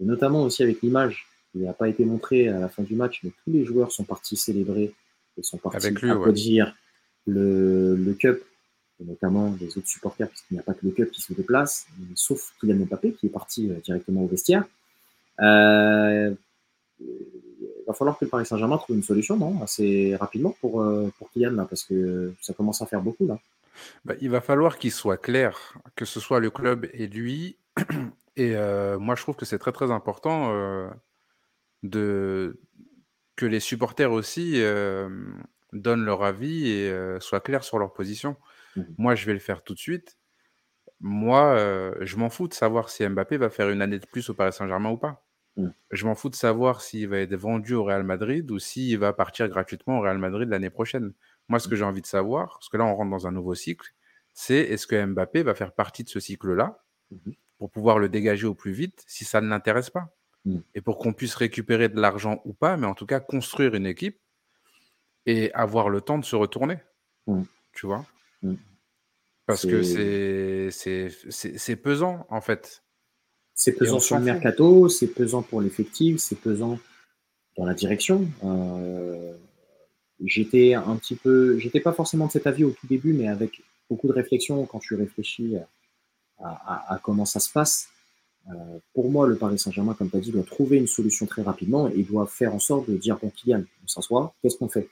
et 0.00 0.04
notamment 0.04 0.42
aussi 0.42 0.62
avec 0.62 0.82
l'image 0.82 1.26
qui 1.52 1.58
n'a 1.58 1.72
pas 1.72 1.88
été 1.88 2.04
montrée 2.04 2.48
à 2.48 2.58
la 2.58 2.68
fin 2.68 2.82
du 2.82 2.94
match, 2.94 3.20
mais 3.22 3.30
tous 3.44 3.50
les 3.50 3.64
joueurs 3.64 3.92
sont 3.92 4.04
partis 4.04 4.36
célébrer 4.36 4.94
et 5.36 5.42
sont 5.42 5.58
partis 5.58 5.86
avec 5.86 6.00
lui, 6.00 6.10
applaudir 6.10 6.74
le, 7.26 7.94
le 7.96 8.14
Cup, 8.14 8.42
et 9.00 9.04
notamment 9.04 9.54
les 9.60 9.76
autres 9.78 9.88
supporters, 9.88 10.28
puisqu'il 10.28 10.54
n'y 10.54 10.60
a 10.60 10.62
pas 10.62 10.74
que 10.74 10.84
le 10.84 10.92
Cup 10.92 11.10
qui 11.10 11.20
se 11.20 11.32
déplace, 11.32 11.86
sauf 12.14 12.52
Kylian 12.60 12.86
Mbappé 12.86 13.12
qui 13.12 13.26
est 13.26 13.30
parti 13.30 13.70
euh, 13.70 13.74
directement 13.84 14.22
au 14.22 14.26
vestiaire. 14.26 14.64
Euh, 15.40 16.32
il 17.00 17.84
va 17.86 17.94
falloir 17.94 18.18
que 18.18 18.24
le 18.24 18.30
Paris 18.30 18.46
Saint-Germain 18.46 18.78
trouve 18.78 18.96
une 18.96 19.02
solution, 19.02 19.36
non 19.36 19.60
Assez 19.62 20.14
rapidement 20.16 20.54
pour, 20.60 20.82
euh, 20.82 21.12
pour 21.18 21.30
Kylian, 21.30 21.52
là, 21.52 21.66
parce 21.68 21.82
que 21.84 22.32
ça 22.40 22.52
commence 22.54 22.80
à 22.80 22.86
faire 22.86 23.02
beaucoup, 23.02 23.26
là. 23.26 23.38
Bah, 24.04 24.14
il 24.20 24.30
va 24.30 24.40
falloir 24.40 24.78
qu'il 24.78 24.92
soit 24.92 25.18
clair, 25.18 25.74
que 25.96 26.04
ce 26.04 26.20
soit 26.20 26.40
le 26.40 26.50
club 26.50 26.88
et 26.92 27.06
lui. 27.06 27.58
Et 28.36 28.56
moi, 28.98 29.14
je 29.14 29.22
trouve 29.22 29.36
que 29.36 29.44
c'est 29.44 29.58
très 29.58 29.72
très 29.72 29.90
important 29.90 30.90
de, 31.82 32.58
que 33.36 33.46
les 33.46 33.60
supporters 33.60 34.12
aussi 34.12 34.62
euh, 34.62 35.08
donnent 35.72 36.04
leur 36.04 36.22
avis 36.22 36.68
et 36.68 36.90
euh, 36.90 37.20
soient 37.20 37.40
clairs 37.40 37.64
sur 37.64 37.78
leur 37.78 37.92
position. 37.92 38.36
Mmh. 38.76 38.82
Moi, 38.98 39.14
je 39.14 39.26
vais 39.26 39.32
le 39.32 39.38
faire 39.38 39.62
tout 39.62 39.74
de 39.74 39.78
suite. 39.78 40.18
Moi, 41.00 41.56
euh, 41.56 41.94
je 42.00 42.16
m'en 42.16 42.30
fous 42.30 42.48
de 42.48 42.54
savoir 42.54 42.88
si 42.88 43.06
Mbappé 43.06 43.36
va 43.36 43.50
faire 43.50 43.70
une 43.70 43.82
année 43.82 43.98
de 43.98 44.06
plus 44.06 44.30
au 44.30 44.34
Paris 44.34 44.52
Saint-Germain 44.52 44.90
ou 44.90 44.96
pas. 44.96 45.26
Mmh. 45.56 45.68
Je 45.90 46.06
m'en 46.06 46.14
fous 46.14 46.28
de 46.28 46.34
savoir 46.34 46.80
s'il 46.80 47.08
va 47.08 47.18
être 47.18 47.34
vendu 47.34 47.74
au 47.74 47.84
Real 47.84 48.04
Madrid 48.04 48.50
ou 48.50 48.58
s'il 48.58 48.98
va 48.98 49.12
partir 49.12 49.48
gratuitement 49.48 49.98
au 49.98 50.02
Real 50.02 50.18
Madrid 50.18 50.48
l'année 50.48 50.70
prochaine. 50.70 51.12
Moi, 51.52 51.58
ce 51.60 51.68
que 51.68 51.76
j'ai 51.76 51.84
envie 51.84 52.00
de 52.00 52.06
savoir, 52.06 52.54
parce 52.54 52.70
que 52.70 52.78
là, 52.78 52.86
on 52.86 52.94
rentre 52.96 53.10
dans 53.10 53.26
un 53.26 53.30
nouveau 53.30 53.54
cycle, 53.54 53.86
c'est 54.32 54.56
est-ce 54.56 54.86
que 54.86 55.04
Mbappé 55.04 55.42
va 55.42 55.54
faire 55.54 55.72
partie 55.74 56.02
de 56.02 56.08
ce 56.08 56.18
cycle-là 56.18 56.82
Mhm. 57.10 57.34
pour 57.58 57.70
pouvoir 57.70 57.98
le 57.98 58.08
dégager 58.08 58.46
au 58.46 58.54
plus 58.54 58.72
vite 58.72 59.04
si 59.06 59.26
ça 59.26 59.42
ne 59.42 59.48
l'intéresse 59.50 59.90
pas. 59.90 60.16
Mhm. 60.46 60.62
Et 60.74 60.80
pour 60.80 60.96
qu'on 60.96 61.12
puisse 61.12 61.34
récupérer 61.34 61.90
de 61.90 62.00
l'argent 62.00 62.40
ou 62.46 62.54
pas, 62.54 62.78
mais 62.78 62.86
en 62.86 62.94
tout 62.94 63.04
cas 63.04 63.20
construire 63.20 63.74
une 63.74 63.84
équipe 63.84 64.18
et 65.26 65.52
avoir 65.52 65.90
le 65.90 66.00
temps 66.00 66.16
de 66.16 66.24
se 66.24 66.36
retourner. 66.36 66.78
Mhm. 67.26 67.44
Tu 67.74 67.84
vois? 67.84 68.06
Mhm. 68.40 68.56
Parce 69.44 69.66
que 69.66 69.82
C'est- 69.82 70.70
c'est 70.70 71.10
c'est- 71.10 71.30
c'est 71.30 71.58
c'est 71.58 71.76
pesant, 71.76 72.24
en 72.30 72.40
fait. 72.40 72.82
C'est 73.52 73.72
pesant 73.72 74.00
sur 74.00 74.16
le 74.16 74.24
mercato, 74.24 74.88
c'est 74.88 75.08
pesant 75.08 75.42
pour 75.42 75.60
l'effectif, 75.60 76.16
c'est 76.18 76.36
pesant 76.40 76.78
dans 77.58 77.66
la 77.66 77.74
direction. 77.74 78.26
Euh, 78.42 79.34
j'étais 80.24 80.74
un 80.74 80.96
petit 80.96 81.14
peu, 81.16 81.58
j'étais 81.58 81.80
pas 81.80 81.92
forcément 81.92 82.26
de 82.26 82.32
cet 82.32 82.46
avis 82.46 82.64
au 82.64 82.70
tout 82.70 82.86
début, 82.86 83.12
mais 83.12 83.28
avec 83.28 83.62
beaucoup 83.90 84.08
de 84.08 84.12
réflexion 84.12 84.64
quand 84.66 84.78
tu 84.78 84.94
réfléchis 84.94 85.56
à, 86.42 86.48
à- 86.50 86.94
à 86.94 86.98
comment 86.98 87.24
ça 87.24 87.40
se 87.40 87.50
passe. 87.50 87.88
Euh, 88.50 88.78
pour 88.94 89.10
moi, 89.10 89.26
le 89.28 89.36
Paris 89.36 89.58
Saint-Germain, 89.58 89.94
comme 89.94 90.10
tu 90.10 90.16
as 90.16 90.20
dit, 90.20 90.32
doit 90.32 90.42
trouver 90.42 90.76
une 90.78 90.86
solution 90.88 91.26
très 91.26 91.42
rapidement 91.42 91.88
et 91.88 92.02
doit 92.02 92.26
faire 92.26 92.54
en 92.54 92.58
sorte 92.58 92.90
de 92.90 92.96
dire 92.96 93.16
bon, 93.22 93.30
Kylian, 93.30 93.62
on 93.84 93.86
s'assoit, 93.86 94.34
qu'est-ce 94.42 94.56
qu'on 94.56 94.68
fait 94.68 94.88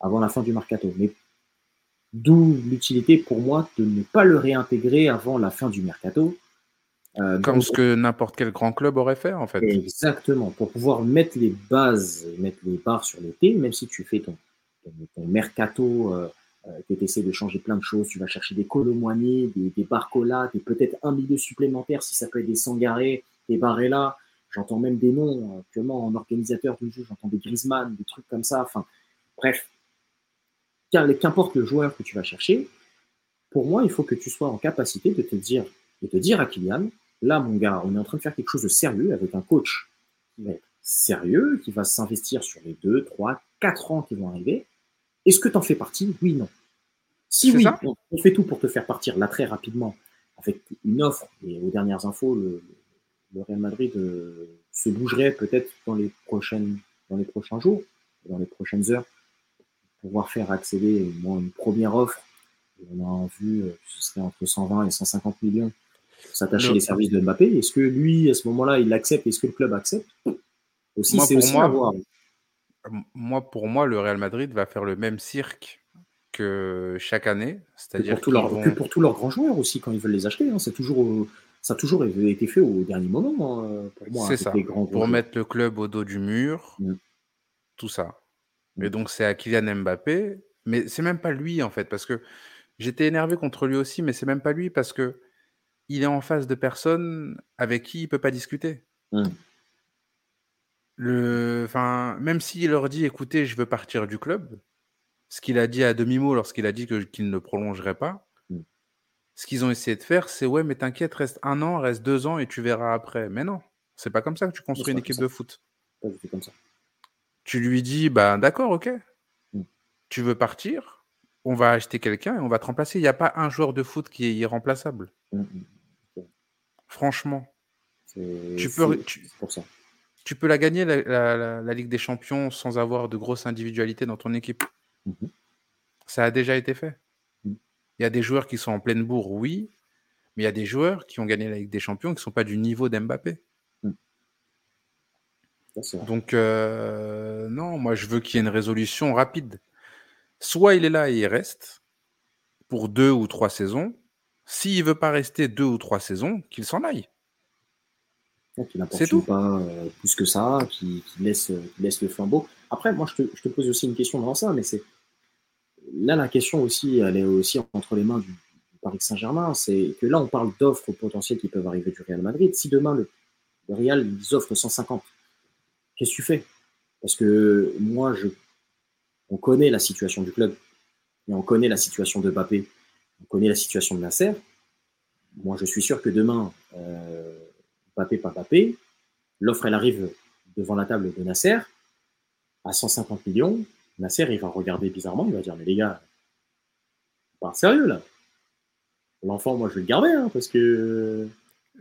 avant 0.00 0.20
la 0.20 0.28
fin 0.28 0.42
du 0.42 0.52
mercato 0.52 0.92
Mais 0.96 1.12
d'où 2.12 2.56
l'utilité 2.64 3.18
pour 3.18 3.40
moi 3.40 3.68
de 3.78 3.84
ne 3.84 4.02
pas 4.02 4.24
le 4.24 4.38
réintégrer 4.38 5.08
avant 5.08 5.36
la 5.38 5.50
fin 5.50 5.68
du 5.68 5.82
mercato. 5.82 6.36
Euh, 7.18 7.38
Comme 7.40 7.56
donc, 7.56 7.64
ce 7.64 7.72
que 7.72 7.94
n'importe 7.94 8.34
quel 8.36 8.50
grand 8.50 8.72
club 8.72 8.96
aurait 8.96 9.16
fait, 9.16 9.32
en 9.32 9.46
fait. 9.46 9.62
Exactement, 9.62 10.50
pour 10.50 10.70
pouvoir 10.72 11.02
mettre 11.02 11.38
les 11.38 11.54
bases, 11.70 12.26
mettre 12.38 12.58
les 12.64 12.76
barres 12.78 13.04
sur 13.04 13.20
l'été, 13.20 13.54
même 13.54 13.72
si 13.72 13.86
tu 13.86 14.02
fais 14.04 14.20
ton, 14.20 14.36
ton, 15.14 15.26
mercato, 15.26 16.14
euh, 16.14 16.28
euh, 16.66 16.70
tu 16.86 17.02
essaies 17.04 17.22
de 17.22 17.32
changer 17.32 17.58
plein 17.58 17.76
de 17.76 17.82
choses, 17.82 18.08
tu 18.08 18.18
vas 18.18 18.26
chercher 18.26 18.54
des 18.54 18.64
Colomboigny, 18.64 19.52
des, 19.54 19.70
des 19.70 19.84
Barcola, 19.84 20.50
peut-être 20.64 20.96
un 21.02 21.12
milieu 21.12 21.36
supplémentaire 21.36 22.02
si 22.02 22.14
ça 22.14 22.28
peut 22.28 22.40
être 22.40 22.46
des 22.46 22.56
Sangaré, 22.56 23.24
des 23.48 23.56
Barella, 23.58 24.16
j'entends 24.50 24.78
même 24.78 24.96
des 24.98 25.10
noms 25.12 25.56
euh, 25.56 25.60
actuellement 25.60 26.06
en 26.06 26.14
organisateur 26.14 26.76
du 26.80 26.90
jeu, 26.90 27.04
j'entends 27.08 27.28
des 27.28 27.38
Griezmann, 27.38 27.94
des 27.96 28.04
trucs 28.04 28.26
comme 28.28 28.44
ça, 28.44 28.62
enfin 28.62 28.84
bref, 29.36 29.68
Qu'im- 30.90 31.12
qu'importe 31.14 31.54
le 31.56 31.64
joueur 31.64 31.96
que 31.96 32.02
tu 32.02 32.14
vas 32.14 32.22
chercher, 32.22 32.68
pour 33.50 33.66
moi 33.66 33.82
il 33.84 33.90
faut 33.90 34.02
que 34.04 34.14
tu 34.14 34.30
sois 34.30 34.48
en 34.48 34.58
capacité 34.58 35.12
de 35.12 35.22
te 35.22 35.34
dire, 35.36 35.64
de 36.02 36.06
te 36.06 36.16
dire 36.16 36.40
à 36.40 36.46
Kylian, 36.46 36.88
là 37.22 37.40
mon 37.40 37.56
gars, 37.56 37.82
on 37.84 37.94
est 37.94 37.98
en 37.98 38.04
train 38.04 38.18
de 38.18 38.22
faire 38.22 38.34
quelque 38.34 38.50
chose 38.50 38.62
de 38.62 38.68
sérieux 38.68 39.12
avec 39.12 39.34
un 39.34 39.40
coach 39.40 39.90
qui 40.36 40.44
va 40.44 40.52
être 40.52 40.62
sérieux, 40.82 41.60
qui 41.64 41.70
va 41.72 41.82
s'investir 41.82 42.44
sur 42.44 42.60
les 42.64 42.76
2, 42.82 43.04
3, 43.04 43.40
4 43.60 43.90
ans 43.90 44.02
qui 44.02 44.14
vont 44.14 44.28
arriver. 44.28 44.66
Est-ce 45.26 45.38
que 45.40 45.48
tu 45.48 45.56
en 45.56 45.62
fais 45.62 45.74
partie? 45.74 46.14
Oui, 46.22 46.34
non. 46.34 46.48
Si 47.28 47.50
oui, 47.50 47.64
on, 47.82 47.96
on 48.12 48.18
fait 48.22 48.32
tout 48.32 48.44
pour 48.44 48.60
te 48.60 48.68
faire 48.68 48.86
partir 48.86 49.18
là 49.18 49.26
très 49.28 49.44
rapidement 49.44 49.96
avec 50.38 50.60
une 50.84 51.02
offre, 51.02 51.26
et 51.46 51.58
aux 51.58 51.70
dernières 51.70 52.04
infos, 52.06 52.34
le, 52.34 52.62
le 53.34 53.42
Real 53.42 53.58
Madrid 53.58 53.92
euh, 53.96 54.46
se 54.72 54.88
bougerait 54.90 55.32
peut-être 55.32 55.70
dans 55.86 55.94
les 55.94 56.10
prochaines 56.26 56.78
dans 57.10 57.16
les 57.16 57.24
prochains 57.24 57.60
jours, 57.60 57.82
dans 58.28 58.38
les 58.38 58.46
prochaines 58.46 58.90
heures, 58.90 59.04
pour 60.00 60.10
pouvoir 60.10 60.30
faire 60.30 60.50
accéder 60.50 61.02
au 61.02 61.12
moins 61.22 61.38
une 61.38 61.50
première 61.50 61.94
offre. 61.94 62.20
Et 62.80 62.86
on 62.96 63.04
a 63.04 63.08
en 63.08 63.26
vue, 63.38 63.62
euh, 63.64 63.76
ce 63.88 64.02
serait 64.02 64.20
entre 64.20 64.44
120 64.44 64.86
et 64.86 64.90
150 64.90 65.42
millions 65.42 65.70
pour 66.22 66.36
s'attacher 66.36 66.68
Le- 66.68 66.74
les 66.74 66.80
services 66.80 67.10
de 67.10 67.20
Mbappé. 67.20 67.58
Est-ce 67.58 67.72
que 67.72 67.80
lui, 67.80 68.30
à 68.30 68.34
ce 68.34 68.48
moment-là, 68.48 68.78
il 68.80 68.88
l'accepte 68.88 69.26
Est-ce 69.26 69.38
que 69.40 69.46
le 69.48 69.52
club 69.52 69.72
accepte? 69.74 70.08
Aussi, 70.96 71.16
Moi, 71.16 71.26
pour 71.26 71.36
aussi 71.36 71.52
moi, 71.52 71.64
à 71.64 71.68
voir. 71.68 71.94
M- 71.94 72.02
Moi, 73.14 73.50
pour 73.50 73.66
moi, 73.68 73.86
le 73.86 73.98
Real 73.98 74.18
Madrid 74.18 74.52
va 74.52 74.66
faire 74.66 74.84
le 74.84 74.96
même 74.96 75.18
cirque 75.18 75.80
que 76.32 76.96
chaque 76.98 77.26
année. 77.26 77.60
C'est-à-dire 77.76 78.14
pour, 78.14 78.20
tous 78.22 78.30
leurs, 78.30 78.48
vont... 78.48 78.62
que 78.62 78.70
pour 78.70 78.88
tous 78.88 79.00
leurs 79.00 79.14
grands 79.14 79.30
joueurs 79.30 79.58
aussi, 79.58 79.80
quand 79.80 79.92
ils 79.92 79.98
veulent 80.00 80.12
les 80.12 80.26
acheter. 80.26 80.50
hein. 80.50 80.58
C'est 80.58 80.72
toujours, 80.72 80.98
au- 80.98 81.28
ça 81.62 81.74
a 81.74 81.76
toujours 81.76 82.04
été 82.04 82.46
fait 82.46 82.60
au 82.60 82.82
dernier 82.82 83.08
moment, 83.08 83.62
hein, 83.64 83.88
pour 83.94 84.10
moi, 84.10 84.22
C'est 84.26 84.32
avec 84.34 84.38
ça. 84.40 84.52
les 84.54 84.62
grands 84.64 84.84
Pour 84.86 85.08
mettre 85.08 85.30
le 85.38 85.44
club 85.44 85.78
au 85.78 85.88
dos 85.88 86.04
du 86.04 86.18
mur, 86.18 86.76
Mm. 86.78 86.94
tout 87.76 87.88
ça. 87.88 88.20
Mm. 88.76 88.84
Et 88.84 88.90
donc, 88.90 89.10
c'est 89.10 89.24
à 89.24 89.34
Kylian 89.34 89.76
Mbappé. 89.76 90.38
Mais 90.66 90.88
c'est 90.88 91.02
même 91.02 91.18
pas 91.18 91.30
lui, 91.32 91.62
en 91.62 91.70
fait, 91.70 91.84
parce 91.90 92.06
que 92.06 92.20
j'étais 92.78 93.06
énervé 93.06 93.36
contre 93.36 93.66
lui 93.66 93.76
aussi, 93.76 94.02
mais 94.02 94.12
c'est 94.14 94.26
même 94.26 94.40
pas 94.40 94.52
lui, 94.52 94.70
parce 94.70 94.92
que 94.92 95.20
il 95.90 96.02
est 96.02 96.06
en 96.06 96.22
face 96.22 96.46
de 96.46 96.54
personnes 96.54 97.38
avec 97.58 97.82
qui 97.82 98.02
il 98.02 98.08
peut 98.08 98.18
pas 98.18 98.30
discuter. 98.30 98.82
Mm. 99.12 99.24
Le... 100.96 101.62
Enfin, 101.66 102.16
même 102.20 102.40
s'il 102.40 102.70
leur 102.70 102.88
dit, 102.88 103.04
écoutez, 103.04 103.46
je 103.46 103.56
veux 103.56 103.66
partir 103.66 104.06
du 104.06 104.18
club, 104.18 104.58
ce 105.28 105.40
qu'il 105.40 105.58
a 105.58 105.66
dit 105.66 105.82
à 105.84 105.94
demi-mot 105.94 106.34
lorsqu'il 106.34 106.66
a 106.66 106.72
dit 106.72 106.86
que- 106.86 107.02
qu'il 107.02 107.30
ne 107.30 107.38
prolongerait 107.38 107.96
pas, 107.96 108.28
Mm. 108.50 108.60
ce 109.34 109.46
qu'ils 109.46 109.64
ont 109.64 109.70
essayé 109.70 109.96
de 109.96 110.02
faire, 110.02 110.28
c'est 110.28 110.46
ouais, 110.46 110.62
mais 110.62 110.76
t'inquiète, 110.76 111.14
reste 111.14 111.38
un 111.42 111.62
an, 111.62 111.78
reste 111.78 112.02
deux 112.02 112.26
ans 112.26 112.38
et 112.38 112.46
tu 112.46 112.62
verras 112.62 112.94
après. 112.94 113.28
Mais 113.28 113.42
non, 113.44 113.60
c'est 113.96 114.10
pas 114.10 114.22
comme 114.22 114.36
ça 114.36 114.46
que 114.46 114.52
tu 114.52 114.62
construis 114.62 114.92
une 114.92 114.98
équipe 114.98 115.18
de 115.18 115.28
foot. 115.28 115.60
Pas 116.00 116.08
du 116.08 116.18
tout 116.18 116.28
comme 116.28 116.42
ça. 116.42 116.52
Tu 117.42 117.58
lui 117.60 117.82
dis, 117.82 118.08
bah 118.10 118.38
d'accord, 118.38 118.70
ok. 118.70 118.88
Mm. 119.52 119.62
Tu 120.08 120.22
veux 120.22 120.36
partir, 120.36 121.04
on 121.44 121.54
va 121.54 121.72
acheter 121.72 121.98
quelqu'un 121.98 122.36
et 122.36 122.40
on 122.40 122.48
va 122.48 122.58
te 122.60 122.66
remplacer. 122.66 122.98
Il 122.98 123.02
n'y 123.02 123.08
a 123.08 123.12
pas 123.14 123.32
un 123.36 123.50
joueur 123.50 123.72
de 123.72 123.82
foot 123.82 124.08
qui 124.08 124.26
est 124.26 124.34
irremplaçable. 124.34 125.10
Mm. 125.32 125.42
Franchement, 126.86 127.52
Tu 128.14 128.70
peux- 128.76 129.02
tu- 129.02 129.28
pour 129.40 129.50
ça. 129.50 129.64
Tu 130.24 130.34
peux 130.36 130.46
la 130.46 130.58
gagner, 130.58 130.84
la, 130.84 131.02
la- 131.02 131.36
la- 131.36 131.60
la 131.62 131.74
Ligue 131.74 131.88
des 131.88 131.98
Champions, 131.98 132.50
sans 132.50 132.78
avoir 132.78 133.08
de 133.08 133.16
grosses 133.16 133.46
individualités 133.46 134.06
dans 134.06 134.16
ton 134.16 134.32
équipe. 134.34 134.64
Mhm. 135.06 135.30
Ça 136.06 136.24
a 136.24 136.30
déjà 136.30 136.56
été 136.56 136.74
fait. 136.74 136.98
Mm. 137.44 137.52
Il 137.98 138.02
y 138.02 138.06
a 138.06 138.10
des 138.10 138.22
joueurs 138.22 138.46
qui 138.46 138.58
sont 138.58 138.72
en 138.72 138.80
pleine 138.80 139.02
bourre, 139.04 139.30
oui, 139.32 139.70
mais 140.36 140.42
il 140.42 140.46
y 140.46 140.48
a 140.48 140.52
des 140.52 140.66
joueurs 140.66 141.06
qui 141.06 141.20
ont 141.20 141.24
gagné 141.26 141.48
la 141.48 141.56
Ligue 141.56 141.70
des 141.70 141.80
Champions 141.80 142.10
qui 142.10 142.16
ne 142.20 142.20
sont 142.20 142.30
pas 142.30 142.44
du 142.44 142.56
niveau 142.58 142.88
d'Mbappé. 142.88 143.38
Vrai. 145.76 146.04
Donc, 146.06 146.34
euh, 146.34 147.48
non, 147.48 147.78
moi, 147.78 147.94
je 147.96 148.06
veux 148.06 148.20
qu'il 148.20 148.36
y 148.36 148.38
ait 148.38 148.46
une 148.46 148.52
résolution 148.52 149.12
rapide. 149.14 149.60
Soit 150.38 150.74
il 150.76 150.84
est 150.84 150.90
là 150.90 151.10
et 151.10 151.18
il 151.18 151.26
reste 151.26 151.82
pour 152.68 152.88
deux 152.88 153.10
ou 153.10 153.26
trois 153.26 153.50
saisons. 153.50 153.94
S'il 154.46 154.84
veut 154.84 154.94
pas 154.94 155.10
rester 155.10 155.48
deux 155.48 155.64
ou 155.64 155.78
trois 155.78 156.00
saisons, 156.00 156.42
qu'il 156.50 156.64
s'en 156.64 156.84
aille. 156.84 157.08
N'importune 158.56 159.08
tout. 159.08 159.22
pas 159.22 159.58
euh, 159.58 159.88
plus 159.98 160.14
que 160.14 160.24
ça, 160.24 160.60
qui, 160.70 161.02
qui 161.06 161.22
laisse, 161.22 161.50
euh, 161.50 161.60
qui 161.74 161.82
laisse 161.82 162.00
le 162.00 162.08
flambeau. 162.08 162.46
Après, 162.70 162.92
moi, 162.92 163.06
je 163.06 163.22
te, 163.22 163.28
je 163.34 163.42
te 163.42 163.48
pose 163.48 163.68
aussi 163.68 163.86
une 163.86 163.96
question 163.96 164.20
dans 164.20 164.34
ça, 164.34 164.52
mais 164.52 164.62
c'est 164.62 164.82
là 165.92 166.14
la 166.14 166.28
question 166.28 166.62
aussi, 166.62 166.98
elle 166.98 167.16
est 167.16 167.24
aussi 167.24 167.58
entre 167.72 167.96
les 167.96 168.04
mains 168.04 168.18
du, 168.18 168.28
du 168.28 168.78
Paris 168.80 168.98
Saint-Germain. 169.00 169.54
C'est 169.54 169.96
que 170.00 170.06
là, 170.06 170.20
on 170.20 170.28
parle 170.28 170.52
d'offres 170.60 170.92
potentielles 170.92 171.38
qui 171.38 171.48
peuvent 171.48 171.66
arriver 171.66 171.90
du 171.90 172.02
Real 172.02 172.22
Madrid. 172.22 172.54
Si 172.54 172.68
demain 172.68 172.94
le, 172.94 173.08
le 173.68 173.74
Real 173.74 174.06
ils 174.06 174.34
offre 174.34 174.54
150, 174.54 175.02
qu'est-ce 175.96 176.10
que 176.10 176.16
tu 176.16 176.22
fais? 176.22 176.44
Parce 177.00 177.16
que 177.16 177.74
moi, 177.80 178.14
je, 178.14 178.28
on 179.30 179.36
connaît 179.36 179.70
la 179.70 179.80
situation 179.80 180.22
du 180.22 180.32
club, 180.32 180.54
et 181.28 181.34
on 181.34 181.42
connaît 181.42 181.68
la 181.68 181.76
situation 181.76 182.20
de 182.20 182.30
Mbappé, 182.30 182.68
on 183.20 183.24
connaît 183.24 183.48
la 183.48 183.54
situation 183.54 183.96
de 183.96 184.00
Nasser. 184.00 184.32
Moi, 185.42 185.56
je 185.58 185.64
suis 185.64 185.82
sûr 185.82 186.00
que 186.00 186.08
demain, 186.08 186.52
euh, 186.76 187.43
Pas 187.94 188.06
Mbappé, 188.06 188.76
l'offre, 189.40 189.66
elle 189.66 189.74
arrive 189.74 190.10
devant 190.56 190.74
la 190.74 190.84
table 190.84 191.12
de 191.16 191.22
Nasser 191.22 191.58
à 192.64 192.72
150 192.72 193.26
millions. 193.26 193.58
Nasser, 193.98 194.26
il 194.30 194.40
va 194.40 194.48
regarder 194.48 194.90
bizarrement, 194.90 195.26
il 195.28 195.34
va 195.34 195.40
dire, 195.40 195.54
mais 195.56 195.64
les 195.64 195.76
gars, 195.76 196.00
parle 197.40 197.54
sérieux 197.54 197.86
là. 197.86 198.00
L'enfant, 199.22 199.56
moi, 199.56 199.68
je 199.68 199.76
vais 199.76 199.80
le 199.80 199.86
garder, 199.86 200.10
hein, 200.10 200.28
parce 200.32 200.48
que 200.48 201.28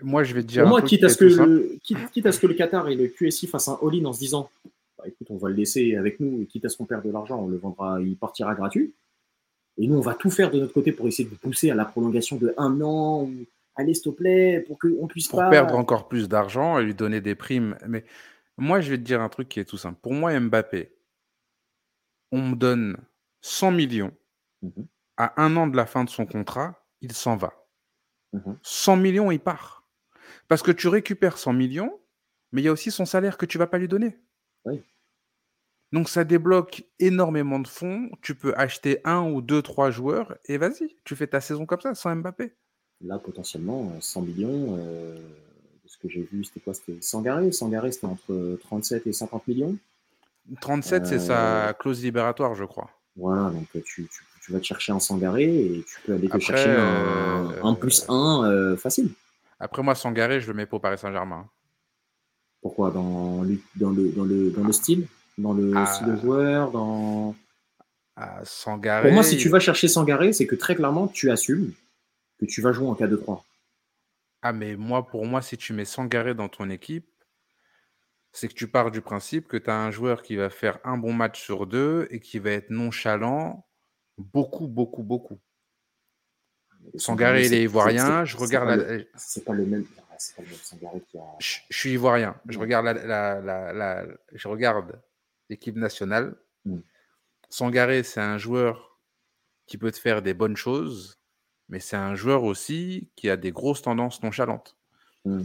Moi, 0.01 0.23
je 0.23 0.33
vais 0.33 0.43
te 0.43 0.47
dire 0.47 0.63
pour 0.63 0.69
moi, 0.69 0.81
quitte 0.81 1.01
qui 1.01 1.05
à, 1.05 1.09
ce 1.09 1.17
que 1.17 1.25
le, 1.25 1.77
quitte, 1.83 2.11
quitte 2.11 2.25
à 2.25 2.31
ce 2.31 2.39
que 2.39 2.47
le 2.47 2.53
Qatar 2.53 2.87
et 2.87 2.95
le 2.95 3.07
QSI 3.07 3.47
fassent 3.47 3.67
un 3.67 3.77
all-in 3.81 4.05
en 4.05 4.13
se 4.13 4.19
disant 4.19 4.49
bah, 4.97 5.05
écoute, 5.07 5.27
on 5.29 5.37
va 5.37 5.49
le 5.49 5.55
laisser 5.55 5.95
avec 5.95 6.19
nous, 6.19 6.41
et 6.41 6.45
quitte 6.45 6.65
à 6.65 6.69
ce 6.69 6.77
qu'on 6.77 6.85
perde 6.85 7.05
de 7.05 7.11
l'argent, 7.11 7.41
on 7.41 7.47
le 7.47 7.57
vendra, 7.57 7.99
il 8.01 8.15
partira 8.15 8.55
gratuit. 8.55 8.93
Et 9.77 9.87
nous, 9.87 9.97
on 9.97 10.01
va 10.01 10.13
tout 10.13 10.29
faire 10.29 10.51
de 10.51 10.59
notre 10.59 10.73
côté 10.73 10.91
pour 10.91 11.07
essayer 11.07 11.25
de 11.25 11.29
vous 11.29 11.39
pousser 11.39 11.69
à 11.69 11.75
la 11.75 11.85
prolongation 11.85 12.37
de 12.37 12.53
un 12.57 12.79
an, 12.81 13.23
ou 13.23 13.45
allez, 13.75 13.93
s'il 13.93 14.03
te 14.03 14.09
plaît, 14.09 14.61
pour 14.67 14.77
qu'on 14.79 15.07
puisse 15.07 15.27
pour 15.27 15.39
pas. 15.39 15.49
perdre 15.49 15.75
encore 15.75 16.07
plus 16.07 16.29
d'argent 16.29 16.77
et 16.79 16.83
lui 16.83 16.95
donner 16.95 17.21
des 17.21 17.35
primes. 17.35 17.77
Mais 17.87 18.05
moi, 18.57 18.81
je 18.81 18.89
vais 18.91 18.97
te 18.97 19.03
dire 19.03 19.21
un 19.21 19.29
truc 19.29 19.49
qui 19.49 19.59
est 19.59 19.65
tout 19.65 19.77
simple. 19.77 19.99
Pour 20.01 20.13
moi, 20.13 20.39
Mbappé, 20.39 20.95
on 22.31 22.41
me 22.49 22.55
donne 22.55 22.97
100 23.41 23.71
millions 23.71 24.11
Mhm, 24.61 24.87
à 25.17 25.41
un 25.41 25.55
an 25.57 25.67
de 25.67 25.75
la 25.75 25.85
fin 25.87 26.03
de 26.03 26.09
son 26.09 26.25
contrat, 26.25 26.85
il 27.01 27.13
s'en 27.13 27.35
va. 27.35 27.67
mhm. 28.33 28.59
100 28.63 28.97
millions, 28.97 29.31
il 29.31 29.39
part. 29.39 29.87
Parce 30.47 30.63
que 30.63 30.71
tu 30.71 30.87
récupères 30.87 31.37
100 31.37 31.53
millions, 31.53 31.99
mais 32.51 32.61
il 32.61 32.65
y 32.65 32.67
a 32.67 32.71
aussi 32.71 32.91
son 32.91 33.05
salaire 33.05 33.37
que 33.37 33.45
tu 33.45 33.57
vas 33.57 33.67
pas 33.67 33.77
lui 33.79 33.87
donner. 33.87 34.19
Oui. 34.65 34.83
Donc 35.91 36.09
ça 36.09 36.23
débloque 36.23 36.83
énormément 36.99 37.59
de 37.59 37.67
fonds. 37.67 38.09
Tu 38.21 38.35
peux 38.35 38.53
acheter 38.57 38.99
un 39.05 39.29
ou 39.29 39.41
deux, 39.41 39.61
trois 39.61 39.91
joueurs 39.91 40.37
et 40.45 40.57
vas-y, 40.57 40.97
tu 41.05 41.15
fais 41.15 41.27
ta 41.27 41.39
saison 41.41 41.65
comme 41.65 41.81
ça, 41.81 41.93
sans 41.95 42.15
Mbappé. 42.15 42.55
Là, 43.05 43.19
potentiellement, 43.19 43.91
100 43.99 44.21
millions, 44.21 44.77
euh, 44.79 45.17
ce 45.85 45.97
que 45.97 46.07
j'ai 46.07 46.21
vu, 46.21 46.45
c'était 46.45 46.61
quoi 46.61 46.73
C'était 46.73 47.01
Sangaré. 47.01 47.51
Sangaré, 47.51 47.91
c'était 47.91 48.07
entre 48.07 48.57
37 48.63 49.07
et 49.07 49.13
50 49.13 49.47
millions. 49.47 49.75
37, 50.61 51.05
c'est 51.05 51.19
sa 51.19 51.75
clause 51.77 52.01
libératoire, 52.01 52.55
je 52.55 52.63
crois. 52.63 52.89
Voilà, 53.15 53.49
donc 53.49 53.67
tu, 53.83 54.07
vas 54.49 54.59
te 54.59 54.65
chercher 54.65 54.93
un 54.93 54.99
Sangaré 54.99 55.43
et 55.43 55.85
tu 55.87 56.01
peux 56.05 56.13
aller 56.13 56.29
te 56.29 56.39
chercher 56.39 56.69
un, 56.69 57.73
plus 57.73 58.05
1 58.07 58.77
facile. 58.77 59.09
Après, 59.59 59.83
moi, 59.83 59.95
Sangaré, 59.95 60.39
je 60.39 60.47
le 60.47 60.53
mets 60.53 60.65
pour 60.65 60.81
Paris 60.81 60.97
Saint-Germain. 60.97 61.47
Pourquoi? 62.61 62.91
Dans 62.91 63.43
le, 63.43 63.59
dans, 63.75 63.89
le, 63.89 64.09
dans, 64.11 64.23
le, 64.23 64.49
dans 64.49 64.63
le 64.63 64.71
style? 64.71 65.07
Dans 65.37 65.53
le 65.53 65.73
ah. 65.75 65.85
style 65.85 66.07
de 66.07 66.15
joueur 66.15 66.71
dans... 66.71 67.35
Ah, 68.15 68.39
Sangaré. 68.43 69.09
Pour 69.09 69.13
moi, 69.13 69.23
si 69.23 69.37
tu 69.37 69.49
vas 69.49 69.59
chercher 69.59 69.87
Sangaré, 69.87 70.31
c'est 70.33 70.47
que 70.47 70.55
très 70.55 70.75
clairement, 70.75 71.07
tu 71.07 71.31
assumes 71.31 71.73
que 72.39 72.45
tu 72.45 72.61
vas 72.61 72.71
jouer 72.71 72.87
en 72.87 72.95
4-2-3. 72.95 73.41
Ah, 74.41 74.53
mais 74.53 74.75
moi, 74.75 75.07
pour 75.07 75.25
moi, 75.25 75.41
si 75.41 75.57
tu 75.57 75.73
mets 75.73 75.85
Sangaré 75.85 76.33
dans 76.33 76.49
ton 76.49 76.69
équipe, 76.69 77.09
c'est 78.31 78.47
que 78.47 78.53
tu 78.53 78.67
pars 78.67 78.91
du 78.91 79.01
principe 79.01 79.47
que 79.47 79.57
tu 79.57 79.69
as 79.69 79.77
un 79.77 79.91
joueur 79.91 80.21
qui 80.23 80.35
va 80.35 80.49
faire 80.49 80.79
un 80.83 80.97
bon 80.97 81.13
match 81.13 81.41
sur 81.41 81.67
deux 81.67 82.07
et 82.09 82.19
qui 82.19 82.39
va 82.39 82.51
être 82.51 82.71
nonchalant 82.71 83.65
beaucoup, 84.17 84.67
beaucoup, 84.67 85.03
beaucoup. 85.03 85.39
Sangaré, 86.95 87.45
il 87.45 87.53
est 87.53 87.63
ivoirien. 87.63 88.25
Je 88.25 88.35
regarde 88.35 89.07
C'est 89.15 89.45
pas 89.45 89.53
le 89.53 89.65
même. 89.65 89.85
C'est 90.17 90.35
pas 90.35 90.41
le 90.41 90.49
même 90.49 90.57
Sangaré 90.57 91.01
qui 91.09 91.17
a. 91.17 91.23
Je, 91.39 91.59
suis 91.69 91.91
ivoirien. 91.91 92.35
Je 92.47 92.59
regarde 92.59 92.85
la, 92.85 93.39
la, 93.41 94.05
je 94.33 94.47
regarde 94.47 95.01
l'équipe 95.49 95.75
nationale. 95.75 96.35
Mm. 96.65 96.79
Sangaré, 97.49 98.03
c'est 98.03 98.19
un 98.19 98.37
joueur 98.37 98.99
qui 99.65 99.77
peut 99.77 99.91
te 99.91 99.99
faire 99.99 100.21
des 100.21 100.33
bonnes 100.33 100.57
choses, 100.57 101.19
mais 101.73 101.79
c'est 101.79 101.95
un 101.95 102.13
joueur 102.13 102.43
aussi 102.43 103.09
qui 103.15 103.31
a 103.31 103.35
des 103.35 103.51
grosses 103.51 103.81
tendances 103.81 104.21
nonchalantes. 104.21 104.77
Mm. 105.25 105.41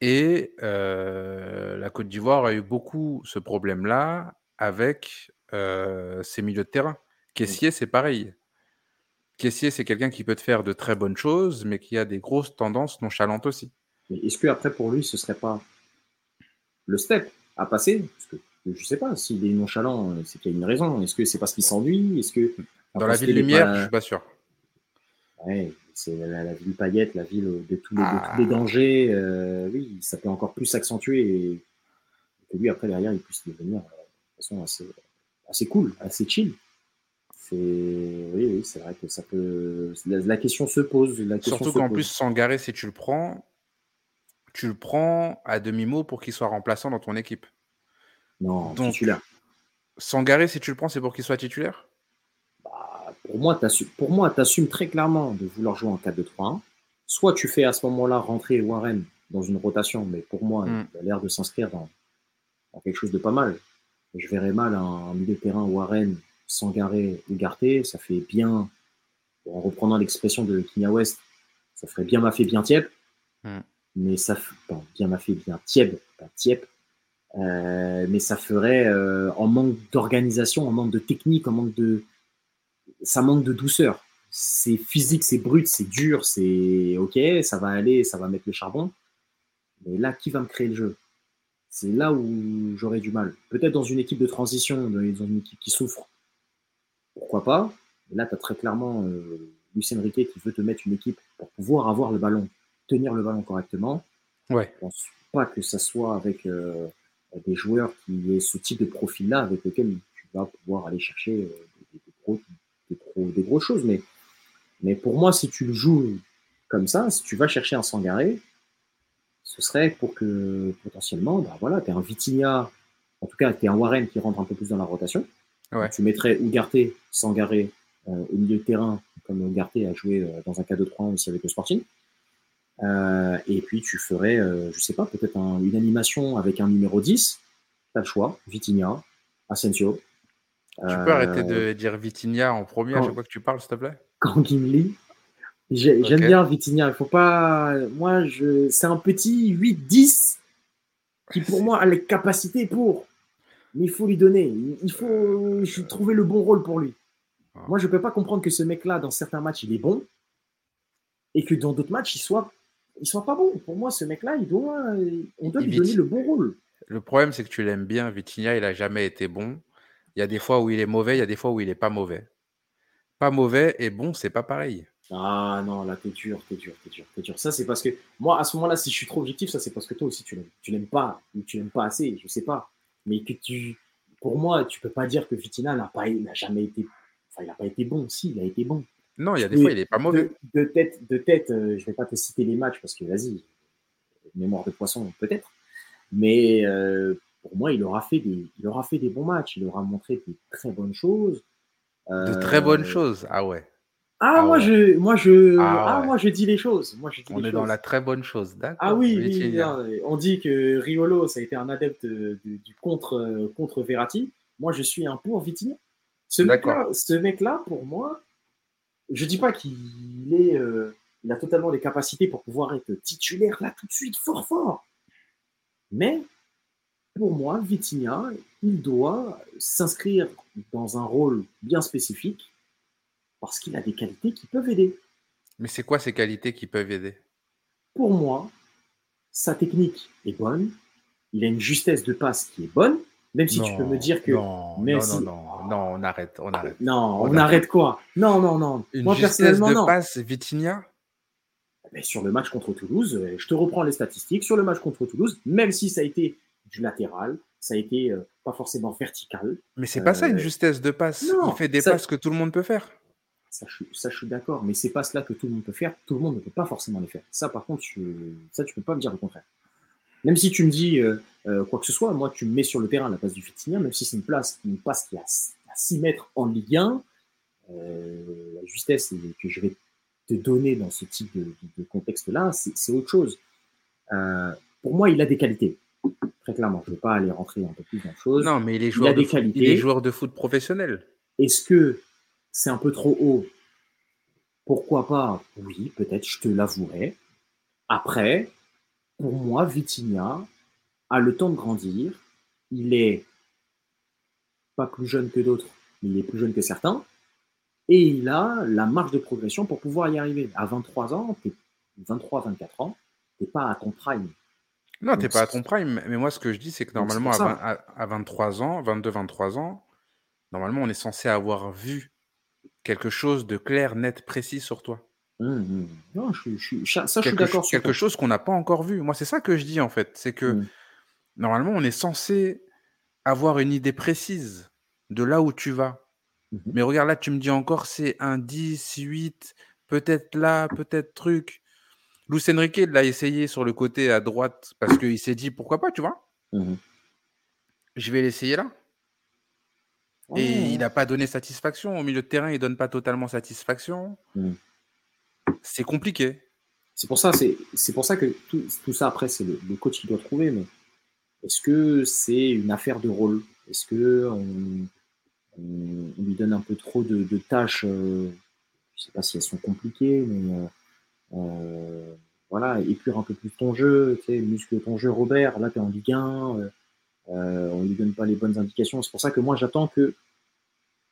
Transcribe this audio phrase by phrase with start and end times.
[0.00, 6.96] Et la Côte d'Ivoire a eu beaucoup ce problème-là avec ses milieux de terrain.
[7.34, 8.32] Caissier, c'est pareil.
[9.38, 12.20] Caissier, c'est quelqu'un qui peut te faire de très bonnes choses, mais qui a des
[12.20, 13.72] grosses tendances nonchalantes aussi.
[14.08, 15.60] Est-ce que après pour lui, ce serait pas
[16.86, 18.08] le step à passer?
[18.16, 18.36] Parce que
[18.72, 21.02] je sais pas s'il est nonchalant, c'est qu'il y a une raison.
[21.02, 22.20] Est-ce que c'est parce qu'il s'ennuie?
[22.20, 22.54] Est-ce que
[22.94, 24.22] dans la ville lumière, je je suis pas sûr.
[25.46, 28.48] Ouais, c'est la, ville paillette, la ville de tous les, tous les ah.
[28.48, 29.08] dangers.
[29.10, 31.64] Euh, oui, ça peut encore plus s'accentuer et,
[32.50, 34.86] que lui, après, derrière, il puisse devenir euh, de façon assez,
[35.48, 36.54] assez cool, assez chill.
[37.36, 39.94] C'est oui, oui c'est vrai que ça peut.
[40.06, 41.18] La, question se pose.
[41.20, 43.44] La question Surtout qu'en plus, Sangaré, si tu le prends,
[44.52, 47.46] tu le prends à demi-mot pour qu'il soit remplaçant dans ton équipe.
[48.40, 49.20] Non, Donc, titulaire.
[49.98, 51.88] Sangaré, si tu le prends, c'est pour qu'il soit titulaire?
[53.32, 56.60] Pour moi, tu assumes, très clairement de vouloir jouer en 4-2-3-1.
[57.06, 60.88] Soit tu fais à ce moment-là rentrer Warren dans une rotation, mais pour moi, mm.
[60.94, 61.88] il a l'air de s'inscrire dans,
[62.84, 63.58] quelque chose de pas mal.
[64.14, 66.16] Je verrais mal un, milieu de terrain Warren,
[66.46, 67.84] Sangaré, Ougarté.
[67.84, 68.68] Ça fait bien,
[69.50, 71.18] en reprenant l'expression de Kinya West,
[71.74, 72.90] ça ferait bien ma fait bien tiep.
[73.44, 73.60] Mm.
[73.96, 74.36] Mais ça,
[74.94, 76.66] bien m'a fait bien tiep, pas tiep.
[77.38, 82.04] Euh, mais ça ferait euh, en manque d'organisation, en manque de technique, en manque de,
[83.02, 84.04] ça manque de douceur.
[84.30, 88.52] C'est physique, c'est brut, c'est dur, c'est ok, ça va aller, ça va mettre le
[88.52, 88.90] charbon.
[89.84, 90.96] Mais là, qui va me créer le jeu?
[91.68, 93.34] C'est là où j'aurais du mal.
[93.48, 96.08] Peut-être dans une équipe de transition, dans une équipe qui souffre.
[97.14, 97.72] Pourquoi pas?
[98.10, 101.18] Mais là, tu as très clairement euh, Lucien Riquet qui veut te mettre une équipe
[101.38, 102.48] pour pouvoir avoir le ballon,
[102.88, 104.04] tenir le ballon correctement.
[104.50, 104.70] Ouais.
[104.74, 106.88] Je pense pas que ça soit avec euh,
[107.46, 111.44] des joueurs qui aient ce type de profil-là avec lequel tu vas pouvoir aller chercher
[111.44, 111.66] euh,
[113.16, 113.84] des, grosses choses.
[113.84, 114.02] Mais,
[114.82, 116.18] mais pour moi, si tu le joues
[116.68, 118.40] comme ça, si tu vas chercher un Sangaré,
[119.44, 122.70] ce serait pour que potentiellement, bah voilà, tu es un Vitinha,
[123.20, 125.26] en tout cas, tu es un Warren qui rentre un peu plus dans la rotation.
[125.92, 127.70] Tu mettrais Ougarté, Sangaré
[128.08, 131.06] euh, au milieu de terrain, comme Ougarté a joué euh, dans un cas de 3
[131.06, 131.82] aussi avec le Sporting.
[132.82, 134.38] Euh, et puis tu ferais,
[134.72, 137.38] je sais pas, peut-être une animation avec un numéro 10.
[137.92, 139.02] Tu as le choix, Vitinha,
[139.48, 140.00] Asensio,
[140.78, 143.60] tu peux arrêter de euh, dire Vitinha en premier à chaque fois que tu parles,
[143.60, 143.98] s'il te plaît?
[144.18, 144.94] Quand Gimli.
[145.70, 146.88] J'aime bien Vitinha.
[146.88, 147.74] Il faut pas.
[147.90, 148.68] Moi, je...
[148.70, 150.38] c'est un petit 8-10
[151.32, 153.06] qui, pour moi, a les capacités pour.
[153.74, 154.52] Mais il faut lui donner.
[154.82, 156.94] Il faut trouver le bon rôle pour lui.
[157.54, 157.60] Ah.
[157.68, 160.04] Moi, je ne peux pas comprendre que ce mec-là, dans certains matchs, il est bon
[161.34, 162.52] et que dans d'autres matchs, il soit,
[163.00, 163.52] il soit pas bon.
[163.64, 164.84] Pour moi, ce mec-là, il doit,
[165.38, 166.56] on doit lui donner le bon rôle.
[166.86, 168.10] Le problème, c'est que tu l'aimes bien.
[168.10, 169.58] Vitinha, il n'a jamais été bon.
[170.16, 171.60] Il y a des fois où il est mauvais, il y a des fois où
[171.60, 172.26] il n'est pas mauvais.
[173.18, 174.86] Pas mauvais et bon, c'est pas pareil.
[175.10, 177.38] Ah non, là, t'es dur, t'es dur, t'es dur, t'es dur.
[177.38, 179.70] Ça, c'est parce que moi, à ce moment-là, si je suis trop objectif, ça, c'est
[179.70, 182.28] parce que toi aussi, tu l'aimes, tu l'aimes pas, ou tu l'aimes pas assez, je
[182.28, 182.70] sais pas.
[183.04, 183.76] Mais que tu,
[184.20, 186.86] pour moi, tu peux pas dire que Fitina n'a pas, n'a jamais été,
[187.30, 188.08] enfin, il n'a pas été bon.
[188.08, 188.84] Si, il a été bon.
[189.18, 190.30] Non, il y a des fois, il est pas mauvais.
[190.54, 193.42] De, tête, de tête, euh, je vais pas te citer les matchs parce que vas-y,
[194.34, 195.52] mémoire de poisson, peut-être.
[196.10, 199.56] Mais euh, pour moi, il aura fait des, il aura fait des bons matchs.
[199.56, 201.44] Il aura montré de très bonnes choses.
[202.08, 203.26] De très bonnes euh, choses.
[203.30, 203.66] Ah ouais.
[204.20, 206.96] Ah, ah moi, je, moi, je, ah, ah moi, je dis les choses.
[206.98, 208.78] Moi, je dis on est dans la très bonne chose, d'accord.
[208.80, 209.16] Ah oui,
[210.04, 214.30] on dit que Riolo, ça a été un adepte du contre, contre Verratti.
[214.60, 215.74] Moi, je suis un pour Vitinha.
[216.28, 218.22] Ce mec-là, ce mec-là, pour moi,
[219.10, 223.58] je dis pas qu'il est, euh, il a totalement les capacités pour pouvoir être titulaire
[223.60, 224.86] là tout de suite, fort fort.
[225.90, 226.22] Mais
[227.14, 228.30] pour moi, Vitinha,
[228.62, 230.28] il doit s'inscrire
[230.72, 232.52] dans un rôle bien spécifique
[233.40, 234.96] parce qu'il a des qualités qui peuvent aider.
[235.58, 237.18] Mais c'est quoi ces qualités qui peuvent aider?
[237.94, 238.50] Pour moi,
[239.30, 240.70] sa technique est bonne,
[241.32, 242.98] il a une justesse de passe qui est bonne,
[243.34, 244.32] même si tu peux me dire que.
[244.32, 246.80] Non, non, non, non, on arrête, on arrête.
[246.80, 247.66] Non, on, arrête.
[247.66, 248.00] quoi?
[248.16, 248.84] Non, non, non.
[248.92, 250.84] Une Moi, justesse de passe, Vitinha?
[251.92, 254.44] Mais sur le match contre Toulouse, je te reprends les statistiques.
[254.44, 256.38] Sur le match contre Toulouse, même si ça a été
[256.72, 259.56] du latéral, ça a été euh, pas forcément vertical.
[259.76, 261.22] Mais c'est pas ça une euh, justesse de passe.
[261.22, 262.90] il fait des passes que tout le monde peut faire.
[263.50, 264.64] Ça, je, suis d'accord.
[264.64, 266.64] Mais ces passes-là que tout le monde peut faire, tout le monde ne peut pas
[266.64, 267.22] forcément les faire.
[267.30, 267.84] Ça, par contre,
[268.50, 269.44] ça, tu peux pas me dire le contraire.
[270.24, 270.98] Même si tu me dis
[271.46, 273.42] euh, quoi que ce soit, moi, tu me mets sur le terrain la place du
[273.42, 275.24] Fitinien, même si c'est une place, une passe qui est à,
[275.76, 277.02] 6 mètres en Ligue 1,
[277.70, 278.22] euh,
[278.54, 279.74] la justesse que je vais
[280.28, 283.38] te donner dans ce type de, contexte-là, c'est autre chose.
[284.82, 285.76] pour moi, il a des qualités.
[286.42, 288.44] Très clairement, je ne vais pas aller rentrer un peu plus dans la chose.
[288.44, 291.06] Non, mais il est joueur, de, foot, il est joueur de foot professionnel.
[291.38, 292.00] Est-ce que
[292.50, 293.46] c'est un peu trop haut?
[294.64, 295.42] Pourquoi pas?
[295.56, 297.16] Oui, peut-être, je te l'avouerai.
[297.88, 298.50] Après,
[299.18, 300.46] pour moi, Vitinha
[301.10, 302.12] a le temps de grandir.
[302.70, 303.24] Il est
[304.76, 305.66] pas plus jeune que d'autres,
[306.02, 307.04] mais il est plus jeune que certains.
[307.88, 310.50] Et il a la marge de progression pour pouvoir y arriver.
[310.54, 311.36] À 23 ans,
[311.98, 312.96] 23, 24 ans,
[313.38, 314.30] tu n'es pas à ton prime.
[315.02, 316.00] Non, tu n'es pas à ton prime.
[316.06, 319.84] Mais moi, ce que je dis, c'est que normalement, à, 23 ans, 22, 23 ans,
[320.52, 322.12] normalement, on est censé avoir vu
[322.84, 325.06] quelque chose de clair, net, précis sur toi.
[325.40, 325.88] Mmh, mmh.
[326.14, 327.66] Non, je, je, ça, je suis d'accord.
[327.68, 329.00] Quelque chose qu'on n'a pas encore vu.
[329.00, 330.12] Moi, c'est ça que je dis en fait.
[330.14, 330.68] C'est que mmh.
[331.36, 332.62] normalement, on est censé
[333.24, 334.70] avoir une idée précise
[335.10, 336.02] de là où tu vas.
[336.66, 339.54] Mais regarde, là, tu me dis encore, c'est un 10, 8,
[339.86, 341.61] peut-être là, peut-être truc.
[342.28, 345.90] Luis Enrique l'a essayé sur le côté à droite parce qu'il s'est dit pourquoi pas,
[345.90, 346.28] tu vois?
[347.94, 348.70] Je vais l'essayer là.
[350.36, 351.98] Et il n'a pas donné satisfaction.
[351.98, 354.16] Au milieu de terrain, il donne pas totalement satisfaction
[355.62, 356.40] c'est compliqué.
[356.94, 360.18] C'est pour ça, c'est pour ça que tout, ça après c'est le, coach qui doit
[360.18, 360.50] trouver.
[360.50, 360.64] Mais
[361.42, 363.42] est-ce que c'est une affaire de rôle?
[363.68, 364.86] Est-ce que on,
[365.58, 368.30] lui donne un peu trop de, tâches euh,
[368.96, 370.66] Je ne sais pas si elles sont compliquées, mais euh,
[371.34, 372.14] euh,
[372.50, 375.58] voilà, épure un peu plus ton jeu, tu muscle ton jeu, Robert.
[375.58, 376.70] Là, tu es en Ligue 1,
[377.28, 379.02] on lui donne pas les bonnes indications.
[379.02, 380.14] C'est pour ça que moi, j'attends que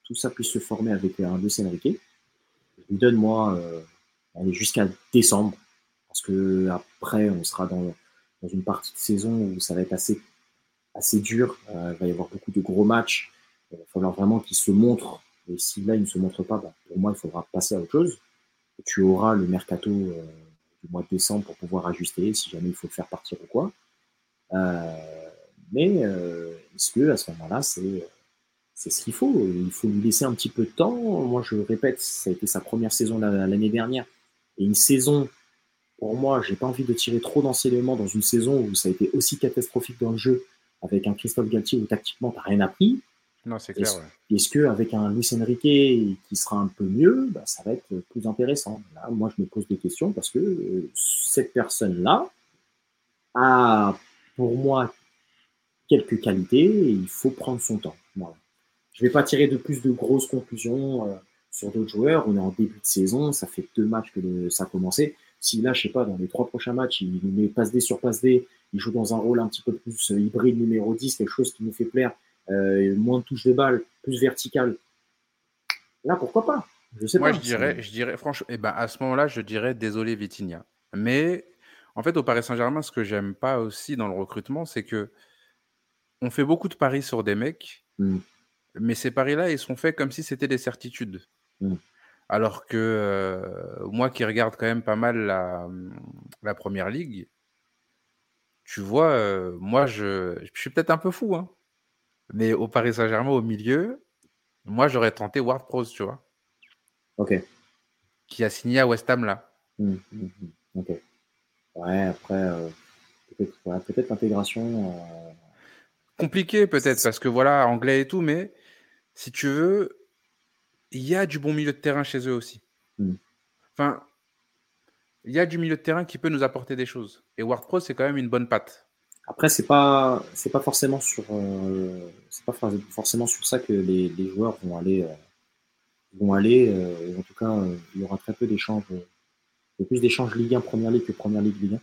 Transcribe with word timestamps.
tout 0.05 0.15
ça 0.15 0.31
puisse 0.31 0.51
se 0.51 0.59
former 0.59 0.93
avec 0.93 1.19
un 1.21 1.39
Lucien 1.39 1.69
Riquet. 1.71 1.99
Je 2.79 2.83
lui 2.91 2.99
donne, 2.99 3.17
moi, 3.17 3.59
on 4.35 4.49
est 4.49 4.53
jusqu'à 4.53 4.89
décembre, 5.13 5.57
parce 6.09 6.23
que 6.23 6.69
après, 6.69 7.31
on 7.31 7.45
sera 7.45 7.67
dans, 7.67 7.95
une 8.43 8.63
partie 8.63 8.93
de 8.93 8.99
saison 8.99 9.33
où 9.33 9.61
ça 9.61 9.75
va 9.75 9.83
être 9.83 9.93
assez, 9.93 10.21
dur. 11.21 11.59
Euh, 11.71 11.93
il 11.95 11.99
va 11.99 12.07
y 12.07 12.11
avoir 12.11 12.29
beaucoup 12.29 12.51
de 12.51 12.61
gros 12.61 12.85
matchs. 12.85 13.33
Il 13.71 13.79
va 13.79 13.85
falloir 13.93 14.13
vraiment 14.13 14.41
qu'ils 14.41 14.57
se 14.57 14.71
montrent. 14.71 15.23
Et 15.49 15.59
si 15.59 15.83
là, 15.83 15.95
ils 15.95 16.03
ne 16.03 16.07
se 16.07 16.19
montrent 16.19 16.43
pas, 16.43 16.59
bah, 16.59 16.73
pour 16.89 16.99
moi, 16.99 17.13
il 17.15 17.19
faudra 17.19 17.47
passer 17.53 17.75
à 17.75 17.81
autre 17.81 17.93
chose. 17.93 18.19
Tu 18.85 19.03
auras 19.03 19.35
le 19.35 19.47
mercato 19.47 19.91
euh, 19.91 20.25
du 20.83 20.91
mois 20.91 21.03
de 21.03 21.09
décembre 21.11 21.45
pour 21.45 21.57
pouvoir 21.57 21.87
ajuster 21.87 22.33
si 22.35 22.51
jamais 22.51 22.71
il 22.71 22.75
faut 22.75 22.87
le 22.87 22.93
faire 22.93 23.07
partir 23.07 23.39
ou 23.43 23.47
quoi. 23.47 23.73
Euh, 24.53 24.97
mais 25.73 25.89
est-ce 26.75 26.93
que 26.93 27.11
à 27.11 27.17
ce 27.17 27.31
moment-là, 27.31 27.63
c'est 27.63 28.05
c'est 28.75 28.91
ce 28.91 29.05
qu'il 29.05 29.13
faut? 29.13 29.33
Il 29.47 29.71
faut 29.71 29.89
lui 29.89 30.01
laisser 30.01 30.25
un 30.25 30.33
petit 30.33 30.49
peu 30.49 30.65
de 30.65 30.71
temps. 30.71 30.95
Moi, 30.95 31.43
je 31.45 31.57
répète, 31.57 32.01
ça 32.01 32.31
a 32.31 32.33
été 32.33 32.47
sa 32.47 32.61
première 32.61 32.93
saison 32.93 33.19
l'année 33.19 33.69
dernière. 33.69 34.07
Et 34.57 34.65
une 34.65 34.75
saison, 34.75 35.29
pour 35.99 36.17
moi, 36.17 36.41
j'ai 36.43 36.57
pas 36.57 36.67
envie 36.67 36.85
de 36.85 36.95
tirer 36.95 37.21
trop 37.21 37.43
d'enseignements 37.43 37.95
dans 37.95 38.07
une 38.07 38.23
saison 38.23 38.61
où 38.61 38.75
ça 38.75 38.89
a 38.89 38.93
été 38.93 39.11
aussi 39.13 39.39
catastrophique 39.39 40.01
dans 40.01 40.13
le 40.13 40.17
jeu, 40.17 40.45
avec 40.83 41.07
un 41.07 41.15
Christophe 41.15 41.49
Galtier 41.51 41.79
où 41.79 41.85
tactiquement, 41.85 42.31
t'as 42.31 42.41
rien 42.41 42.61
appris. 42.61 43.01
Non, 43.47 43.59
c'est 43.59 43.73
clair. 43.73 43.91
Est-ce 44.31 44.49
que 44.49 44.65
qu'avec 44.65 44.93
un 44.95 45.11
Luis 45.11 45.29
Enrique 45.35 45.61
qui 45.61 46.37
sera 46.37 46.57
un 46.57 46.69
peu 46.69 46.85
mieux, 46.85 47.29
bah, 47.31 47.43
ça 47.47 47.63
va 47.63 47.73
être 47.73 47.95
plus 48.11 48.27
intéressant? 48.27 48.83
Là, 48.95 49.09
moi, 49.11 49.33
je 49.35 49.43
me 49.43 49.47
pose 49.47 49.67
des 49.67 49.79
questions 49.79 50.13
parce 50.13 50.31
que 50.31 50.39
euh, 50.39 50.91
cette 50.95 51.53
personne-là 51.53 52.31
a, 53.35 53.99
pour 54.37 54.57
moi, 54.57 54.93
quelques 55.89 56.21
qualités 56.21 56.65
et 56.65 56.91
il 56.91 57.09
faut 57.09 57.31
prendre 57.31 57.61
son 57.61 57.79
temps. 57.79 57.97
Je 58.17 59.05
ne 59.05 59.09
vais 59.09 59.13
pas 59.13 59.23
tirer 59.23 59.47
de 59.47 59.57
plus 59.57 59.81
de 59.81 59.91
grosses 59.91 60.27
conclusions. 60.27 61.09
Euh, 61.09 61.15
sur 61.51 61.71
d'autres 61.71 61.89
joueurs. 61.89 62.25
On 62.29 62.37
est 62.37 62.41
en 62.41 62.55
début 62.57 62.79
de 62.79 62.85
saison, 62.85 63.33
ça 63.33 63.47
fait 63.47 63.67
deux 63.77 63.85
matchs 63.85 64.13
que 64.13 64.49
ça 64.49 64.65
a 64.65 64.67
commencé. 64.67 65.17
Si 65.41 65.61
là, 65.61 65.73
je 65.73 65.83
sais 65.83 65.89
pas, 65.89 66.05
dans 66.05 66.17
les 66.17 66.29
trois 66.29 66.47
prochains 66.47 66.73
matchs, 66.73 67.01
il 67.01 67.21
nous 67.23 67.33
met 67.33 67.49
passe 67.49 67.73
D 67.73 67.81
sur 67.81 67.99
passe 67.99 68.21
D, 68.21 68.47
il 68.73 68.81
joue 68.81 68.93
dans 68.93 69.15
un 69.15 69.19
rôle 69.19 69.41
un 69.41 69.49
petit 69.49 69.63
peu 69.63 69.73
plus 69.73 70.13
euh, 70.13 70.21
hybride 70.21 70.59
numéro 70.59 70.95
10, 70.95 71.17
quelque 71.17 71.31
chose 71.31 71.53
qui 71.53 71.65
nous 71.65 71.73
fait 71.73 71.85
plaire, 71.85 72.13
euh, 72.49 72.95
moins 72.97 73.21
de 73.21 73.25
touches 73.25 73.47
de 73.47 73.53
balle, 73.53 73.83
plus 74.03 74.21
vertical. 74.21 74.77
Là, 76.05 76.17
pourquoi 76.17 76.47
pas? 76.47 76.67
Je 77.01 77.07
sais 77.07 77.19
Moi, 77.19 77.33
je 77.33 77.41
dirais, 77.41 77.81
je 77.83 77.91
dirais, 77.91 78.17
franchement, 78.17 78.47
eh 78.51 78.57
ben, 78.57 78.73
à 78.75 78.89
ce 78.89 79.03
moment-là, 79.03 79.29
je 79.29 79.41
dirais 79.41 79.75
désolé 79.75 80.17
Vitinha. 80.17 80.65
Mais 80.95 81.45
en 81.95 82.03
fait, 82.03 82.17
au 82.17 82.23
Paris 82.23 82.43
Saint-Germain, 82.43 82.83
ce 82.83 82.91
que 82.91 83.05
j'aime 83.05 83.35
pas 83.35 83.59
aussi 83.59 83.97
dans 83.97 84.09
le 84.09 84.15
recrutement, 84.15 84.65
c'est 84.65 84.85
que 84.85 85.11
on 86.23 86.31
fait 86.31 86.45
beaucoup 86.45 86.69
de 86.69 86.75
paris 86.75 87.03
sur 87.03 87.25
des 87.25 87.35
mecs, 87.35 87.85
hmm. 87.99 88.19
mais 88.75 88.95
ces 88.95 89.11
paris-là, 89.11 89.51
ils 89.51 89.59
sont 89.59 89.77
faits 89.77 89.97
comme 89.97 90.11
si 90.11 90.23
c'était 90.23 90.49
des 90.49 90.59
certitudes. 90.59 91.23
Mmh. 91.61 91.77
Alors 92.29 92.67
que 92.67 92.77
euh, 92.77 93.87
moi 93.87 94.11
qui 94.11 94.25
regarde 94.25 94.55
quand 94.57 94.67
même 94.67 94.83
pas 94.83 94.97
mal 94.97 95.17
la, 95.17 95.67
la 96.43 96.55
première 96.55 96.91
ligue, 96.91 97.29
tu 98.65 98.81
vois, 98.81 99.11
euh, 99.11 99.57
moi 99.61 99.87
je, 99.87 100.39
je 100.55 100.61
suis 100.61 100.71
peut-être 100.71 100.91
un 100.91 100.99
peu 100.99 101.11
fou, 101.11 101.35
hein, 101.35 101.51
mais 102.33 102.53
au 102.53 102.69
Paris 102.69 102.95
Saint-Germain, 102.95 103.31
au 103.31 103.43
milieu, 103.43 104.05
moi 104.65 104.89
j'aurais 104.89 105.13
tenté 105.13 105.41
Ward 105.41 105.67
Prowse, 105.67 105.91
tu 105.91 106.03
vois. 106.03 106.25
Ok. 107.17 107.35
Qui 108.27 108.45
a 108.45 108.51
signé 108.51 108.81
à 108.81 108.87
West 108.87 109.09
Ham 109.11 109.25
là. 109.25 109.53
Mmh, 109.79 109.97
mmh, 110.13 110.29
ok. 110.77 110.91
Ouais, 111.75 112.03
après, 112.03 112.35
euh, 112.35 112.69
peut-être 113.39 114.09
l'intégration. 114.09 114.95
Compliqué 116.17 116.67
peut-être 116.67 117.03
parce 117.03 117.19
que 117.19 117.29
voilà, 117.29 117.67
anglais 117.67 118.03
et 118.03 118.09
tout, 118.09 118.21
mais 118.21 118.53
si 119.15 119.33
tu 119.33 119.47
veux, 119.47 120.07
il 120.91 121.03
y 121.03 121.15
a 121.15 121.27
du 121.27 121.39
bon 121.39 121.55
milieu 121.55 121.73
de 121.73 121.79
terrain 121.79 122.03
chez 122.03 122.29
eux 122.29 122.35
aussi. 122.35 122.61
Enfin, 123.73 124.03
il 125.25 125.33
y 125.33 125.39
a 125.39 125.47
du 125.47 125.59
milieu 125.59 125.77
de 125.77 125.83
terrain 125.83 126.05
qui 126.05 126.19
peut 126.19 126.29
nous 126.29 126.43
apporter 126.43 126.77
des 126.77 126.87
choses. 126.87 127.25
Et 127.39 127.43
WordPro, 127.43 127.81
c'est 127.81 127.95
quand 127.95 128.05
même 128.05 128.19
une 128.19 128.29
bonne 128.29 128.49
patte. 128.49 128.90
Après, 129.27 129.49
c'est 129.49 129.67
pas 129.67 130.25
c'est 130.35 130.51
pas 130.51 130.61
forcément 130.61 131.01
sur 131.01 131.25
euh, 131.31 132.09
c'est 132.31 132.45
pas 132.45 132.53
forcément 132.91 133.27
sur 133.27 133.45
ça 133.47 133.59
que 133.59 133.73
les, 133.73 134.09
les 134.09 134.29
joueurs 134.29 134.59
vont 134.63 134.77
aller 134.77 135.03
euh, 135.03 135.15
vont 136.19 136.35
aller. 136.35 136.69
Euh, 136.69 137.19
en 137.19 137.23
tout 137.23 137.35
cas, 137.35 137.57
il 137.95 138.01
y 138.01 138.05
aura 138.05 138.19
très 138.19 138.33
peu 138.33 138.47
d'échanges. 138.47 138.85
Il 138.91 139.83
y 139.83 139.83
a 139.83 139.87
plus 139.87 140.01
d'échanges 140.01 140.35
Ligue 140.35 140.55
1 140.55 140.61
Première 140.61 140.91
Ligue 140.91 141.05
que 141.05 141.13
Première 141.13 141.43
Ligue 141.43 141.61
Ligue 141.61 141.75
1. 141.75 141.79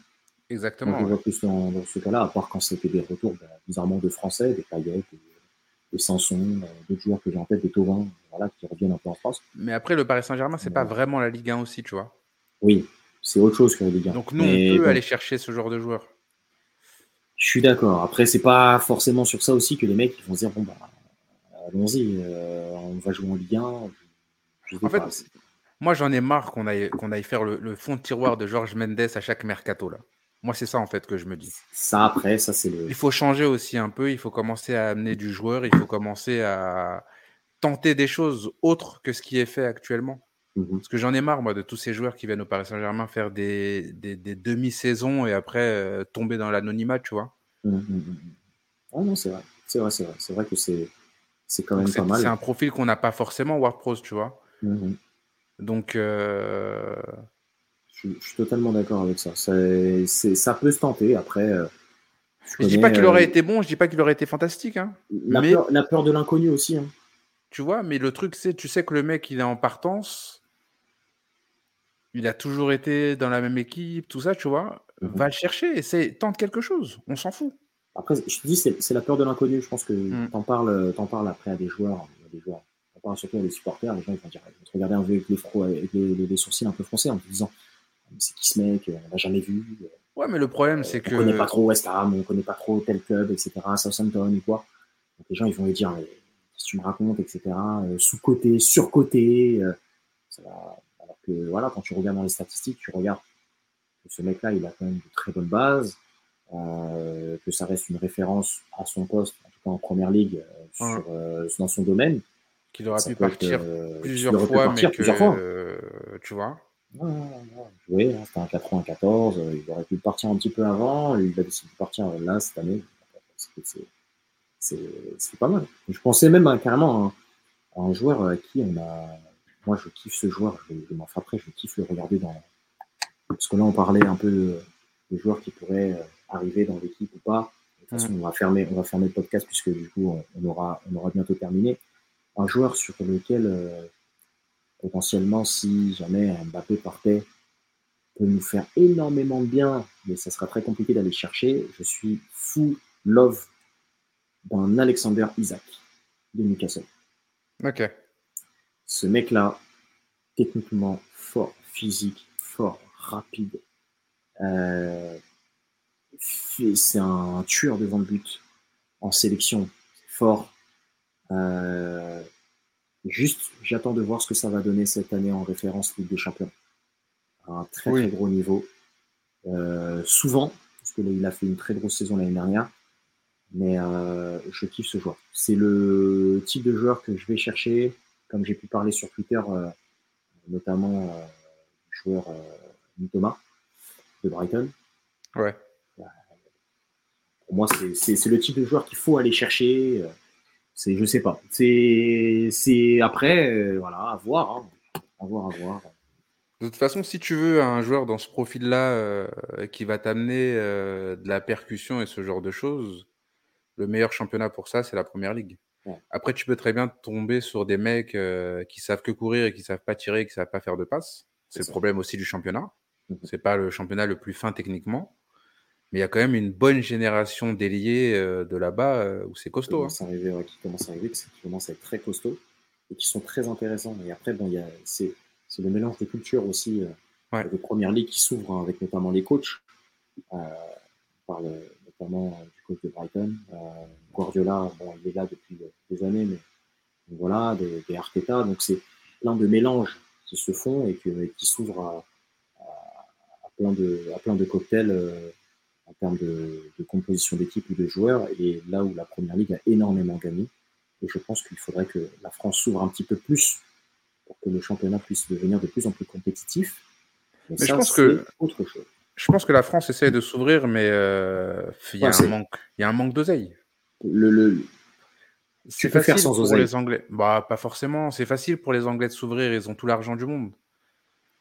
Exactement. 0.49 0.97
On 0.99 1.05
voit 1.05 1.21
plus 1.21 1.41
dans, 1.41 1.73
ce 1.85 1.99
cas-là, 1.99 2.23
à 2.23 2.27
part 2.27 2.47
quand 2.49 2.59
c'était 2.59 2.87
des 2.87 3.01
retours 3.01 3.33
bah, 3.33 3.47
bizarrement 3.67 3.97
de 3.97 4.09
Français, 4.09 4.53
des 4.53 4.63
Payet, 4.69 5.03
des, 5.11 5.99
Sanson, 5.99 6.61
d'autres 6.87 7.01
joueurs 7.01 7.21
que 7.21 7.31
j'ai 7.31 7.37
en 7.37 7.45
tête, 7.45 7.61
des 7.61 7.71
Tauvin, 7.71 8.05
voilà, 8.29 8.51
qui 8.59 8.67
reviennent 8.67 8.91
un 8.91 8.97
peu 8.97 9.09
en 9.09 9.15
France. 9.15 9.41
Mais 9.55 9.73
après, 9.73 9.95
le 9.95 10.05
Paris 10.05 10.21
Saint-Germain, 10.21 10.57
c'est 10.57 10.69
pas 10.69 10.83
vraiment 10.83 11.19
la 11.19 11.29
Ligue 11.29 11.49
1 11.49 11.61
aussi, 11.61 11.81
tu 11.81 11.95
vois. 11.95 12.13
Oui, 12.61 12.85
c'est 13.21 13.39
autre 13.39 13.55
chose 13.55 13.75
que 13.75 13.83
la 13.83 13.89
Ligue 13.89 14.09
1. 14.09 14.13
Donc 14.13 14.31
nous, 14.31 14.43
on 14.43 14.77
peut 14.77 14.87
aller 14.87 15.01
chercher 15.01 15.37
ce 15.37 15.51
genre 15.51 15.69
de 15.69 15.79
joueurs. 15.79 16.07
Je 17.37 17.47
suis 17.47 17.61
d'accord. 17.61 18.03
Après, 18.03 18.25
c'est 18.25 18.41
pas 18.41 18.79
forcément 18.79 19.23
sur 19.23 19.43
ça 19.43 19.53
aussi 19.53 19.77
que 19.77 19.85
les 19.85 19.93
mecs 19.93 20.15
vont 20.27 20.33
se 20.33 20.39
dire 20.39 20.49
bon 20.49 20.63
bah 20.63 20.75
allons-y, 21.67 22.17
euh, 22.19 22.69
on 22.71 22.95
va 22.95 23.11
jouer 23.11 23.29
en 23.29 23.35
Ligue 23.35 23.55
1. 23.55 23.61
en 23.61 24.89
fait, 24.89 25.25
moi 25.79 25.93
j'en 25.93 26.11
ai 26.11 26.19
marre 26.19 26.51
qu'on 26.51 26.65
aille, 26.65 26.89
qu'on 26.89 27.11
aille 27.11 27.23
faire 27.23 27.43
le, 27.43 27.75
fond 27.75 27.95
de 27.95 28.01
tiroir 28.01 28.37
de 28.37 28.47
Georges 28.47 28.75
Mendes 28.75 28.99
à 28.99 29.21
chaque 29.21 29.43
mercato 29.43 29.89
là. 29.89 29.97
Moi, 30.43 30.53
c'est 30.53 30.65
ça 30.65 30.77
en 30.77 30.87
fait 30.87 31.05
que 31.07 31.17
je 31.17 31.25
me 31.25 31.35
dis. 31.35 31.51
Ça 31.71 32.05
après, 32.05 32.37
ça 32.37 32.53
c'est 32.53 32.69
le. 32.69 32.85
Il 32.87 32.93
faut 32.93 33.11
changer 33.11 33.45
aussi 33.45 33.77
un 33.77 33.89
peu. 33.89 34.11
Il 34.11 34.17
faut 34.17 34.29
commencer 34.29 34.75
à 34.75 34.89
amener 34.89 35.15
du 35.15 35.31
joueur. 35.31 35.65
Il 35.65 35.75
faut 35.75 35.87
commencer 35.87 36.41
à 36.41 37.03
tenter 37.59 37.95
des 37.95 38.07
choses 38.07 38.51
autres 38.61 39.01
que 39.01 39.13
ce 39.13 39.21
qui 39.21 39.39
est 39.39 39.47
fait 39.47 39.65
actuellement. 39.65 40.26
Mhm. 40.57 40.79
Parce 40.79 40.87
que 40.87 40.97
j'en 40.97 41.13
ai 41.13 41.21
marre, 41.21 41.43
moi, 41.43 41.53
de 41.53 41.61
tous 41.61 41.77
ces 41.77 41.93
joueurs 41.93 42.15
qui 42.15 42.25
viennent 42.25 42.41
au 42.41 42.45
Paris 42.45 42.65
Saint-Germain 42.65 43.05
faire 43.05 43.29
des, 43.29 43.93
des, 43.93 44.15
demi-saisons 44.35 45.27
et 45.27 45.33
après 45.33 45.59
euh, 45.59 46.03
tomber 46.03 46.37
dans 46.37 46.49
l'anonymat, 46.49 46.97
tu 46.97 47.13
vois. 47.13 47.37
Oh 48.91 49.03
non, 49.03 49.15
c'est 49.15 49.29
vrai. 49.29 49.41
C'est 49.67 49.77
vrai, 49.77 49.91
c'est 49.91 50.03
vrai. 50.03 50.15
C'est 50.17 50.33
vrai 50.33 50.45
que 50.45 50.55
c'est, 50.55 50.89
c'est 51.45 51.61
quand 51.61 51.75
même 51.75 51.91
pas 51.91 52.03
mal. 52.03 52.21
C'est 52.21 52.27
un 52.27 52.37
profil 52.37 52.71
qu'on 52.71 52.85
n'a 52.85 52.95
pas 52.95 53.11
forcément, 53.11 53.59
WordPros, 53.59 53.97
tu 53.97 54.15
vois. 54.15 54.41
Donc. 55.59 55.95
Euh, 55.95 56.95
je, 57.93 58.09
suis 58.19 58.35
totalement 58.35 58.71
d'accord 58.71 59.03
avec 59.03 59.19
ça. 59.19 59.31
C'est, 59.35 60.07
ça 60.07 60.55
peut 60.55 60.71
se 60.71 60.79
tenter. 60.79 61.15
Après. 61.15 61.47
Euh, 61.47 61.65
je, 62.59 62.63
ne 62.63 62.67
dis 62.67 62.77
pas 62.79 62.89
qu'il 62.89 63.05
aurait 63.05 63.25
été 63.25 63.43
bon, 63.43 63.61
je 63.61 63.67
dis 63.67 63.75
pas 63.75 63.87
qu'il 63.87 64.01
aurait 64.01 64.13
été 64.13 64.25
fantastique. 64.25 64.77
Hein. 64.77 64.93
La, 65.27 65.41
peur, 65.41 65.67
la, 65.69 65.83
peur, 65.83 66.03
de 66.03 66.11
l'inconnu 66.11 66.49
aussi. 66.49 66.77
Hein. 66.77 66.85
Tu 67.51 67.61
vois, 67.61 67.83
mais 67.83 67.99
le 67.99 68.11
truc, 68.11 68.35
c'est, 68.35 68.55
tu 68.55 68.67
sais 68.67 68.83
que 68.83 68.93
le 68.93 69.03
mec, 69.03 69.29
il 69.29 69.39
est 69.39 69.43
en 69.43 69.55
partance 69.55 70.36
il 72.17 72.27
a 72.27 72.33
toujours 72.33 72.71
été 72.71 73.15
dans 73.15 73.29
la 73.29 73.41
même 73.41 73.57
équipe, 73.57 74.07
tout 74.07 74.21
ça, 74.21 74.35
tu 74.35 74.47
vois. 74.47 74.85
Mhm. 75.01 75.11
Va 75.15 75.25
le 75.27 75.31
chercher, 75.31 75.77
essaie, 75.77 76.13
tente 76.13 76.37
quelque 76.37 76.61
chose, 76.61 76.99
on 77.07 77.15
s'en 77.15 77.31
fout. 77.31 77.53
Après, 77.95 78.15
je 78.15 78.41
te 78.41 78.47
dis, 78.47 78.55
c'est 78.55 78.93
la 78.93 79.01
peur 79.01 79.17
de 79.17 79.23
l'inconnu. 79.23 79.59
Je 79.59 79.67
pense 79.67 79.83
que 79.83 79.93
mm. 79.93 80.29
t'en 80.31 80.43
parles, 80.43 80.93
en 80.97 81.05
parles 81.07 81.27
après 81.27 81.51
à 81.51 81.55
des 81.55 81.67
joueurs, 81.67 82.07
à 82.25 82.29
des 82.31 82.39
joueurs. 82.39 82.61
T'en 82.93 82.99
parles 82.99 83.17
surtout 83.17 83.37
à 83.37 83.41
des 83.41 83.49
supporters. 83.49 83.93
Les 83.95 84.03
gens 84.03 84.11
ils 84.11 84.19
vont, 84.19 84.29
dire, 84.29 84.41
te 84.63 84.71
regarder 84.71 84.93
un 84.93 85.01
peu 85.01 85.13
avec, 85.13 85.29
les, 85.29 86.11
avec 86.11 86.29
les, 86.29 86.37
sourcils 86.37 86.67
un 86.67 86.71
peu 86.71 86.83
froncés 86.83 87.09
en 87.09 87.17
te 87.17 87.27
disant, 87.27 87.49
c'est 88.19 88.35
qui 88.35 88.49
ce 88.49 88.61
mec 88.61 88.83
On 88.87 89.09
l'a 89.11 89.17
jamais 89.17 89.39
vu. 89.39 89.79
Ouais, 90.15 90.27
mais 90.27 90.37
le 90.37 90.47
problème, 90.47 90.83
c'est 90.83 91.01
que. 91.01 91.15
On 91.15 91.19
connaît 91.19 91.37
pas 91.37 91.47
trop 91.47 91.65
West 91.65 91.87
Ham, 91.87 92.13
on 92.13 92.21
connaît 92.21 92.43
pas 92.43 92.53
trop 92.53 92.79
tel 92.81 93.01
club, 93.01 93.31
etc. 93.31 93.51
Southampton 93.77 94.31
ou 94.31 94.41
quoi. 94.41 94.63
Donc 95.17 95.25
les 95.31 95.35
gens, 95.35 95.45
ils 95.45 95.55
vont 95.55 95.65
lui 95.65 95.73
dire, 95.73 95.91
qu'est-ce 95.95 96.65
que 96.65 96.69
tu 96.69 96.77
me 96.77 96.83
racontes, 96.83 97.19
etc. 97.19 97.41
Euh, 97.47 97.97
sous-côté, 97.97 98.59
sur-côté. 98.59 99.59
Euh, 99.63 99.73
ça 100.29 100.43
va 100.43 100.77
voilà, 101.49 101.71
quand 101.73 101.81
tu 101.81 101.93
regardes 101.93 102.17
dans 102.17 102.23
les 102.23 102.29
statistiques, 102.29 102.77
tu 102.79 102.91
regardes 102.91 103.19
que 104.03 104.13
ce 104.13 104.21
mec-là, 104.21 104.53
il 104.53 104.65
a 104.65 104.69
quand 104.69 104.85
même 104.85 104.95
de 104.95 105.13
très 105.15 105.31
bonnes 105.31 105.45
bases, 105.45 105.97
euh, 106.53 107.37
que 107.45 107.51
ça 107.51 107.65
reste 107.65 107.89
une 107.89 107.97
référence 107.97 108.61
à 108.77 108.85
son 108.85 109.05
poste, 109.05 109.35
en 109.43 109.49
tout 109.49 109.59
cas 109.63 109.69
en 109.71 109.77
première 109.77 110.11
ligue, 110.11 110.43
euh, 110.81 110.99
euh, 111.09 111.49
dans 111.59 111.67
son 111.67 111.81
domaine. 111.81 112.21
Qu'il 112.71 112.87
aurait 112.87 113.03
pu 113.05 113.15
partir 113.15 113.61
plusieurs 114.01 114.39
fois, 114.47 114.73
mais 114.73 114.81
que, 114.91 116.17
tu 116.21 116.33
vois. 116.33 116.59
Oui, 117.89 118.13
hein, 118.13 118.23
c'était 118.25 118.39
un 118.39 118.45
94, 118.45 119.41
il 119.53 119.71
aurait 119.71 119.83
pu 119.83 119.97
partir 119.97 120.29
un 120.29 120.35
petit 120.35 120.49
peu 120.49 120.65
avant, 120.65 121.17
il 121.17 121.37
a 121.39 121.43
décidé 121.43 121.69
de 121.71 121.77
partir 121.77 122.07
là 122.21 122.39
cette 122.39 122.57
année. 122.57 122.81
C'est 124.59 125.39
pas 125.39 125.47
mal. 125.47 125.65
Je 125.89 125.99
pensais 125.99 126.29
même 126.29 126.59
carrément 126.63 127.13
à 127.75 127.81
un 127.81 127.93
joueur 127.93 128.23
à 128.23 128.37
qui 128.37 128.63
on 128.63 128.79
a 128.79 129.19
moi, 129.67 129.77
je 129.83 129.89
kiffe 129.89 130.15
ce 130.15 130.29
joueur, 130.29 130.57
je, 130.69 130.93
m'en 130.95 131.05
frapperai, 131.05 131.37
je 131.37 131.51
kiffe 131.51 131.75
le 131.77 131.83
regarder 131.83 132.17
dans. 132.17 132.41
Parce 133.27 133.47
que 133.47 133.57
là, 133.57 133.63
on 133.63 133.73
parlait 133.73 134.05
un 134.05 134.15
peu 134.15 134.31
de, 134.31 135.17
joueurs 135.17 135.41
qui 135.41 135.51
pourraient 135.51 135.91
euh, 135.91 136.03
arriver 136.29 136.63
dans 136.65 136.79
l'équipe 136.81 137.13
ou 137.13 137.19
pas. 137.19 137.51
De 137.75 137.81
toute 137.81 137.89
façon, 137.89 138.13
on 138.13 138.25
va 138.25 138.31
fermer, 138.31 138.65
on 138.71 138.75
va 138.75 138.83
fermer 138.83 139.07
le 139.07 139.11
podcast 139.11 139.45
puisque 139.45 139.69
du 139.69 139.89
coup, 139.89 140.17
on, 140.35 140.45
aura, 140.45 140.81
on 140.89 140.95
aura 140.95 141.09
bientôt 141.09 141.35
terminé. 141.35 141.77
Un 142.37 142.47
joueur 142.47 142.77
sur 142.77 142.95
lequel 143.01 143.45
euh, 143.45 143.85
potentiellement, 144.79 145.43
si 145.43 145.93
jamais 145.93 146.33
Mbappé 146.45 146.77
partait, 146.77 147.23
peut 148.17 148.25
nous 148.25 148.41
faire 148.41 148.65
énormément 148.77 149.41
de 149.41 149.47
bien, 149.47 149.85
mais 150.05 150.15
ça 150.15 150.31
sera 150.31 150.47
très 150.47 150.61
compliqué 150.61 150.93
d'aller 150.93 151.11
chercher. 151.11 151.67
Je 151.77 151.83
suis 151.83 152.21
fou 152.31 152.77
love 153.05 153.45
d'un 154.45 154.77
Alexander 154.79 155.27
Isaac 155.37 155.63
de 156.33 156.43
Newcastle. 156.43 156.85
Ok. 157.63 157.83
Ce 158.87 159.05
mec-là, 159.05 159.59
techniquement 160.37 161.01
fort, 161.11 161.53
physique, 161.73 162.25
fort, 162.37 162.79
rapide. 162.95 163.59
Euh, 164.39 165.17
c'est 166.17 166.99
un 166.99 167.43
tueur 167.45 167.77
devant 167.77 167.99
le 167.99 168.05
but 168.05 168.41
en 169.01 169.11
sélection, 169.11 169.69
fort. 170.07 170.53
Euh, 171.31 172.23
juste, 173.05 173.51
j'attends 173.61 173.93
de 173.93 174.01
voir 174.01 174.21
ce 174.21 174.27
que 174.27 174.33
ça 174.33 174.49
va 174.49 174.61
donner 174.61 174.85
cette 174.85 175.11
année 175.11 175.33
en 175.33 175.43
référence 175.43 175.95
Ligue 175.97 176.07
des 176.07 176.17
Champions. 176.17 176.49
un 177.49 177.67
très 177.71 177.91
très 177.91 178.07
gros 178.07 178.29
niveau. 178.29 178.65
Euh, 179.47 180.01
souvent, 180.05 180.53
parce 180.79 180.93
qu'il 180.93 181.25
a 181.25 181.31
fait 181.31 181.45
une 181.45 181.57
très 181.57 181.73
grosse 181.73 181.97
saison 181.97 182.15
l'année 182.15 182.31
dernière, 182.31 182.69
mais 183.51 183.75
je 184.49 184.65
kiffe 184.65 184.87
ce 184.87 184.97
joueur. 184.97 185.17
C'est 185.33 185.55
le 185.55 186.41
type 186.47 186.63
de 186.63 186.75
joueur 186.75 187.03
que 187.03 187.17
je 187.17 187.27
vais 187.27 187.37
chercher 187.37 187.93
comme 188.27 188.45
j'ai 188.45 188.53
pu 188.53 188.67
parler 188.67 188.91
sur 188.91 189.09
Twitter, 189.09 189.39
euh, 189.49 189.67
notamment 190.47 191.09
euh, 191.09 191.25
du 191.89 191.97
joueur 192.03 192.27
euh, 192.29 193.07
Thomas 193.11 193.37
de 194.23 194.29
Brighton. 194.29 194.69
Ouais. 195.35 195.55
Pour 197.45 197.55
moi, 197.55 197.67
c'est 197.67 198.25
le 198.25 198.39
type 198.39 198.59
de 198.59 198.65
joueur 198.65 198.85
qu'il 198.85 198.97
faut 198.97 199.17
aller 199.17 199.31
chercher. 199.31 200.03
C'est, 200.73 200.97
je 200.97 201.05
sais 201.05 201.21
pas. 201.21 201.39
C'est 201.49 202.99
après, 203.01 203.77
voilà, 203.77 203.97
à 203.97 204.19
voir, 204.21 204.57
hein. 204.57 204.69
à 205.21 205.25
voir, 205.25 205.45
à 205.45 205.57
voir. 205.57 205.81
De 206.59 206.65
toute 206.65 206.75
façon, 206.75 207.03
si 207.03 207.19
tu 207.19 207.35
veux 207.35 207.61
un 207.61 207.81
joueur 207.81 208.05
dans 208.05 208.17
ce 208.17 208.27
profil-là 208.27 209.27
qui 209.71 209.85
va 209.85 209.97
t'amener 209.97 210.55
de 210.55 211.21
la 211.23 211.39
percussion 211.39 212.01
et 212.01 212.05
ce 212.05 212.21
genre 212.21 212.41
de 212.41 212.51
choses, 212.51 213.07
le 213.77 213.87
meilleur 213.87 214.11
championnat 214.11 214.49
pour 214.49 214.67
ça, 214.67 214.83
c'est 214.83 214.97
la 214.97 215.05
première 215.05 215.33
ligue. 215.33 215.57
Après, 216.09 216.33
tu 216.33 216.45
peux 216.45 216.55
très 216.55 216.73
bien 216.73 216.87
tomber 216.87 217.41
sur 217.41 217.65
des 217.65 217.77
mecs 217.77 218.15
euh, 218.15 218.63
qui 218.65 218.81
savent 218.81 219.01
que 219.01 219.11
courir 219.11 219.45
et 219.45 219.53
qui 219.53 219.61
savent 219.61 219.83
pas 219.85 219.95
tirer, 219.95 220.21
et 220.21 220.25
qui 220.25 220.33
savent 220.33 220.49
pas 220.51 220.59
faire 220.59 220.77
de 220.77 220.83
passe. 220.83 221.27
C'est 221.49 221.65
le 221.65 221.71
problème 221.71 221.97
aussi 221.97 222.17
du 222.17 222.25
championnat. 222.25 222.71
Mmh 223.09 223.15
C'est 223.23 223.37
pas 223.37 223.55
le 223.55 223.69
championnat 223.69 224.05
le 224.05 224.17
plus 224.17 224.33
fin 224.33 224.51
techniquement, 224.51 225.15
mais 225.91 225.99
il 225.99 226.01
y 226.01 226.03
a 226.03 226.07
quand 226.07 226.19
même 226.19 226.35
une 226.35 226.51
bonne 226.51 226.81
génération 226.81 227.53
d'ailiers 227.53 228.13
euh, 228.13 228.43
de 228.43 228.57
là-bas 228.57 228.95
euh, 228.97 229.25
où 229.25 229.35
c'est 229.35 229.49
costaud. 229.49 229.85
Hein. 229.85 229.87
qui 229.87 230.57
commence 230.61 230.89
à 230.89 230.91
arriver, 230.91 231.09
qui 231.11 231.41
commence 231.41 231.69
à 231.69 231.73
être 231.73 231.81
très 231.81 231.99
costaud 231.99 232.37
et 232.91 232.95
qui 232.95 233.07
sont 233.07 233.21
très 233.21 233.47
intéressants. 233.47 233.95
Et 234.05 234.11
après, 234.11 234.33
bon, 234.33 234.51
c'est 234.83 235.13
le 235.59 235.69
mélange 235.69 235.97
de 235.99 236.05
cultures 236.05 236.45
aussi 236.47 236.81
de 237.33 237.57
première 237.57 237.91
ligue 237.91 238.07
qui 238.07 238.19
s'ouvre 238.19 238.53
hein, 238.53 238.61
avec 238.61 238.81
notamment 238.81 239.11
les 239.11 239.23
coachs. 239.23 239.61
par 240.29 241.41
le, 241.41 241.69
notamment 241.85 242.39
de 242.73 242.89
Brighton. 242.89 243.33
Euh, 243.53 243.57
Guardiola, 244.13 244.71
bon, 244.79 244.93
il 245.03 245.09
est 245.09 245.15
là 245.15 245.27
depuis 245.29 245.57
des 245.89 246.03
années, 246.03 246.25
mais 246.25 246.37
voilà, 247.09 247.55
des, 247.55 247.83
des 247.87 247.95
Arteta. 247.95 248.43
Donc 248.43 248.61
c'est 248.61 248.79
plein 249.21 249.35
de 249.35 249.47
mélanges 249.47 249.97
qui 250.25 250.37
se 250.37 250.51
font 250.51 250.87
et, 250.87 250.95
qui 250.95 251.45
s'ouvrent 251.45 251.81
à, 251.81 252.05
plein 253.57 253.71
de, 253.71 254.11
à 254.15 254.19
plein 254.19 254.35
de 254.35 254.45
cocktails 254.45 254.91
euh, 254.91 255.29
en 255.85 255.93
termes 255.93 256.17
de, 256.17 256.71
composition 256.87 257.37
d'équipe 257.37 257.69
ou 257.69 257.75
de 257.75 257.87
joueurs. 257.87 258.27
Et 258.39 258.61
là 258.69 258.83
où 258.83 258.93
la 258.93 259.05
Première 259.05 259.35
Ligue 259.35 259.53
a 259.53 259.59
énormément 259.65 260.17
gagné. 260.17 260.47
Et 261.01 261.07
je 261.07 261.19
pense 261.19 261.41
qu'il 261.43 261.57
faudrait 261.57 261.85
que 261.85 262.09
la 262.21 262.31
France 262.31 262.57
s'ouvre 262.57 262.81
un 262.81 262.87
petit 262.87 263.03
peu 263.03 263.15
plus 263.15 263.59
pour 264.25 264.37
que 264.39 264.49
le 264.49 264.61
championnat 264.61 264.99
puisse 264.99 265.29
devenir 265.29 265.59
de 265.59 265.67
plus 265.67 265.87
en 265.87 265.91
plus 265.91 266.05
compétitif. 266.05 266.81
Mais, 267.49 267.57
je 267.59 267.73
pense 267.73 267.91
que 267.93 268.25
autre 268.39 268.63
chose. 268.65 268.85
Je 269.17 269.31
pense 269.31 269.45
que 269.45 269.51
la 269.51 269.63
France 269.63 269.89
essaie 269.89 270.11
de 270.11 270.21
s'ouvrir, 270.21 270.67
mais 270.67 270.87
euh, 270.91 271.63
il 271.95 271.99
y, 271.99 272.05
a 272.05 272.11
un 272.15 272.27
manque, 272.27 272.47
il 272.77 272.83
y 272.83 272.85
a 272.85 272.89
un 272.89 272.93
manque 272.93 273.13
d'oseille. 273.13 273.57
Le, 274.03 274.29
le... 274.29 274.63
C'est 275.67 275.89
facile 275.89 276.13
faire 276.13 276.19
sans 276.19 276.35
pour 276.35 276.55
les 276.55 276.75
Anglais. 276.75 277.03
Bah, 277.09 277.45
pas 277.49 277.57
forcément. 277.57 278.11
C'est 278.11 278.27
facile 278.27 278.57
pour 278.57 278.73
les 278.73 278.85
Anglais 278.85 279.07
de 279.07 279.13
s'ouvrir. 279.13 279.51
Ils 279.51 279.69
ont 279.69 279.75
tout 279.75 279.87
l'argent 279.87 280.15
du 280.15 280.25
monde. 280.25 280.51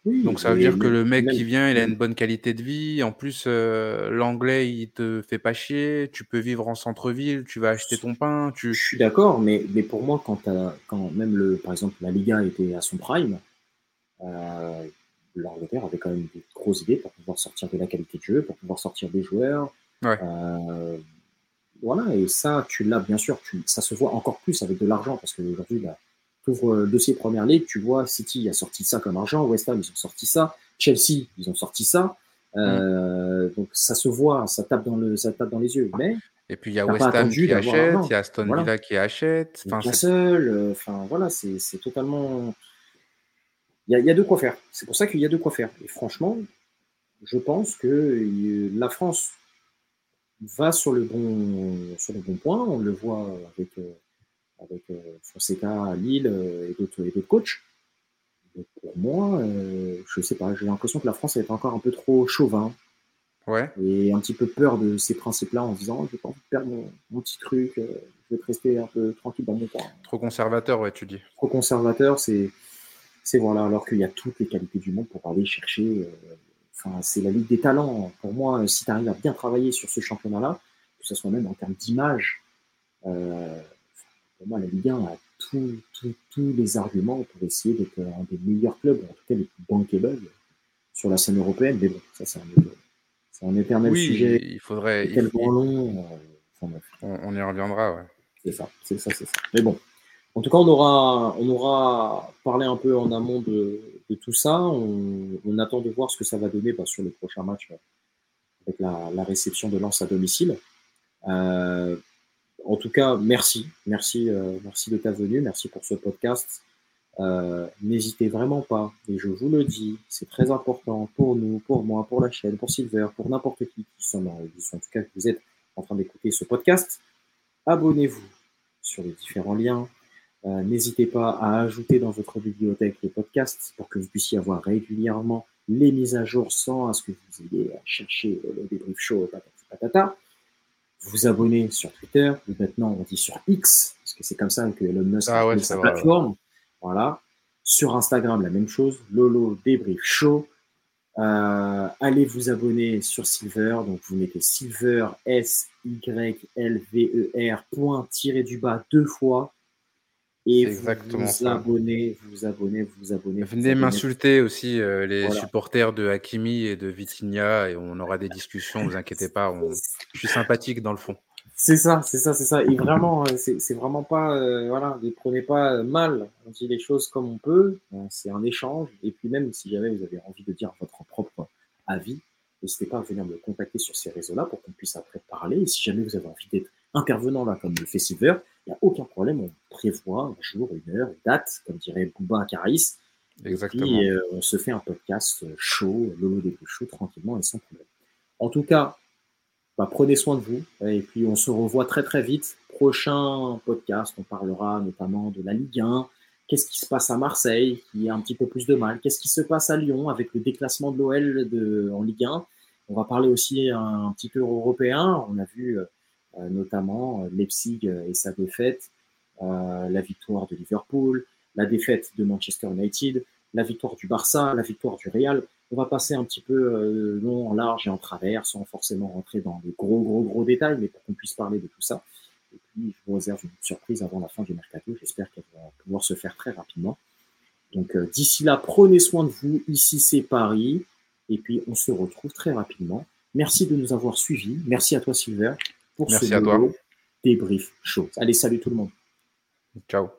Donc 0.07 0.41
ça 0.41 0.55
veut 0.55 0.61
dire 0.61 0.79
que 0.79 0.87
le 0.87 1.05
mec 1.05 1.29
qui 1.29 1.45
vient, 1.45 1.69
il 1.69 1.77
a 1.77 1.85
une 1.85 1.97
bonne 1.97 2.15
qualité 2.15 2.55
de 2.55 2.63
vie. 2.63 3.03
En 3.03 3.13
plus, 3.13 3.45
euh, 3.47 4.09
l'anglais, 4.09 4.71
il 4.71 4.91
te 4.91 5.21
fait 5.29 5.39
pas 5.39 5.53
chier. 5.53 6.09
Tu 6.13 6.25
peux 6.25 6.39
vivre 6.39 6.69
en 6.69 6.75
centre-ville. 6.75 7.45
Tu 7.45 7.61
vas 7.61 7.71
acheter 7.71 7.99
ton 7.99 8.15
pain. 8.15 8.53
Tu... 8.57 8.73
Je 8.73 8.83
suis 8.83 8.99
d'accord, 8.99 9.39
mais, 9.39 9.67
mais 9.75 9.83
pour 9.83 10.03
moi, 10.03 10.23
quand, 10.25 10.41
quand 10.87 11.11
même 11.13 11.37
le, 11.37 11.57
par 11.57 11.73
exemple, 11.73 11.97
la 12.01 12.11
Liga 12.11 12.43
était 12.43 12.75
à 12.75 12.81
son 12.81 12.97
prime, 12.97 13.39
euh, 14.23 14.85
l'Angleterre 15.41 15.85
avait 15.85 15.99
quand 15.99 16.11
même 16.11 16.27
des 16.35 16.43
grosses 16.55 16.83
idées 16.83 16.97
pour 16.97 17.13
pouvoir 17.13 17.39
sortir 17.39 17.69
de 17.73 17.79
la 17.79 17.87
qualité 17.87 18.19
de 18.19 18.23
jeu, 18.23 18.43
pour 18.43 18.57
pouvoir 18.57 18.79
sortir 18.79 19.09
des 19.11 19.23
joueurs. 19.23 19.73
Euh, 20.05 20.97
voilà, 21.83 22.15
et 22.15 22.29
ça, 22.29 22.67
tu 22.69 22.85
l'as 22.85 23.01
bien 23.01 23.19
sûr, 23.19 23.39
tu, 23.49 23.63
ça 23.67 23.83
se 23.83 23.95
voit 23.95 24.15
encore 24.15 24.41
plus 24.41 24.63
avec 24.63 24.79
de 24.79 24.87
l'argent, 24.87 25.17
parce 25.17 25.35
qu'aujourd'hui, 25.35 25.81
là, 25.81 25.99
tu 26.45 26.51
ouvres 26.51 26.77
le 26.77 26.87
dossier 26.87 27.15
Première 27.15 27.45
Ligue, 27.45 27.67
tu 27.67 27.81
vois, 27.81 28.07
City 28.07 28.49
a 28.49 28.53
sorti 28.53 28.85
ça 28.85 28.99
comme 28.99 29.17
argent, 29.17 29.45
West 29.45 29.69
Ham, 29.69 29.81
ils 29.83 29.91
ont 29.91 29.97
sorti 29.97 30.27
ça, 30.27 30.57
Chelsea, 30.79 31.27
ils 31.39 31.51
ont 31.51 31.55
sorti 31.55 31.85
ça. 31.85 32.17
Euh, 32.57 33.51
donc 33.57 33.69
ça 33.73 33.95
se 33.95 34.09
voit, 34.09 34.47
ça 34.47 34.63
tape 34.63 34.85
dans 34.85 34.97
le, 34.97 35.17
ça 35.17 35.33
tape 35.33 35.51
dans 35.51 35.59
les 35.59 35.77
yeux. 35.77 35.91
Mais 35.99 36.17
et 36.49 36.57
puis 36.57 36.71
il 36.71 36.75
y 36.75 36.81
a 36.81 36.87
West 36.87 37.05
Ham 37.05 37.29
qui 37.29 37.53
achète, 37.53 37.95
il 38.05 38.11
y 38.11 38.15
a 38.15 38.19
Aston 38.19 38.45
Villa 38.45 38.79
qui 38.79 38.97
achète. 38.97 39.65
Enfin, 39.67 39.93
seul, 39.93 40.49
euh, 40.49 40.71
enfin 40.73 41.07
voilà, 41.09 41.29
c'est 41.29 41.79
totalement. 41.83 42.55
Il 43.89 44.05
y, 44.05 44.11
a, 44.11 44.15
de 44.15 44.23
quoi 44.23 44.37
faire. 44.37 44.57
C'est 44.73 44.85
pour 44.85 44.97
ça 44.97 45.07
qu'il 45.07 45.21
y 45.21 45.27
a 45.27 45.29
de 45.29 45.37
quoi 45.37 45.53
faire. 45.53 45.71
Et 45.85 45.87
franchement, 45.87 46.39
je 47.23 47.39
pense 47.39 47.77
que 47.77 48.71
la 48.75 48.89
France 48.89 49.31
va 50.41 50.73
sur 50.73 50.93
le 50.93 51.05
bon, 51.05 51.97
sur 51.97 52.15
le 52.15 52.21
bon 52.21 52.35
point. 52.35 52.65
On 52.65 52.79
le 52.79 52.91
voit 52.91 53.39
avec, 53.57 53.79
euh, 53.79 53.93
avec 54.59 54.83
Fonseca 55.23 55.85
à 55.85 55.95
Lille 55.95 56.27
et 56.27 56.75
d'autres 56.81 57.21
coachs 57.21 57.61
pour 58.81 58.97
moi, 58.97 59.39
euh, 59.41 60.03
je 60.09 60.21
sais 60.21 60.35
pas, 60.35 60.55
j'ai 60.55 60.67
l'impression 60.67 61.01
que 61.01 61.07
la 61.07 61.13
France 61.13 61.37
est 61.37 61.51
encore 61.51 61.75
un 61.75 61.79
peu 61.79 61.91
trop 61.91 62.27
chauvin. 62.27 62.73
Ouais. 63.47 63.71
Et 63.81 64.13
un 64.13 64.19
petit 64.19 64.35
peu 64.35 64.47
peur 64.47 64.77
de 64.77 64.97
ces 64.97 65.15
principes-là 65.15 65.63
en 65.63 65.73
disant, 65.73 66.05
je 66.07 66.13
vais 66.13 66.19
pas 66.19 66.31
perdre 66.51 66.67
mon, 67.11 67.21
petit 67.21 67.39
truc, 67.39 67.79
euh, 67.79 67.87
je 68.29 68.37
vais 68.37 68.43
rester 68.45 68.79
un 68.79 68.89
peu 68.89 69.15
tranquille 69.15 69.45
dans 69.45 69.55
mon 69.55 69.67
coin. 69.69 69.85
Trop 70.03 70.19
conservateur, 70.19 70.81
ouais, 70.81 70.91
tu 70.91 71.07
dis. 71.07 71.21
Trop 71.37 71.47
conservateur, 71.47 72.19
c'est, 72.19 72.51
c'est 73.27 73.39
voilà, 73.39 73.65
alors 73.65 73.85
qu'il 73.85 73.99
y 73.99 74.05
a 74.05 74.09
toutes 74.09 74.39
les 74.39 74.47
qualités 74.47 74.79
du 74.79 74.93
monde 74.93 75.09
pour 75.09 75.29
aller 75.29 75.45
chercher. 75.45 75.83
Euh, 75.83 76.35
enfin, 76.73 77.03
c'est 77.03 77.21
la 77.21 77.31
ligue 77.33 77.49
des 77.49 77.59
talents. 77.59 78.13
Pour 78.21 78.33
moi, 78.33 78.65
si 78.69 78.85
tu 78.85 78.91
arrives 78.93 79.09
à 79.09 79.15
bien 79.15 79.33
travailler 79.33 79.73
sur 79.73 79.91
ce 79.91 80.01
championnat-là, 80.01 80.61
que 81.01 81.05
ce 81.05 81.17
soit 81.17 81.33
même 81.33 81.49
en 81.49 81.55
termes 81.55 81.75
d'image, 81.75 82.41
pour 83.03 84.47
moi, 84.47 84.61
la 84.61 84.67
Ligue 84.67 84.91
1 84.91 84.97
a 85.07 85.17
tous 85.39 85.83
les 86.37 86.77
arguments 86.77 87.25
pour 87.25 87.43
essayer 87.43 87.75
d'être 87.75 87.99
un 87.99 88.25
des 88.31 88.39
meilleurs 88.39 88.79
clubs, 88.79 89.03
en 89.03 89.13
tout 89.13 89.25
cas 89.29 89.35
les 89.35 89.45
plus 89.45 89.65
bankable 89.69 90.21
sur 90.95 91.11
la 91.11 91.17
scène 91.17 91.39
européenne. 91.39 91.79
Mais 91.81 91.89
bon, 91.89 92.01
ça, 92.15 92.25
c'est 92.25 92.39
un, 92.39 93.49
un, 93.49 93.57
éternel 93.57 93.93
oui, 93.93 94.07
sujet. 94.07 94.41
Il 94.41 94.61
faudrait. 94.61 95.09
Il, 95.09 95.31
long, 95.35 96.07
euh, 96.63 96.67
on, 97.03 97.35
y 97.35 97.43
reviendra, 97.43 97.97
ouais. 97.97 98.03
C'est 98.45 98.53
ça, 98.53 98.71
c'est 98.85 98.99
ça, 98.99 99.11
c'est 99.13 99.27
ça. 99.27 99.33
Mais 99.53 99.63
bon, 99.63 99.77
en 100.37 100.43
tout 100.43 100.51
cas, 100.51 100.59
on 100.59 101.49
aura, 101.49 102.31
parlé 102.45 102.67
un 102.67 102.77
peu 102.77 102.97
en 102.97 103.11
amont 103.11 103.41
de, 103.41 103.81
tout 104.21 104.35
ça. 104.35 104.61
On, 104.61 105.59
attend 105.59 105.81
de 105.81 105.89
voir 105.89 106.11
ce 106.11 106.19
que 106.19 106.25
ça 106.25 106.37
va 106.37 106.49
donner 106.49 106.75
bah, 106.75 106.85
sur 106.85 107.03
le 107.03 107.09
prochain 107.09 107.43
match 107.43 107.73
avec 108.67 108.79
la, 108.79 109.25
réception 109.25 109.71
de 109.71 109.79
Lens 109.79 110.03
à 110.03 110.07
domicile. 110.07 110.59
Euh, 111.27 111.97
en 112.67 112.77
tout 112.77 112.91
cas, 112.91 113.17
merci, 113.17 113.67
merci, 113.87 114.29
euh, 114.29 114.59
merci 114.63 114.91
de 114.91 114.99
ta 114.99 115.11
venue, 115.11 115.41
merci 115.41 115.69
pour 115.69 115.83
ce 115.87 115.95
podcast. 115.95 116.61
Euh, 117.19 117.67
n'hésitez 117.81 118.29
vraiment 118.29 118.61
pas, 118.61 118.93
et 119.09 119.19
je 119.19 119.29
vous 119.29 119.49
le 119.49 119.65
dis, 119.65 119.97
c'est 120.07 120.29
très 120.29 120.51
important 120.51 121.09
pour 121.17 121.35
nous, 121.35 121.61
pour 121.61 121.83
moi, 121.83 122.05
pour 122.07 122.21
la 122.21 122.31
chaîne, 122.31 122.59
pour 122.59 122.69
Silver, 122.69 123.07
pour 123.17 123.31
n'importe 123.31 123.61
qui 123.61 123.87
qui 123.87 124.07
sont, 124.07 124.21
vous 124.21 125.29
êtes 125.29 125.41
en 125.77 125.83
train 125.83 125.95
d'écouter 125.95 126.31
ce 126.31 126.45
podcast. 126.45 127.01
Abonnez-vous 127.65 128.29
sur 128.83 129.03
les 129.03 129.13
différents 129.13 129.55
liens. 129.55 129.89
Euh, 130.47 130.63
n'hésitez 130.63 131.07
pas 131.07 131.31
à 131.31 131.61
ajouter 131.63 131.99
dans 131.99 132.11
votre 132.11 132.39
bibliothèque 132.39 132.97
les 133.03 133.09
podcasts 133.09 133.75
pour 133.77 133.89
que 133.89 133.99
vous 133.99 134.07
puissiez 134.07 134.39
avoir 134.39 134.63
régulièrement 134.63 135.47
les 135.69 135.91
mises 135.91 136.15
à 136.15 136.25
jour 136.25 136.53
sans 136.53 136.89
à 136.89 136.93
ce 136.93 137.03
que 137.03 137.13
vous 137.13 137.45
ayez 137.53 137.75
à 137.75 137.81
chercher 137.85 138.41
le 138.45 138.67
débrief 138.71 138.97
show, 138.99 139.29
patata 139.69 140.17
vous 141.03 141.27
abonner 141.27 141.71
sur 141.71 141.93
Twitter, 141.93 142.33
maintenant 142.59 142.97
on 142.99 143.03
dit 143.03 143.17
sur 143.17 143.39
X, 143.47 143.97
parce 144.03 144.15
que 144.15 144.25
c'est 144.25 144.35
comme 144.35 144.51
ça 144.51 144.69
que 144.71 144.85
Elon 144.85 145.03
Musk 145.03 145.29
ah 145.31 145.45
sa 145.59 145.79
plateforme. 145.79 146.37
Voilà. 146.81 147.21
Sur 147.63 147.97
Instagram, 147.97 148.43
la 148.43 148.51
même 148.51 148.69
chose, 148.69 148.99
Lolo 149.13 149.59
Débrief 149.65 150.01
Show. 150.03 150.47
Euh, 151.19 151.89
allez 152.01 152.25
vous 152.27 152.51
abonner 152.51 153.01
sur 153.01 153.27
Silver, 153.27 153.81
donc 153.87 154.01
vous 154.05 154.17
mettez 154.17 154.41
Silver 154.41 155.09
S 155.25 155.69
Y 155.85 156.49
L 156.57 156.83
V 156.93 157.11
E 157.15 157.55
R 157.55 157.65
point 157.73 158.07
tiré 158.11 158.43
du 158.43 158.59
bas 158.59 158.85
deux 158.93 159.07
fois 159.07 159.55
et 160.47 160.67
vous 160.67 160.83
vous 160.83 161.47
abonnez, 161.47 162.17
vous 162.31 162.45
abonnez, 162.45 162.87
vous 162.99 163.13
abonnez. 163.13 163.43
Venez 163.43 163.75
m'insulter 163.75 164.41
aussi 164.41 164.81
euh, 164.81 165.07
les 165.07 165.31
supporters 165.33 165.93
de 165.93 166.09
Hakimi 166.09 166.67
et 166.67 166.77
de 166.77 166.87
Vitinha 166.87 167.71
et 167.71 167.77
on 167.77 167.99
aura 167.99 168.17
des 168.17 168.29
discussions, 168.29 168.85
vous 168.85 168.97
inquiétez 168.97 169.29
pas, 169.29 169.53
je 170.13 170.19
suis 170.19 170.29
sympathique 170.29 170.83
dans 170.83 170.93
le 170.93 170.99
fond. 170.99 171.17
C'est 171.59 171.79
ça, 171.79 172.03
c'est 172.03 172.19
ça, 172.19 172.35
c'est 172.35 172.45
ça. 172.45 172.63
Et 172.63 172.77
vraiment, 172.77 173.25
euh, 173.25 173.37
c'est 173.37 173.75
vraiment 173.75 174.03
pas, 174.03 174.37
euh, 174.37 174.69
voilà, 174.69 174.99
ne 175.03 175.11
prenez 175.11 175.41
pas 175.41 175.83
mal. 175.83 176.29
On 176.47 176.51
dit 176.51 176.69
les 176.69 176.79
choses 176.79 177.09
comme 177.09 177.27
on 177.27 177.39
peut. 177.39 177.79
C'est 178.11 178.31
un 178.31 178.43
échange. 178.43 178.91
Et 179.03 179.11
puis 179.11 179.31
même 179.31 179.53
si 179.55 179.71
jamais 179.71 179.89
vous 179.89 180.05
avez 180.05 180.21
envie 180.27 180.45
de 180.45 180.53
dire 180.53 180.73
votre 180.81 181.03
propre 181.05 181.49
avis, 181.87 182.21
n'hésitez 182.63 182.85
pas 182.85 182.99
à 182.99 183.01
venir 183.01 183.25
me 183.25 183.37
contacter 183.39 183.79
sur 183.79 183.97
ces 183.97 184.11
réseaux-là 184.11 184.45
pour 184.45 184.61
qu'on 184.61 184.73
puisse 184.73 184.97
après 184.97 185.23
parler. 185.31 185.63
Et 185.63 185.67
si 185.67 185.83
jamais 185.83 186.03
vous 186.03 186.15
avez 186.15 186.27
envie 186.27 186.49
d'être 186.53 186.71
intervenant 186.97 187.45
là, 187.45 187.59
comme 187.61 187.75
le 187.79 187.87
fait 187.87 187.99
Silver, 187.99 188.35
il 188.67 188.71
n'y 188.71 188.75
a 188.75 188.79
aucun 188.81 189.05
problème. 189.05 189.41
On 189.41 189.51
prévoit 189.71 190.25
un 190.25 190.37
jour, 190.41 190.71
une 190.73 190.97
heure, 190.97 191.09
une 191.09 191.21
date, 191.25 191.63
comme 191.67 191.77
dirait 191.77 192.11
Bouba 192.19 192.45
Caris. 192.49 192.95
Exactement. 193.45 193.87
Et 193.87 193.89
puis, 193.89 194.11
euh, 194.11 194.21
on 194.33 194.43
se 194.43 194.57
fait 194.57 194.73
un 194.73 194.79
podcast 194.79 195.45
chaud, 195.57 196.15
Lolo 196.19 196.41
des 196.41 196.57
chaud, 196.65 196.87
tranquillement 196.87 197.39
et 197.39 197.43
sans 197.43 197.59
problème. 197.59 197.87
En 198.39 198.49
tout 198.49 198.63
cas, 198.63 198.97
bah, 199.79 199.89
prenez 199.91 200.17
soin 200.17 200.37
de 200.37 200.41
vous. 200.41 200.63
Et 200.87 201.01
puis, 201.01 201.27
on 201.27 201.37
se 201.37 201.51
revoit 201.51 201.85
très, 201.85 202.03
très 202.03 202.23
vite. 202.23 202.57
Prochain 202.69 203.61
podcast, 203.65 204.15
on 204.19 204.23
parlera 204.23 204.81
notamment 204.81 205.31
de 205.31 205.43
la 205.43 205.53
Ligue 205.53 205.81
1. 205.81 206.09
Qu'est-ce 206.49 206.67
qui 206.67 206.79
se 206.79 206.87
passe 206.87 207.11
à 207.11 207.19
Marseille, 207.19 207.83
qui 207.91 208.09
a 208.09 208.15
un 208.15 208.21
petit 208.21 208.35
peu 208.35 208.47
plus 208.47 208.67
de 208.67 208.75
mal? 208.75 209.01
Qu'est-ce 209.01 209.19
qui 209.19 209.29
se 209.29 209.41
passe 209.41 209.71
à 209.71 209.77
Lyon 209.77 210.09
avec 210.09 210.33
le 210.33 210.41
déclassement 210.41 210.93
de 210.93 210.99
l'OL 210.99 211.93
en 211.93 212.03
Ligue 212.03 212.25
1 212.25 212.47
On 212.89 212.95
va 212.95 213.05
parler 213.05 213.29
aussi 213.29 213.69
un, 213.71 214.07
un 214.07 214.13
petit 214.13 214.29
peu 214.29 214.41
européen. 214.41 215.27
On 215.29 215.39
a 215.39 215.45
vu 215.45 215.79
euh, 215.79 215.83
euh, 215.83 215.87
notamment 216.51 217.25
euh, 217.25 217.29
Leipzig 217.33 217.81
euh, 217.85 218.09
et 218.09 218.15
sa 218.15 218.33
défaite, 218.33 218.91
la 219.41 220.01
victoire 220.01 220.47
de 220.47 220.57
Liverpool, 220.57 221.27
la 221.57 221.67
défaite 221.67 222.11
de 222.17 222.25
Manchester 222.25 222.69
United, 222.69 223.23
la 223.53 223.65
victoire 223.65 223.95
du 223.95 224.07
Barça, 224.07 224.55
la 224.55 224.63
victoire 224.63 224.97
du 224.97 225.11
Real. 225.11 225.43
On 225.71 225.77
va 225.77 225.85
passer 225.85 226.15
un 226.15 226.25
petit 226.25 226.41
peu 226.41 227.19
long, 227.23 227.51
en 227.51 227.53
large 227.53 227.87
et 227.87 227.91
en 227.91 227.99
travers, 227.99 228.47
sans 228.47 228.65
forcément 228.65 229.09
rentrer 229.09 229.41
dans 229.41 229.61
des 229.63 229.75
gros, 229.77 230.01
gros, 230.01 230.23
gros 230.23 230.45
détails, 230.45 230.79
mais 230.81 230.89
pour 230.89 231.05
qu'on 231.05 231.13
puisse 231.13 231.35
parler 231.35 231.59
de 231.59 231.67
tout 231.67 231.83
ça. 231.83 232.03
Et 232.55 232.59
puis, 232.73 232.95
je 232.97 232.97
vous 233.07 233.17
réserve 233.17 233.41
une 233.45 233.51
surprise 233.61 234.03
avant 234.03 234.21
la 234.21 234.29
fin 234.29 234.43
du 234.43 234.55
mercato. 234.55 234.97
J'espère 234.99 235.31
qu'elle 235.31 235.45
va 235.53 235.71
pouvoir 235.85 236.03
se 236.03 236.15
faire 236.15 236.35
très 236.35 236.53
rapidement. 236.53 236.97
Donc, 237.75 237.95
d'ici 238.15 238.43
là, 238.43 238.57
prenez 238.57 239.01
soin 239.01 239.25
de 239.25 239.29
vous. 239.43 239.63
Ici, 239.69 240.01
c'est 240.01 240.23
Paris. 240.23 240.87
Et 241.29 241.37
puis, 241.37 241.63
on 241.69 241.75
se 241.75 241.93
retrouve 241.93 242.33
très 242.33 242.53
rapidement. 242.53 243.05
Merci 243.35 243.67
de 243.67 243.77
nous 243.77 243.93
avoir 243.93 244.17
suivis. 244.17 244.61
Merci 244.67 244.97
à 244.97 245.01
toi, 245.01 245.13
Silver 245.13 245.57
pour 245.97 246.11
Merci 246.11 246.29
ce 246.29 246.35
à 246.35 246.41
toi. 246.41 246.59
débrief. 247.25 247.73
Allez, 248.17 248.33
salut 248.33 248.61
tout 248.61 248.71
le 248.71 248.77
monde. 248.77 248.91
Ciao. 249.89 250.11